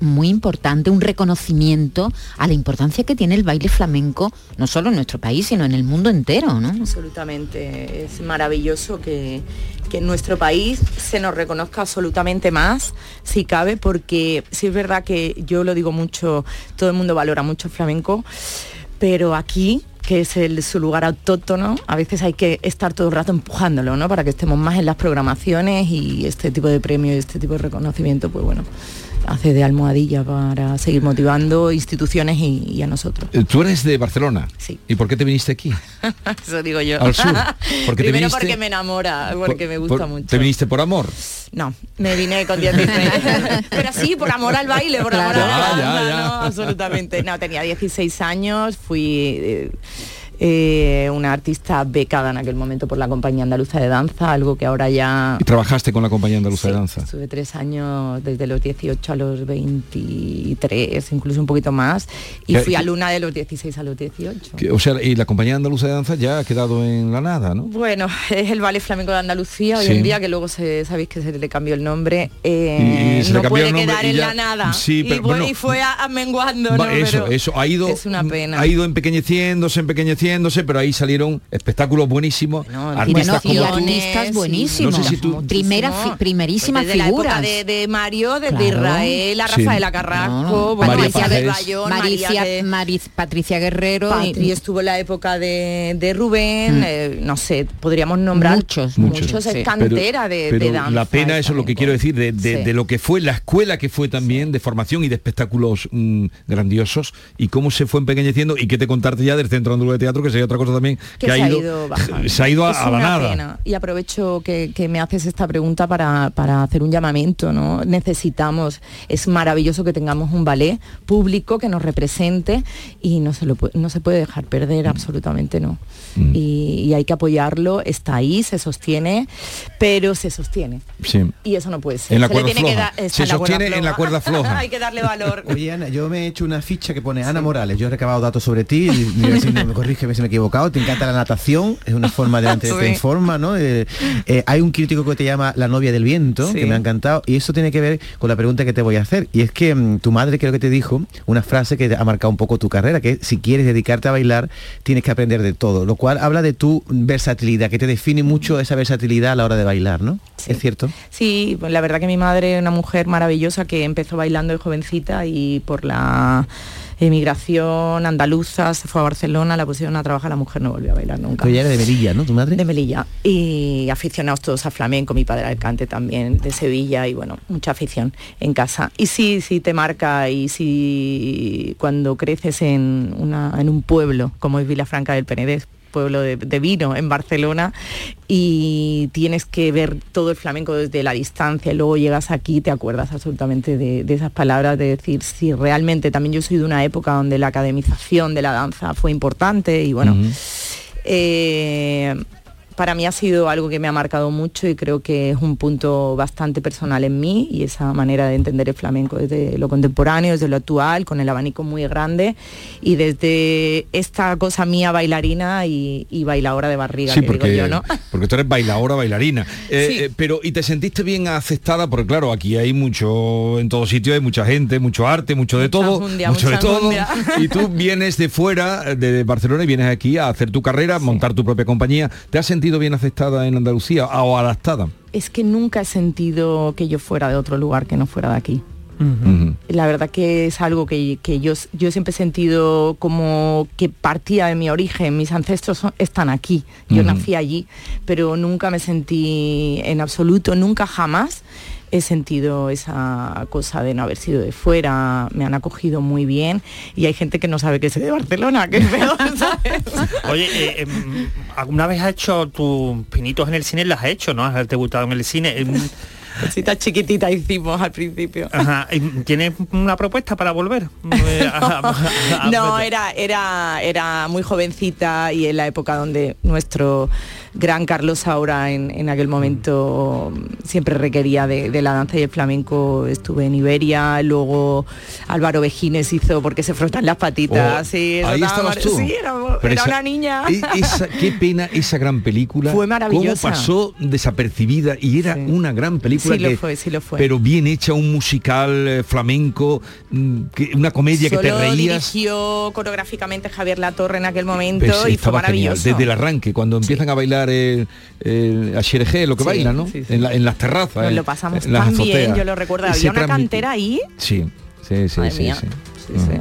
muy 0.00 0.28
importante, 0.28 0.90
un 0.90 1.00
reconocimiento 1.00 2.12
a 2.38 2.46
la 2.46 2.52
importancia 2.52 3.04
que 3.04 3.16
tiene 3.16 3.34
el 3.34 3.42
baile 3.42 3.68
flamenco, 3.68 4.32
no 4.56 4.66
solo 4.66 4.90
en 4.90 4.96
nuestro 4.96 5.18
país, 5.18 5.46
sino 5.46 5.64
en 5.64 5.72
el 5.72 5.84
mundo 5.84 6.10
entero, 6.10 6.60
¿no? 6.60 6.68
Absolutamente, 6.68 8.04
es 8.04 8.20
maravilloso 8.20 9.00
que, 9.00 9.42
que 9.90 9.98
en 9.98 10.06
nuestro 10.06 10.38
país 10.38 10.80
se 10.96 11.20
nos 11.20 11.34
reconozca 11.34 11.82
absolutamente 11.82 12.50
más, 12.50 12.94
si 13.22 13.44
cabe, 13.44 13.76
porque 13.76 14.44
sí 14.50 14.68
es 14.68 14.74
verdad 14.74 15.04
que 15.04 15.42
yo 15.46 15.64
lo 15.64 15.74
digo 15.74 15.92
mucho, 15.92 16.44
todo 16.76 16.90
el 16.90 16.96
mundo 16.96 17.14
valora 17.14 17.42
mucho 17.42 17.68
el 17.68 17.74
flamenco, 17.74 18.24
pero 18.98 19.34
aquí 19.34 19.82
que 20.06 20.20
es 20.20 20.36
el, 20.36 20.62
su 20.62 20.80
lugar 20.80 21.04
autóctono, 21.04 21.76
a 21.86 21.96
veces 21.96 22.22
hay 22.22 22.34
que 22.34 22.58
estar 22.62 22.92
todo 22.92 23.08
el 23.08 23.14
rato 23.14 23.32
empujándolo, 23.32 23.96
¿no? 23.96 24.08
Para 24.08 24.24
que 24.24 24.30
estemos 24.30 24.58
más 24.58 24.78
en 24.78 24.86
las 24.86 24.96
programaciones 24.96 25.88
y 25.88 26.26
este 26.26 26.50
tipo 26.50 26.68
de 26.68 26.80
premio 26.80 27.14
y 27.14 27.16
este 27.16 27.38
tipo 27.38 27.54
de 27.54 27.58
reconocimiento, 27.58 28.28
pues 28.30 28.44
bueno, 28.44 28.64
hace 29.26 29.52
de 29.54 29.64
almohadilla 29.64 30.22
para 30.24 30.76
seguir 30.78 31.02
motivando 31.02 31.72
instituciones 31.72 32.36
y, 32.38 32.64
y 32.70 32.82
a 32.82 32.86
nosotros. 32.86 33.28
Eh, 33.32 33.44
Tú 33.44 33.62
eres 33.62 33.82
de 33.84 33.96
Barcelona. 33.98 34.48
Sí. 34.58 34.78
¿Y 34.88 34.94
por 34.94 35.08
qué 35.08 35.16
te 35.16 35.24
viniste 35.24 35.52
aquí? 35.52 35.72
Eso 36.46 36.62
digo 36.62 36.80
yo. 36.80 37.00
Al 37.00 37.14
sur. 37.14 37.26
Porque 37.86 38.02
Primero 38.04 38.26
viniste- 38.28 38.30
porque 38.38 38.56
me 38.56 38.66
enamora, 38.66 39.32
porque 39.36 39.66
me 39.68 39.78
gusta 39.78 39.96
Por- 39.98 40.08
mucho. 40.08 40.26
¿Te 40.26 40.38
viniste 40.38 40.66
por 40.66 40.80
amor? 40.80 41.06
No, 41.52 41.72
me 41.98 42.16
vine 42.16 42.46
con 42.46 42.60
16. 42.60 43.10
Pero 43.70 43.92
sí, 43.92 44.16
por 44.16 44.30
amor 44.30 44.56
al 44.56 44.66
baile, 44.66 45.00
por 45.02 45.14
amor 45.14 45.34
a 45.36 45.38
la 45.38 45.76
ya, 45.76 46.08
ya. 46.08 46.16
no, 46.26 46.32
absolutamente. 46.42 47.22
No, 47.22 47.38
tenía 47.38 47.62
16 47.62 48.20
años, 48.20 48.76
fui 48.76 49.38
eh, 49.40 49.70
eh, 50.40 51.10
una 51.12 51.32
artista 51.32 51.84
becada 51.84 52.30
en 52.30 52.36
aquel 52.38 52.54
momento 52.54 52.86
por 52.86 52.98
la 52.98 53.08
compañía 53.08 53.44
andaluza 53.44 53.80
de 53.80 53.88
danza, 53.88 54.32
algo 54.32 54.56
que 54.56 54.66
ahora 54.66 54.90
ya 54.90 55.38
¿Y 55.40 55.44
trabajaste 55.44 55.92
con 55.92 56.02
la 56.02 56.08
compañía 56.08 56.38
andaluza 56.38 56.68
de 56.68 56.74
danza? 56.74 57.02
Estuve 57.02 57.28
tres 57.28 57.54
años, 57.54 58.22
desde 58.24 58.46
los 58.46 58.62
18 58.62 59.12
a 59.12 59.16
los 59.16 59.46
23, 59.46 61.12
incluso 61.12 61.40
un 61.40 61.46
poquito 61.46 61.72
más, 61.72 62.08
y 62.46 62.54
¿Qué- 62.54 62.60
fui 62.60 62.74
alumna 62.74 63.10
de 63.10 63.20
los 63.20 63.32
16 63.34 63.76
a 63.78 63.82
los 63.82 63.96
18. 63.96 64.56
Que- 64.56 64.70
o 64.70 64.78
sea, 64.78 65.00
y 65.02 65.14
la 65.14 65.24
compañía 65.24 65.56
andaluza 65.56 65.86
de 65.86 65.92
danza 65.92 66.14
ya 66.14 66.38
ha 66.40 66.44
quedado 66.44 66.84
en 66.84 67.12
la 67.12 67.20
nada, 67.20 67.54
¿no? 67.54 67.64
Bueno, 67.64 68.06
es 68.30 68.50
el 68.50 68.60
Ballet 68.60 68.80
Flamenco 68.82 69.12
de 69.12 69.18
Andalucía 69.18 69.78
hoy 69.78 69.86
Sí. 69.86 69.92
en 69.92 70.02
día, 70.02 70.20
que 70.20 70.28
luego 70.28 70.48
se, 70.48 70.84
sabéis 70.84 71.08
que 71.08 71.22
se 71.22 71.36
le 71.38 71.48
cambió 71.48 71.74
el 71.74 71.84
nombre. 71.84 72.30
Y- 72.42 72.48
eh, 72.48 73.18
y 73.20 73.24
se 73.24 73.28
le 73.30 73.34
no 73.34 73.42
cambió 73.42 73.50
puede 73.50 73.66
el 73.68 73.72
nombre 73.74 73.86
quedar 73.92 74.04
y 74.04 74.08
en 74.10 74.16
ya- 74.16 74.26
la 74.28 74.34
nada. 74.34 74.72
Sí, 74.72 75.00
y, 75.00 75.04
pero 75.04 75.22
fue, 75.22 75.30
bueno, 75.30 75.48
y 75.48 75.54
fue 75.54 75.80
a- 75.82 76.04
amenguando, 76.04 76.70
Va, 76.70 76.86
¿no? 76.86 76.90
eso, 76.90 77.12
Pero 77.24 77.26
eso 77.32 77.58
ha 77.58 77.66
ido 77.66 77.88
es 77.88 78.06
una 78.06 78.24
pena. 78.24 78.60
ha 78.60 78.66
ido 78.66 78.84
empequeñeciéndose, 78.84 79.80
empequeñeciéndose, 79.80 80.23
pero 80.66 80.78
ahí 80.78 80.92
salieron 80.92 81.40
espectáculos 81.50 82.08
buenísimos, 82.08 82.66
artistas 82.68 83.42
Bueno, 83.42 83.42
como 83.42 83.54
y 83.54 83.56
tú. 83.56 83.64
artistas 83.64 84.32
buenísimos. 84.34 84.98
No 84.98 85.02
sé 85.04 85.08
si 85.10 85.16
tú 85.18 85.46
Primera 85.46 85.92
fi- 85.92 86.10
primerísimas 86.18 86.84
Pues 86.84 86.94
desde 86.94 87.04
figuras. 87.08 87.40
La 87.42 87.48
época 87.48 87.64
de, 87.64 87.64
de 87.80 87.88
Mario, 87.88 88.40
desde 88.40 88.56
Claro. 88.56 88.66
Israel, 88.78 89.40
a 89.40 89.48
Sí. 89.48 89.54
Rafaela 89.64 89.92
Carrasco, 89.92 90.32
No, 90.42 90.76
bueno, 90.76 90.92
María 90.96 91.10
María 91.12 91.28
del 91.28 91.46
Pajes. 91.46 91.66
Bayón, 91.66 91.90
Maricia- 91.90 92.28
María 92.28 92.44
que- 92.44 92.62
Mariz- 92.64 93.08
Patricia 93.14 93.58
Guerrero 93.58 94.10
y- 94.24 94.50
estuvo 94.50 94.80
en 94.80 94.86
la 94.86 94.98
época 94.98 95.38
de, 95.38 95.96
de 95.98 96.12
Rubén, 96.14 96.80
Mm. 96.80 96.84
eh, 96.86 97.18
no 97.22 97.36
sé, 97.36 97.66
podríamos 97.80 98.18
nombrar 98.18 98.56
Muchos, 98.56 98.98
muchos, 98.98 99.44
sí. 99.44 99.50
es 99.58 99.64
cantera 99.64 100.28
de, 100.28 100.48
pero 100.50 100.64
de 100.64 100.72
danza. 100.72 100.90
la 100.90 101.04
pena 101.04 101.38
eso 101.38 101.52
es 101.52 101.56
lo 101.56 101.64
que 101.64 101.74
quiero 101.74 101.92
decir 101.92 102.14
de, 102.14 102.32
de- 102.32 102.58
Sí. 102.58 102.64
de 102.64 102.72
lo 102.72 102.86
que 102.86 102.98
fue 102.98 103.20
la 103.20 103.32
escuela 103.32 103.78
que 103.78 103.88
fue 103.88 104.08
también 104.08 104.52
de 104.52 104.60
formación 104.60 105.04
y 105.04 105.08
de 105.08 105.14
espectáculos 105.16 105.88
mm, 105.90 106.26
grandiosos 106.46 107.12
y 107.36 107.48
cómo 107.48 107.70
se 107.70 107.86
fue 107.86 108.00
empequeñeciendo 108.00 108.56
y 108.56 108.66
qué 108.66 108.78
te 108.78 108.86
contarte 108.86 109.24
ya 109.24 109.36
del 109.36 109.48
centro 109.48 109.74
andaluz 109.74 109.94
de 109.94 109.98
teatro 109.98 110.13
teatro, 110.14 110.22
que 110.22 110.30
sería 110.30 110.44
otra 110.44 110.56
cosa 110.58 110.72
también 110.72 110.96
que, 111.18 111.26
que 111.26 111.32
ha 111.32 111.48
ido, 111.48 111.88
se 112.26 112.42
ha 112.42 112.48
ido 112.48 112.64
a, 112.66 112.70
Es 112.70 112.76
a 112.78 112.84
la 112.90 112.96
una 112.96 112.98
nada. 113.00 113.30
pena. 113.30 113.58
Y 113.64 113.74
aprovecho 113.74 114.42
que, 114.44 114.70
que 114.74 114.88
me 114.88 115.00
haces 115.00 115.26
esta 115.26 115.46
pregunta 115.46 115.86
para, 115.86 116.30
para 116.34 116.62
hacer 116.62 116.82
un 116.82 116.90
llamamiento, 116.90 117.52
¿no? 117.52 117.84
Necesitamos, 117.84 118.80
es 119.08 119.26
maravilloso 119.28 119.84
que 119.84 119.92
tengamos 119.92 120.32
un 120.32 120.44
ballet 120.44 120.78
público 121.06 121.58
que 121.58 121.68
nos 121.68 121.82
represente 121.82 122.62
y 123.02 123.20
no 123.20 123.32
se, 123.32 123.46
lo, 123.46 123.56
no 123.74 123.88
se 123.90 124.00
puede 124.00 124.18
dejar 124.18 124.44
Mm. 124.44 124.48
perder, 124.48 124.88
absolutamente 124.88 125.58
no. 125.60 125.78
Y, 126.16 126.84
y 126.86 126.94
hay 126.94 127.04
que 127.04 127.12
apoyarlo, 127.12 127.80
está 127.84 128.14
ahí, 128.16 128.42
se 128.44 128.58
sostiene, 128.58 129.26
pero 129.80 130.14
se 130.14 130.30
sostiene. 130.30 130.80
Sí. 131.02 131.24
Y 131.42 131.56
eso 131.56 131.70
no 131.70 131.80
puede 131.80 131.98
ser. 131.98 132.14
En 132.14 132.20
la 132.20 132.28
Se 132.28 132.34
le 132.34 132.40
cuerda 132.40 132.52
tiene 132.54 132.68
que 132.68 132.74
floja. 132.76 132.92
dar- 132.96 133.04
está 133.04 133.16
Se 133.24 133.26
sostiene 133.26 133.66
en 133.66 133.84
la 133.84 133.94
cuerda 133.94 134.20
floja. 134.20 134.58
hay 134.58 134.68
que 134.68 134.78
darle 134.78 135.02
valor. 135.02 135.44
Oye, 135.48 135.72
Ana, 135.72 135.88
yo 135.88 136.08
me 136.08 136.20
he 136.20 136.26
hecho 136.28 136.44
una 136.44 136.62
ficha 136.62 136.94
que 136.94 137.02
pone 137.02 137.24
Ana 137.24 137.40
Morales. 137.40 137.78
Yo 137.78 137.88
he 137.88 137.90
recabado 137.90 138.20
datos 138.20 138.44
sobre 138.44 138.62
ti. 138.64 138.88
y 138.90 139.40
si 139.40 139.50
me 139.52 139.64
corrígeme 140.04 140.14
si 140.14 140.22
me 140.22 140.26
he 140.26 140.28
equivocado. 140.28 140.70
Te 140.70 140.80
encanta 140.80 141.06
la 141.06 141.12
natación. 141.12 141.76
Es 141.84 141.94
una 141.94 142.08
forma 142.08 142.40
de 142.40 142.48
te, 142.58 142.68
te 142.68 142.80
Sí. 142.80 142.86
informa, 142.86 143.38
¿no? 143.38 143.56
Eh, 143.56 143.86
eh, 144.26 144.42
hay 144.46 144.60
un 144.60 144.70
crítico 144.70 145.04
que 145.04 145.16
te 145.16 145.24
llama 145.24 145.52
La 145.56 145.68
novia 145.68 145.92
del 145.92 146.04
viento, 146.04 146.46
Sí. 146.48 146.54
que 146.54 146.66
me 146.66 146.74
ha 146.74 146.78
encantado. 146.78 147.22
Y 147.26 147.36
eso 147.36 147.52
tiene 147.52 147.70
que 147.70 147.80
ver 147.80 148.00
con 148.18 148.28
la 148.28 148.36
pregunta 148.36 148.64
que 148.64 148.72
te 148.72 148.82
voy 148.82 148.96
a 148.96 149.02
hacer. 149.02 149.28
Y 149.32 149.40
es 149.42 149.50
que 149.50 149.74
mm, 149.74 149.98
tu 150.00 150.12
madre 150.12 150.38
creo 150.38 150.52
que 150.52 150.58
te 150.58 150.70
dijo 150.70 151.02
una 151.26 151.42
frase 151.42 151.76
que 151.76 151.94
ha 151.94 152.04
marcado 152.04 152.30
un 152.30 152.36
poco 152.36 152.58
tu 152.58 152.68
carrera, 152.68 153.00
que 153.00 153.18
si 153.22 153.38
quieres 153.38 153.66
dedicarte 153.66 154.08
a 154.08 154.12
bailar, 154.12 154.48
tienes 154.82 155.02
que 155.04 155.10
aprender 155.10 155.42
de 155.42 155.52
todo. 155.52 155.84
Lo 155.86 155.96
cual 155.96 156.18
habla 156.18 156.42
de 156.42 156.52
tu 156.52 156.82
versatilidad, 156.88 157.70
que 157.70 157.78
te 157.78 157.86
define 157.86 158.22
mucho 158.22 158.60
esa 158.60 158.74
versatilidad 158.74 159.32
a 159.32 159.36
la 159.36 159.44
hora 159.44 159.56
de 159.56 159.64
bailar, 159.64 160.02
¿no? 160.02 160.18
Es 160.46 160.58
cierto. 160.58 160.90
Sí, 161.10 161.56
pues 161.58 161.72
la 161.72 161.80
verdad 161.80 162.00
que 162.00 162.06
mi 162.06 162.16
madre 162.16 162.56
es 162.56 162.60
una 162.60 162.70
mujer 162.70 163.06
maravillosa 163.06 163.64
que 163.64 163.84
empezó 163.84 164.16
bailando 164.16 164.52
de 164.52 164.58
jovencita 164.58 165.24
y 165.26 165.60
por 165.64 165.84
la 165.84 166.46
emigración 167.06 168.06
andaluza 168.06 168.74
se 168.74 168.88
fue 168.88 169.00
a 169.00 169.04
Barcelona, 169.04 169.56
la 169.56 169.66
pusieron 169.66 169.96
a 169.96 170.02
trabajar, 170.02 170.30
la 170.30 170.36
mujer 170.36 170.62
no 170.62 170.72
volvió 170.72 170.92
a 170.92 170.94
bailar 170.94 171.20
nunca. 171.20 171.48
Ella 171.48 171.60
era 171.60 171.70
de 171.70 171.78
Melilla, 171.78 172.14
¿no? 172.14 172.24
Tu 172.24 172.32
madre. 172.32 172.56
De 172.56 172.64
Melilla. 172.64 173.06
Y 173.22 173.88
aficionados 173.90 174.40
todos 174.40 174.66
a 174.66 174.70
flamenco, 174.70 175.14
mi 175.14 175.24
padre 175.24 175.44
al 175.44 175.56
cante 175.56 175.86
también, 175.86 176.38
de 176.38 176.50
Sevilla, 176.50 177.06
y 177.06 177.14
bueno, 177.14 177.38
mucha 177.48 177.70
afición 177.72 178.14
en 178.40 178.54
casa. 178.54 178.92
Y 178.96 179.06
sí, 179.06 179.40
sí 179.40 179.60
te 179.60 179.74
marca, 179.74 180.30
y 180.30 180.48
sí 180.48 181.76
cuando 181.78 182.16
creces 182.16 182.62
en, 182.62 183.14
una, 183.18 183.54
en 183.58 183.68
un 183.68 183.82
pueblo, 183.82 184.32
como 184.38 184.58
es 184.58 184.66
Vilafranca 184.66 185.14
del 185.14 185.24
Penedés, 185.24 185.68
pueblo 185.94 186.20
de, 186.20 186.36
de 186.36 186.60
vino 186.60 186.96
en 186.96 187.08
Barcelona 187.08 187.72
y 188.26 189.10
tienes 189.12 189.44
que 189.44 189.70
ver 189.70 189.96
todo 190.10 190.30
el 190.30 190.36
flamenco 190.36 190.74
desde 190.74 191.04
la 191.04 191.12
distancia 191.12 191.72
y 191.72 191.76
luego 191.76 191.96
llegas 191.96 192.32
aquí 192.32 192.56
y 192.56 192.60
te 192.60 192.72
acuerdas 192.72 193.12
absolutamente 193.12 193.78
de, 193.78 194.02
de 194.02 194.14
esas 194.14 194.32
palabras 194.32 194.76
de 194.76 194.96
decir 194.96 195.22
si 195.22 195.52
realmente 195.52 196.10
también 196.10 196.32
yo 196.32 196.42
soy 196.42 196.56
de 196.56 196.64
una 196.64 196.84
época 196.84 197.12
donde 197.12 197.38
la 197.38 197.46
academización 197.46 198.34
de 198.34 198.42
la 198.42 198.52
danza 198.52 198.92
fue 198.94 199.12
importante 199.12 199.84
y 199.84 199.92
bueno 199.92 200.16
eh, 201.04 202.14
para 202.76 202.94
mí 202.94 203.06
ha 203.06 203.12
sido 203.12 203.48
algo 203.48 203.68
que 203.68 203.78
me 203.78 203.88
ha 203.88 203.92
marcado 203.92 204.30
mucho 204.30 204.66
y 204.68 204.74
creo 204.74 205.00
que 205.00 205.30
es 205.30 205.36
un 205.40 205.56
punto 205.56 206.16
bastante 206.16 206.60
personal 206.60 207.04
en 207.04 207.20
mí 207.20 207.48
y 207.50 207.62
esa 207.62 207.92
manera 207.92 208.28
de 208.28 208.34
entender 208.34 208.68
el 208.68 208.74
flamenco 208.74 209.16
desde 209.16 209.58
lo 209.58 209.68
contemporáneo, 209.68 210.32
desde 210.32 210.48
lo 210.48 210.56
actual, 210.56 211.04
con 211.04 211.20
el 211.20 211.28
abanico 211.28 211.62
muy 211.62 211.82
grande 211.86 212.34
y 212.82 212.96
desde 212.96 213.86
esta 213.92 214.36
cosa 214.36 214.64
mía 214.66 214.92
bailarina 214.92 215.66
y, 215.66 216.06
y 216.10 216.24
bailadora 216.24 216.68
de 216.68 216.76
barriga, 216.76 217.14
Sí, 217.14 217.20
que 217.20 217.26
porque, 217.26 217.50
digo 217.50 217.66
yo, 217.66 217.68
¿no? 217.68 217.82
porque 218.10 218.26
tú 218.26 218.34
eres 218.36 218.48
bailadora, 218.48 218.94
bailarina. 218.94 219.46
Eh, 219.68 219.86
Sí. 219.90 219.98
eh, 220.04 220.10
pero, 220.16 220.40
¿y 220.42 220.52
te 220.52 220.62
sentiste 220.62 221.02
bien 221.02 221.28
aceptada? 221.28 221.88
Porque 221.88 222.06
claro, 222.06 222.32
aquí 222.32 222.56
hay 222.56 222.72
mucho, 222.72 223.60
en 223.60 223.68
todos 223.68 223.88
sitios 223.90 224.14
hay 224.14 224.20
mucha 224.20 224.44
gente, 224.46 224.78
mucho 224.78 225.06
arte, 225.06 225.34
mucho 225.34 225.58
de 225.58 225.68
todo, 225.68 226.00
mucho 226.00 226.50
de 226.50 226.56
todo. 226.58 226.90
Y 227.38 227.48
tú 227.48 227.68
vienes 227.68 228.16
de 228.16 228.28
fuera, 228.28 228.94
de 228.94 229.24
Barcelona, 229.24 229.64
y 229.64 229.66
vienes 229.66 229.88
aquí 229.88 230.18
a 230.18 230.28
hacer 230.28 230.50
tu 230.50 230.62
carrera, 230.62 230.98
montar 230.98 231.34
tu 231.34 231.44
propia 231.44 231.64
compañía. 231.64 232.10
¿Te 232.30 232.38
has 232.38 232.46
sentido 232.46 232.63
bien 232.78 232.94
aceptada 232.94 233.46
en 233.46 233.56
Andalucía 233.56 234.06
o 234.06 234.36
adaptada? 234.38 234.88
Es 235.12 235.30
que 235.30 235.44
nunca 235.44 235.80
he 235.82 235.84
sentido 235.84 236.74
que 236.76 236.88
yo 236.88 236.98
fuera 236.98 237.28
de 237.28 237.36
otro 237.36 237.56
lugar 237.58 237.86
que 237.86 237.96
no 237.96 238.06
fuera 238.06 238.30
de 238.30 238.36
aquí. 238.36 238.62
La 239.68 239.86
verdad 239.86 240.08
que 240.08 240.46
es 240.46 240.60
algo 240.60 240.86
que, 240.86 241.18
que 241.20 241.40
yo, 241.40 241.52
yo 241.72 241.90
siempre 241.90 242.10
he 242.10 242.14
sentido 242.14 242.94
como 243.00 243.66
que 243.76 243.88
partía 243.88 244.46
de 244.46 244.54
mi 244.54 244.70
origen, 244.70 245.16
mis 245.16 245.32
ancestros 245.32 245.78
son- 245.78 245.92
están 245.98 246.30
aquí, 246.30 246.62
yo 246.88 247.02
nací 247.02 247.34
allí, 247.34 247.66
pero 248.06 248.36
nunca 248.36 248.70
me 248.70 248.78
sentí 248.78 249.80
en 249.84 250.00
absoluto, 250.00 250.54
nunca 250.54 250.86
jamás 250.86 251.42
he 251.96 252.00
sentido 252.00 252.70
esa 252.70 253.46
cosa 253.50 253.82
de 253.82 253.94
no 253.94 254.02
haber 254.02 254.16
sido 254.16 254.40
de 254.40 254.50
fuera, 254.52 255.28
me 255.32 255.44
han 255.44 255.54
acogido 255.54 256.00
muy 256.00 256.26
bien 256.26 256.60
y 256.96 257.06
hay 257.06 257.12
gente 257.14 257.38
que 257.38 257.46
no 257.48 257.58
sabe 257.58 257.78
que 257.80 257.88
soy 257.90 258.02
de 258.02 258.10
Barcelona, 258.10 258.68
que 258.68 258.78
es 258.78 258.86
peor, 258.86 259.16
¿sabes? 259.38 259.82
Oye, 260.28 260.46
eh, 260.52 260.74
em, 260.82 261.28
¿alguna 261.56 261.86
vez 261.86 262.00
has 262.02 262.10
hecho 262.10 262.48
tus 262.48 263.06
pinitos 263.06 263.46
en 263.48 263.54
el 263.54 263.64
cine? 263.64 263.84
¿Las 263.84 264.00
has 264.00 264.06
hecho, 264.06 264.34
no? 264.34 264.44
¿Has 264.44 264.66
debutado 264.68 265.04
en 265.04 265.12
el 265.12 265.24
cine? 265.24 265.56
Em, 265.58 265.72
Cositas 266.40 266.78
chiquititas 266.78 267.30
hicimos 267.30 267.80
al 267.80 267.92
principio. 267.92 268.48
Ajá. 268.50 268.88
¿Tienes 269.24 269.52
una 269.70 269.94
propuesta 269.96 270.34
para 270.34 270.50
volver? 270.50 270.88
Eh, 271.12 271.48
a- 271.54 272.50
No, 272.50 272.80
era, 272.80 273.12
era, 273.12 273.80
era 273.80 274.26
muy 274.26 274.42
jovencita 274.42 275.32
y 275.32 275.46
en 275.46 275.56
la 275.58 275.68
época 275.68 275.94
donde 275.94 276.36
nuestro 276.42 277.08
gran 277.54 277.86
Carlos 277.86 278.20
Saura 278.20 278.70
en, 278.72 278.90
en 278.90 279.08
aquel 279.08 279.28
momento 279.28 280.32
siempre 280.64 280.94
requería 280.96 281.46
de, 281.46 281.70
de 281.70 281.82
la 281.82 281.92
danza 281.92 282.18
y 282.18 282.22
el 282.22 282.28
flamenco. 282.28 283.06
Estuve 283.06 283.46
en 283.46 283.54
Iberia, 283.54 284.22
luego 284.22 284.86
Álvaro 285.28 285.60
Vejines 285.60 286.12
hizo 286.12 286.42
porque 286.42 286.62
se 286.62 286.74
frotan 286.74 287.06
las 287.06 287.16
patitas. 287.16 287.80
Oh, 287.80 287.84
sí, 287.84 288.16
eso 288.18 288.28
ahí 288.28 288.42
estaba 288.42 288.70
estabas 288.72 288.78
tú. 288.78 288.94
mar- 288.98 289.06
Sí, 289.06 289.14
era, 289.18 289.34
Pero 289.60 289.72
era 289.72 289.80
esa- 289.82 289.90
una 289.90 290.02
niña. 290.02 290.42
e- 290.48 290.60
esa- 290.78 291.08
qué 291.08 291.32
pena 291.32 291.66
esa 291.72 291.98
gran 291.98 292.22
película. 292.22 292.72
Fue 292.72 292.86
maravillosa. 292.86 293.40
Cómo 293.42 293.52
pasó 293.54 293.94
desapercibida 293.98 294.96
y 295.00 295.18
era 295.18 295.36
una 295.36 295.72
gran 295.72 296.00
película 296.00 296.36
Sí 296.36 296.42
lo 296.42 296.56
fue, 296.56 296.76
sí 296.76 296.90
lo 296.90 297.00
fue. 297.00 297.18
Pero 297.18 297.38
bien 297.38 297.66
hecha, 297.66 297.92
un 297.92 298.12
musical 298.12 298.88
eh, 298.88 299.02
flamenco, 299.02 299.80
mm, 300.10 300.40
que- 300.54 300.70
una 300.74 300.90
comedia 300.90 301.30
que 301.30 301.36
te 301.38 301.52
reías. 301.52 301.76
dirigió 301.76 302.70
coreográficamente 302.74 303.48
Javier 303.48 303.78
Latorre 303.78 304.18
en 304.18 304.24
aquel 304.24 304.44
momento 304.44 304.86
Pues 304.86 304.96
y 304.98 305.00
fue 305.02 305.10
estaba 305.12 305.40
genial, 305.40 305.52
maravilloso. 305.74 305.88
desde 305.88 306.02
el 306.02 306.10
arranque, 306.10 306.52
cuando 306.52 306.76
empiezan 306.78 307.08
a 307.10 307.14
bailar 307.14 307.43
el, 307.50 307.86
el 308.20 308.76
Xerejé, 308.82 309.26
lo 309.26 309.36
que 309.36 309.42
Sí, 309.44 309.46
bailan, 309.48 309.76
¿no? 309.76 309.86
sí, 309.86 310.04
sí. 310.04 310.14
En, 310.14 310.22
la- 310.22 310.32
en 310.32 310.44
las 310.44 310.56
terrazas. 310.58 310.96
Nos 310.96 311.06
en- 311.10 311.16
lo 311.16 311.24
pasamos 311.24 311.64
en 311.66 311.72
tan 311.72 311.96
bien, 311.96 312.34
yo 312.34 312.44
lo 312.44 312.54
recuerdo. 312.54 312.86
Había 312.86 313.10
una 313.10 313.26
cantera 313.26 313.70
ahí 313.72 314.00
Sí, 314.18 314.44
sí, 314.86 315.08
sí, 315.08 315.20
Madre 315.20 315.34
mía. 315.38 315.54
sí. 315.56 315.66
Sí, 316.06 316.12
sí. 316.18 316.38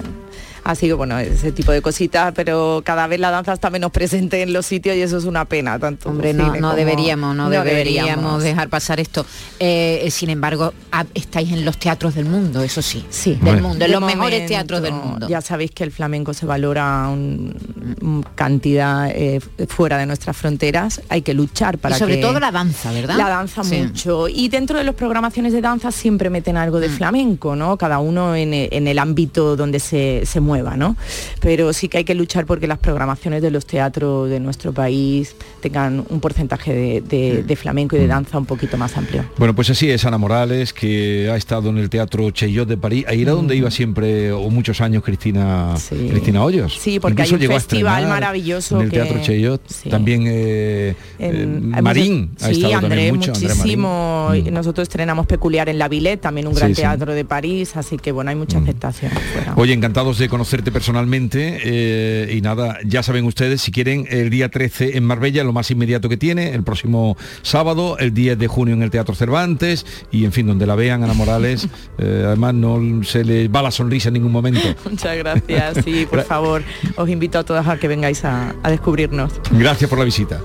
Así 0.64 0.88
que 0.88 0.94
bueno, 0.94 1.20
ese 1.20 1.52
tipo 1.52 1.72
de 1.72 1.82
cositas, 1.82 2.32
pero 2.36 2.82
cada 2.86 3.08
vez 3.08 3.20
la 3.20 3.32
danza 3.32 3.54
está 3.54 3.70
menos 3.70 3.92
presente 3.92 4.42
en 4.42 4.54
los 4.54 4.66
sitios 4.66 4.96
y 4.96 5.02
eso 5.02 5.18
es 5.18 5.26
una 5.26 5.46
pena. 5.46 5.78
Tanto 5.80 6.10
Hombre, 6.10 6.34
no, 6.34 6.74
deberíamos, 6.76 7.36
no, 7.36 7.50
deberíamos, 7.50 8.42
dejar 8.44 8.70
pasar 8.70 9.00
esto. 9.00 9.26
Eh, 9.60 10.08
sin 10.12 10.30
embargo, 10.30 10.74
estáis 11.14 11.52
en 11.52 11.66
los 11.66 11.78
teatros 11.78 12.16
del 12.16 12.26
mundo, 12.26 12.62
eso 12.62 12.82
sí. 12.82 13.06
Sí, 13.10 13.32
Del 13.32 13.40
Bueno. 13.42 13.62
mundo, 13.70 13.86
en 13.86 13.92
De 13.92 14.00
los 14.00 14.02
mejores 14.04 14.46
teatros 14.46 14.82
del 14.82 14.94
mundo. 14.94 15.28
Ya 15.28 15.42
sabéis 15.42 15.72
que 15.72 15.84
el 15.84 15.92
flamenco 15.92 16.34
se 16.34 16.46
valora 16.46 17.08
un, 17.10 17.56
un 18.02 18.24
cantidad 18.36 19.10
eh, 19.14 19.40
fuera 19.68 19.98
de 19.98 20.06
nuestras 20.06 20.36
fronteras. 20.38 21.02
Hay 21.10 21.22
que 21.24 21.34
luchar 21.34 21.78
para 21.78 21.96
y 21.96 22.00
sobre 22.00 22.16
que- 22.16 22.22
todo 22.22 22.40
la 22.40 22.52
danza, 22.52 22.92
¿verdad? 22.92 23.18
La 23.18 23.30
danza 23.30 23.64
Sí. 23.64 23.78
mucho. 23.82 24.28
Y 24.30 24.48
dentro 24.50 24.78
de 24.78 24.84
las 24.84 24.96
programaciones 24.96 25.54
de 25.54 25.62
danza 25.62 25.92
siempre 25.92 26.30
meten 26.30 26.58
algo 26.58 26.78
Mm. 26.78 26.82
de 26.82 26.90
flamenco, 26.90 27.56
¿no? 27.56 27.78
Cada 27.78 28.00
uno 28.00 28.36
en, 28.36 28.54
en 28.54 28.88
el 28.88 29.00
ámbito 29.00 29.56
donde 29.56 29.80
se, 29.80 30.24
se 30.26 30.40
mueva, 30.54 30.78
¿no? 30.78 30.96
Pero 31.40 31.74
sí 31.74 31.88
que 31.90 31.98
hay 32.00 32.04
que 32.04 32.14
luchar 32.14 32.46
porque 32.46 32.68
las 32.68 32.78
programaciones 32.78 33.42
de 33.42 33.50
los 33.50 33.66
teatros 33.66 34.30
de 34.30 34.40
nuestro 34.40 34.72
país 34.72 35.36
tengan 35.62 36.06
un 36.10 36.20
porcentaje 36.20 36.72
de, 36.74 37.02
de- 37.02 37.42
Mm. 37.44 37.48
de 37.48 37.56
flamenco 37.56 37.96
y 37.96 38.00
de 38.00 38.08
danza 38.08 38.38
un 38.38 38.46
poquito 38.46 38.78
más 38.78 38.96
amplio. 38.98 39.26
Bueno, 39.38 39.56
pues 39.56 39.70
así 39.72 39.90
es 39.90 40.06
Ana 40.06 40.18
Morales, 40.20 40.74
que 40.74 41.30
ha 41.32 41.36
estado 41.38 41.70
en 41.70 41.78
el 41.80 41.90
Teatro 41.90 42.30
Cheyot 42.32 42.68
de 42.68 42.78
París. 42.78 43.06
Ahí 43.08 43.22
era 43.24 43.32
donde 43.32 43.56
iba 43.56 43.72
siempre, 43.72 44.32
o 44.32 44.50
muchos 44.52 44.80
años, 44.82 45.02
Cristina, 45.04 45.74
Cristina 45.90 46.44
Hoyos. 46.44 46.78
Sí, 46.80 47.00
porque 47.00 47.24
hay 47.24 47.34
un 47.34 47.40
llegó 47.40 47.54
festival 47.54 48.08
maravilloso 48.08 48.76
En 48.78 48.84
el 48.84 48.90
que- 48.92 48.98
Teatro 49.00 49.20
Cheyot. 49.22 49.62
sí. 49.68 49.90
También 49.90 50.24
eh, 50.28 50.96
En- 51.18 51.74
eh, 51.76 51.82
Marín 51.82 52.32
ha 52.42 52.48
sí, 52.50 52.62
estado 52.64 52.76
André, 52.86 53.12
mucho. 53.12 53.32
André 53.34 53.48
Marín. 53.48 53.58
muchísimo. 53.58 54.30
Y 54.36 54.52
Nosotros 54.52 54.84
estrenamos 54.88 55.26
Peculiar 55.26 55.70
en 55.70 55.80
la 55.80 55.88
Villette, 55.88 56.22
también 56.22 56.46
un 56.48 56.54
gran 56.54 56.74
teatro 56.74 57.14
de 57.14 57.26
París, 57.26 57.76
así 57.76 57.98
que 57.98 58.12
bueno, 58.12 58.30
hay 58.30 58.36
mucha 58.36 58.60
aceptación. 58.60 59.12
fuera. 59.34 59.54
Oye, 59.56 59.74
encantados 59.74 60.18
de 60.20 60.28
conocerte 60.44 60.74
personalmente 60.74 61.62
eh, 61.64 62.36
y 62.36 62.42
nada, 62.42 62.78
ya 62.84 63.02
saben 63.02 63.24
ustedes, 63.24 63.62
si 63.62 63.72
quieren, 63.72 64.06
el 64.10 64.30
día 64.30 64.50
13 64.50 64.98
en 64.98 65.06
Marbella, 65.06 65.42
lo 65.46 65.54
más 65.54 65.72
inmediato 65.72 66.10
que 66.10 66.18
tiene, 66.18 66.54
el 66.54 66.64
próximo 66.64 67.16
sábado, 67.44 67.98
el 67.98 68.14
10 68.14 68.38
de 68.38 68.48
junio 68.48 68.76
en 68.76 68.84
el 68.84 68.92
Teatro 68.92 69.16
Cervantes 69.16 69.86
y 70.12 70.26
en 70.26 70.34
fin, 70.34 70.46
donde 70.46 70.66
la 70.66 70.76
vean 70.76 71.02
Ana 71.02 71.14
Morales, 71.14 71.70
eh, 71.98 72.24
además 72.28 72.56
no 72.56 73.04
se 73.06 73.24
le 73.24 73.48
va 73.48 73.62
la 73.62 73.72
sonrisa 73.72 74.10
en 74.10 74.16
ningún 74.16 74.34
momento. 74.34 74.68
Muchas 74.90 75.18
gracias, 75.18 75.78
sí, 75.86 76.06
por 76.10 76.26
favor, 76.26 76.62
os 76.98 77.08
invito 77.08 77.40
a 77.40 77.46
todas 77.46 77.66
a 77.66 77.78
que 77.78 77.88
vengáis 77.88 78.26
a, 78.26 78.54
a 78.64 78.70
descubrirnos. 78.70 79.32
Gracias 79.50 79.90
por 79.90 79.98
la 79.98 80.04
visita. 80.04 80.42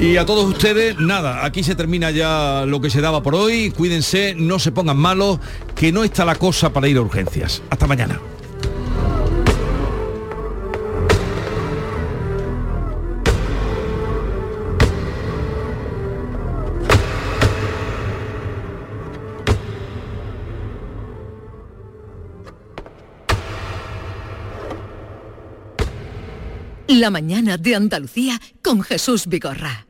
Y 0.00 0.16
a 0.16 0.24
todos 0.24 0.46
ustedes, 0.46 0.96
nada, 0.98 1.44
aquí 1.44 1.62
se 1.62 1.74
termina 1.74 2.10
ya 2.10 2.64
lo 2.66 2.80
que 2.80 2.88
se 2.88 3.02
daba 3.02 3.22
por 3.22 3.34
hoy. 3.34 3.70
Cuídense, 3.70 4.34
no 4.34 4.58
se 4.58 4.72
pongan 4.72 4.96
malos, 4.96 5.40
que 5.74 5.92
no 5.92 6.04
está 6.04 6.24
la 6.24 6.36
cosa 6.36 6.72
para 6.72 6.88
ir 6.88 6.96
a 6.96 7.02
urgencias. 7.02 7.62
Hasta 7.68 7.86
mañana. 7.86 8.18
La 27.00 27.08
mañana 27.08 27.56
de 27.56 27.74
Andalucía 27.74 28.38
con 28.62 28.82
Jesús 28.82 29.26
Vigorra. 29.26 29.86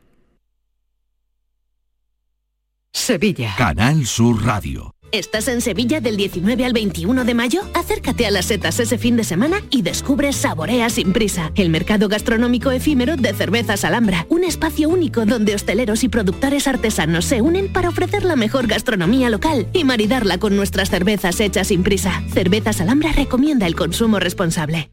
Sevilla. 2.93 3.57
Canal 3.59 4.07
Sur 4.07 4.45
Radio. 4.45 4.95
¿Estás 5.11 5.49
en 5.49 5.61
Sevilla 5.63 6.01
del 6.01 6.17
19 6.17 6.65
al 6.65 6.73
21 6.73 7.25
de 7.25 7.35
mayo? 7.35 7.63
Acércate 7.75 8.25
a 8.25 8.31
las 8.31 8.47
setas 8.47 8.79
ese 8.79 8.99
fin 8.99 9.17
de 9.17 9.25
semana 9.25 9.63
y 9.69 9.83
descubre 9.83 10.33
Saborea 10.33 10.89
sin 10.91 11.13
prisa, 11.13 11.51
el 11.57 11.71
mercado 11.71 12.07
gastronómico 12.09 12.71
efímero 12.71 13.17
de 13.17 13.35
cervezas 13.35 13.85
Alhambra, 13.85 14.25
un 14.29 14.45
espacio 14.45 14.89
único 14.89 15.27
donde 15.27 15.57
hosteleros 15.57 16.05
y 16.05 16.09
productores 16.09 16.69
artesanos 16.69 17.25
se 17.25 17.43
unen 17.43 17.73
para 17.73 17.89
ofrecer 17.89 18.23
la 18.23 18.37
mejor 18.37 18.69
gastronomía 18.69 19.29
local 19.29 19.67
y 19.73 19.83
maridarla 19.83 20.39
con 20.39 20.55
nuestras 20.55 20.89
cervezas 20.89 21.41
hechas 21.41 21.67
sin 21.67 21.83
prisa. 21.83 22.23
Cervezas 22.33 22.81
Alhambra 22.81 23.11
recomienda 23.11 23.67
el 23.67 23.75
consumo 23.75 24.21
responsable. 24.21 24.93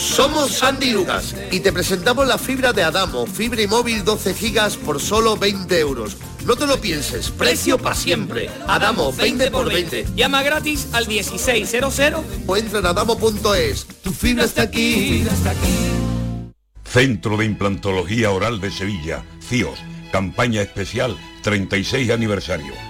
Somos 0.00 0.52
Sandy 0.52 0.92
Lucas 0.92 1.36
y 1.50 1.60
te 1.60 1.74
presentamos 1.74 2.26
la 2.26 2.38
fibra 2.38 2.72
de 2.72 2.82
Adamo, 2.82 3.26
fibra 3.26 3.60
y 3.60 3.66
móvil 3.66 4.02
12 4.02 4.32
gigas 4.32 4.78
por 4.78 4.98
solo 4.98 5.36
20 5.36 5.78
euros. 5.78 6.16
No 6.46 6.56
te 6.56 6.66
lo 6.66 6.80
pienses, 6.80 7.30
precio 7.30 7.76
para 7.76 7.94
siempre. 7.94 8.48
Adamo, 8.66 9.12
20 9.12 9.50
por 9.50 9.70
20. 9.70 10.06
Llama 10.16 10.42
gratis 10.42 10.88
al 10.92 11.06
1600 11.06 12.00
o 12.46 12.56
entra 12.56 12.78
en 12.78 12.86
adamo.es. 12.86 13.86
Tu 14.02 14.10
fibra 14.10 14.44
está 14.44 14.62
aquí. 14.62 15.22
Centro 16.82 17.36
de 17.36 17.44
Implantología 17.44 18.30
Oral 18.30 18.58
de 18.58 18.70
Sevilla, 18.70 19.22
CIOS, 19.46 19.80
campaña 20.12 20.62
especial 20.62 21.14
36 21.42 22.10
aniversario. 22.10 22.89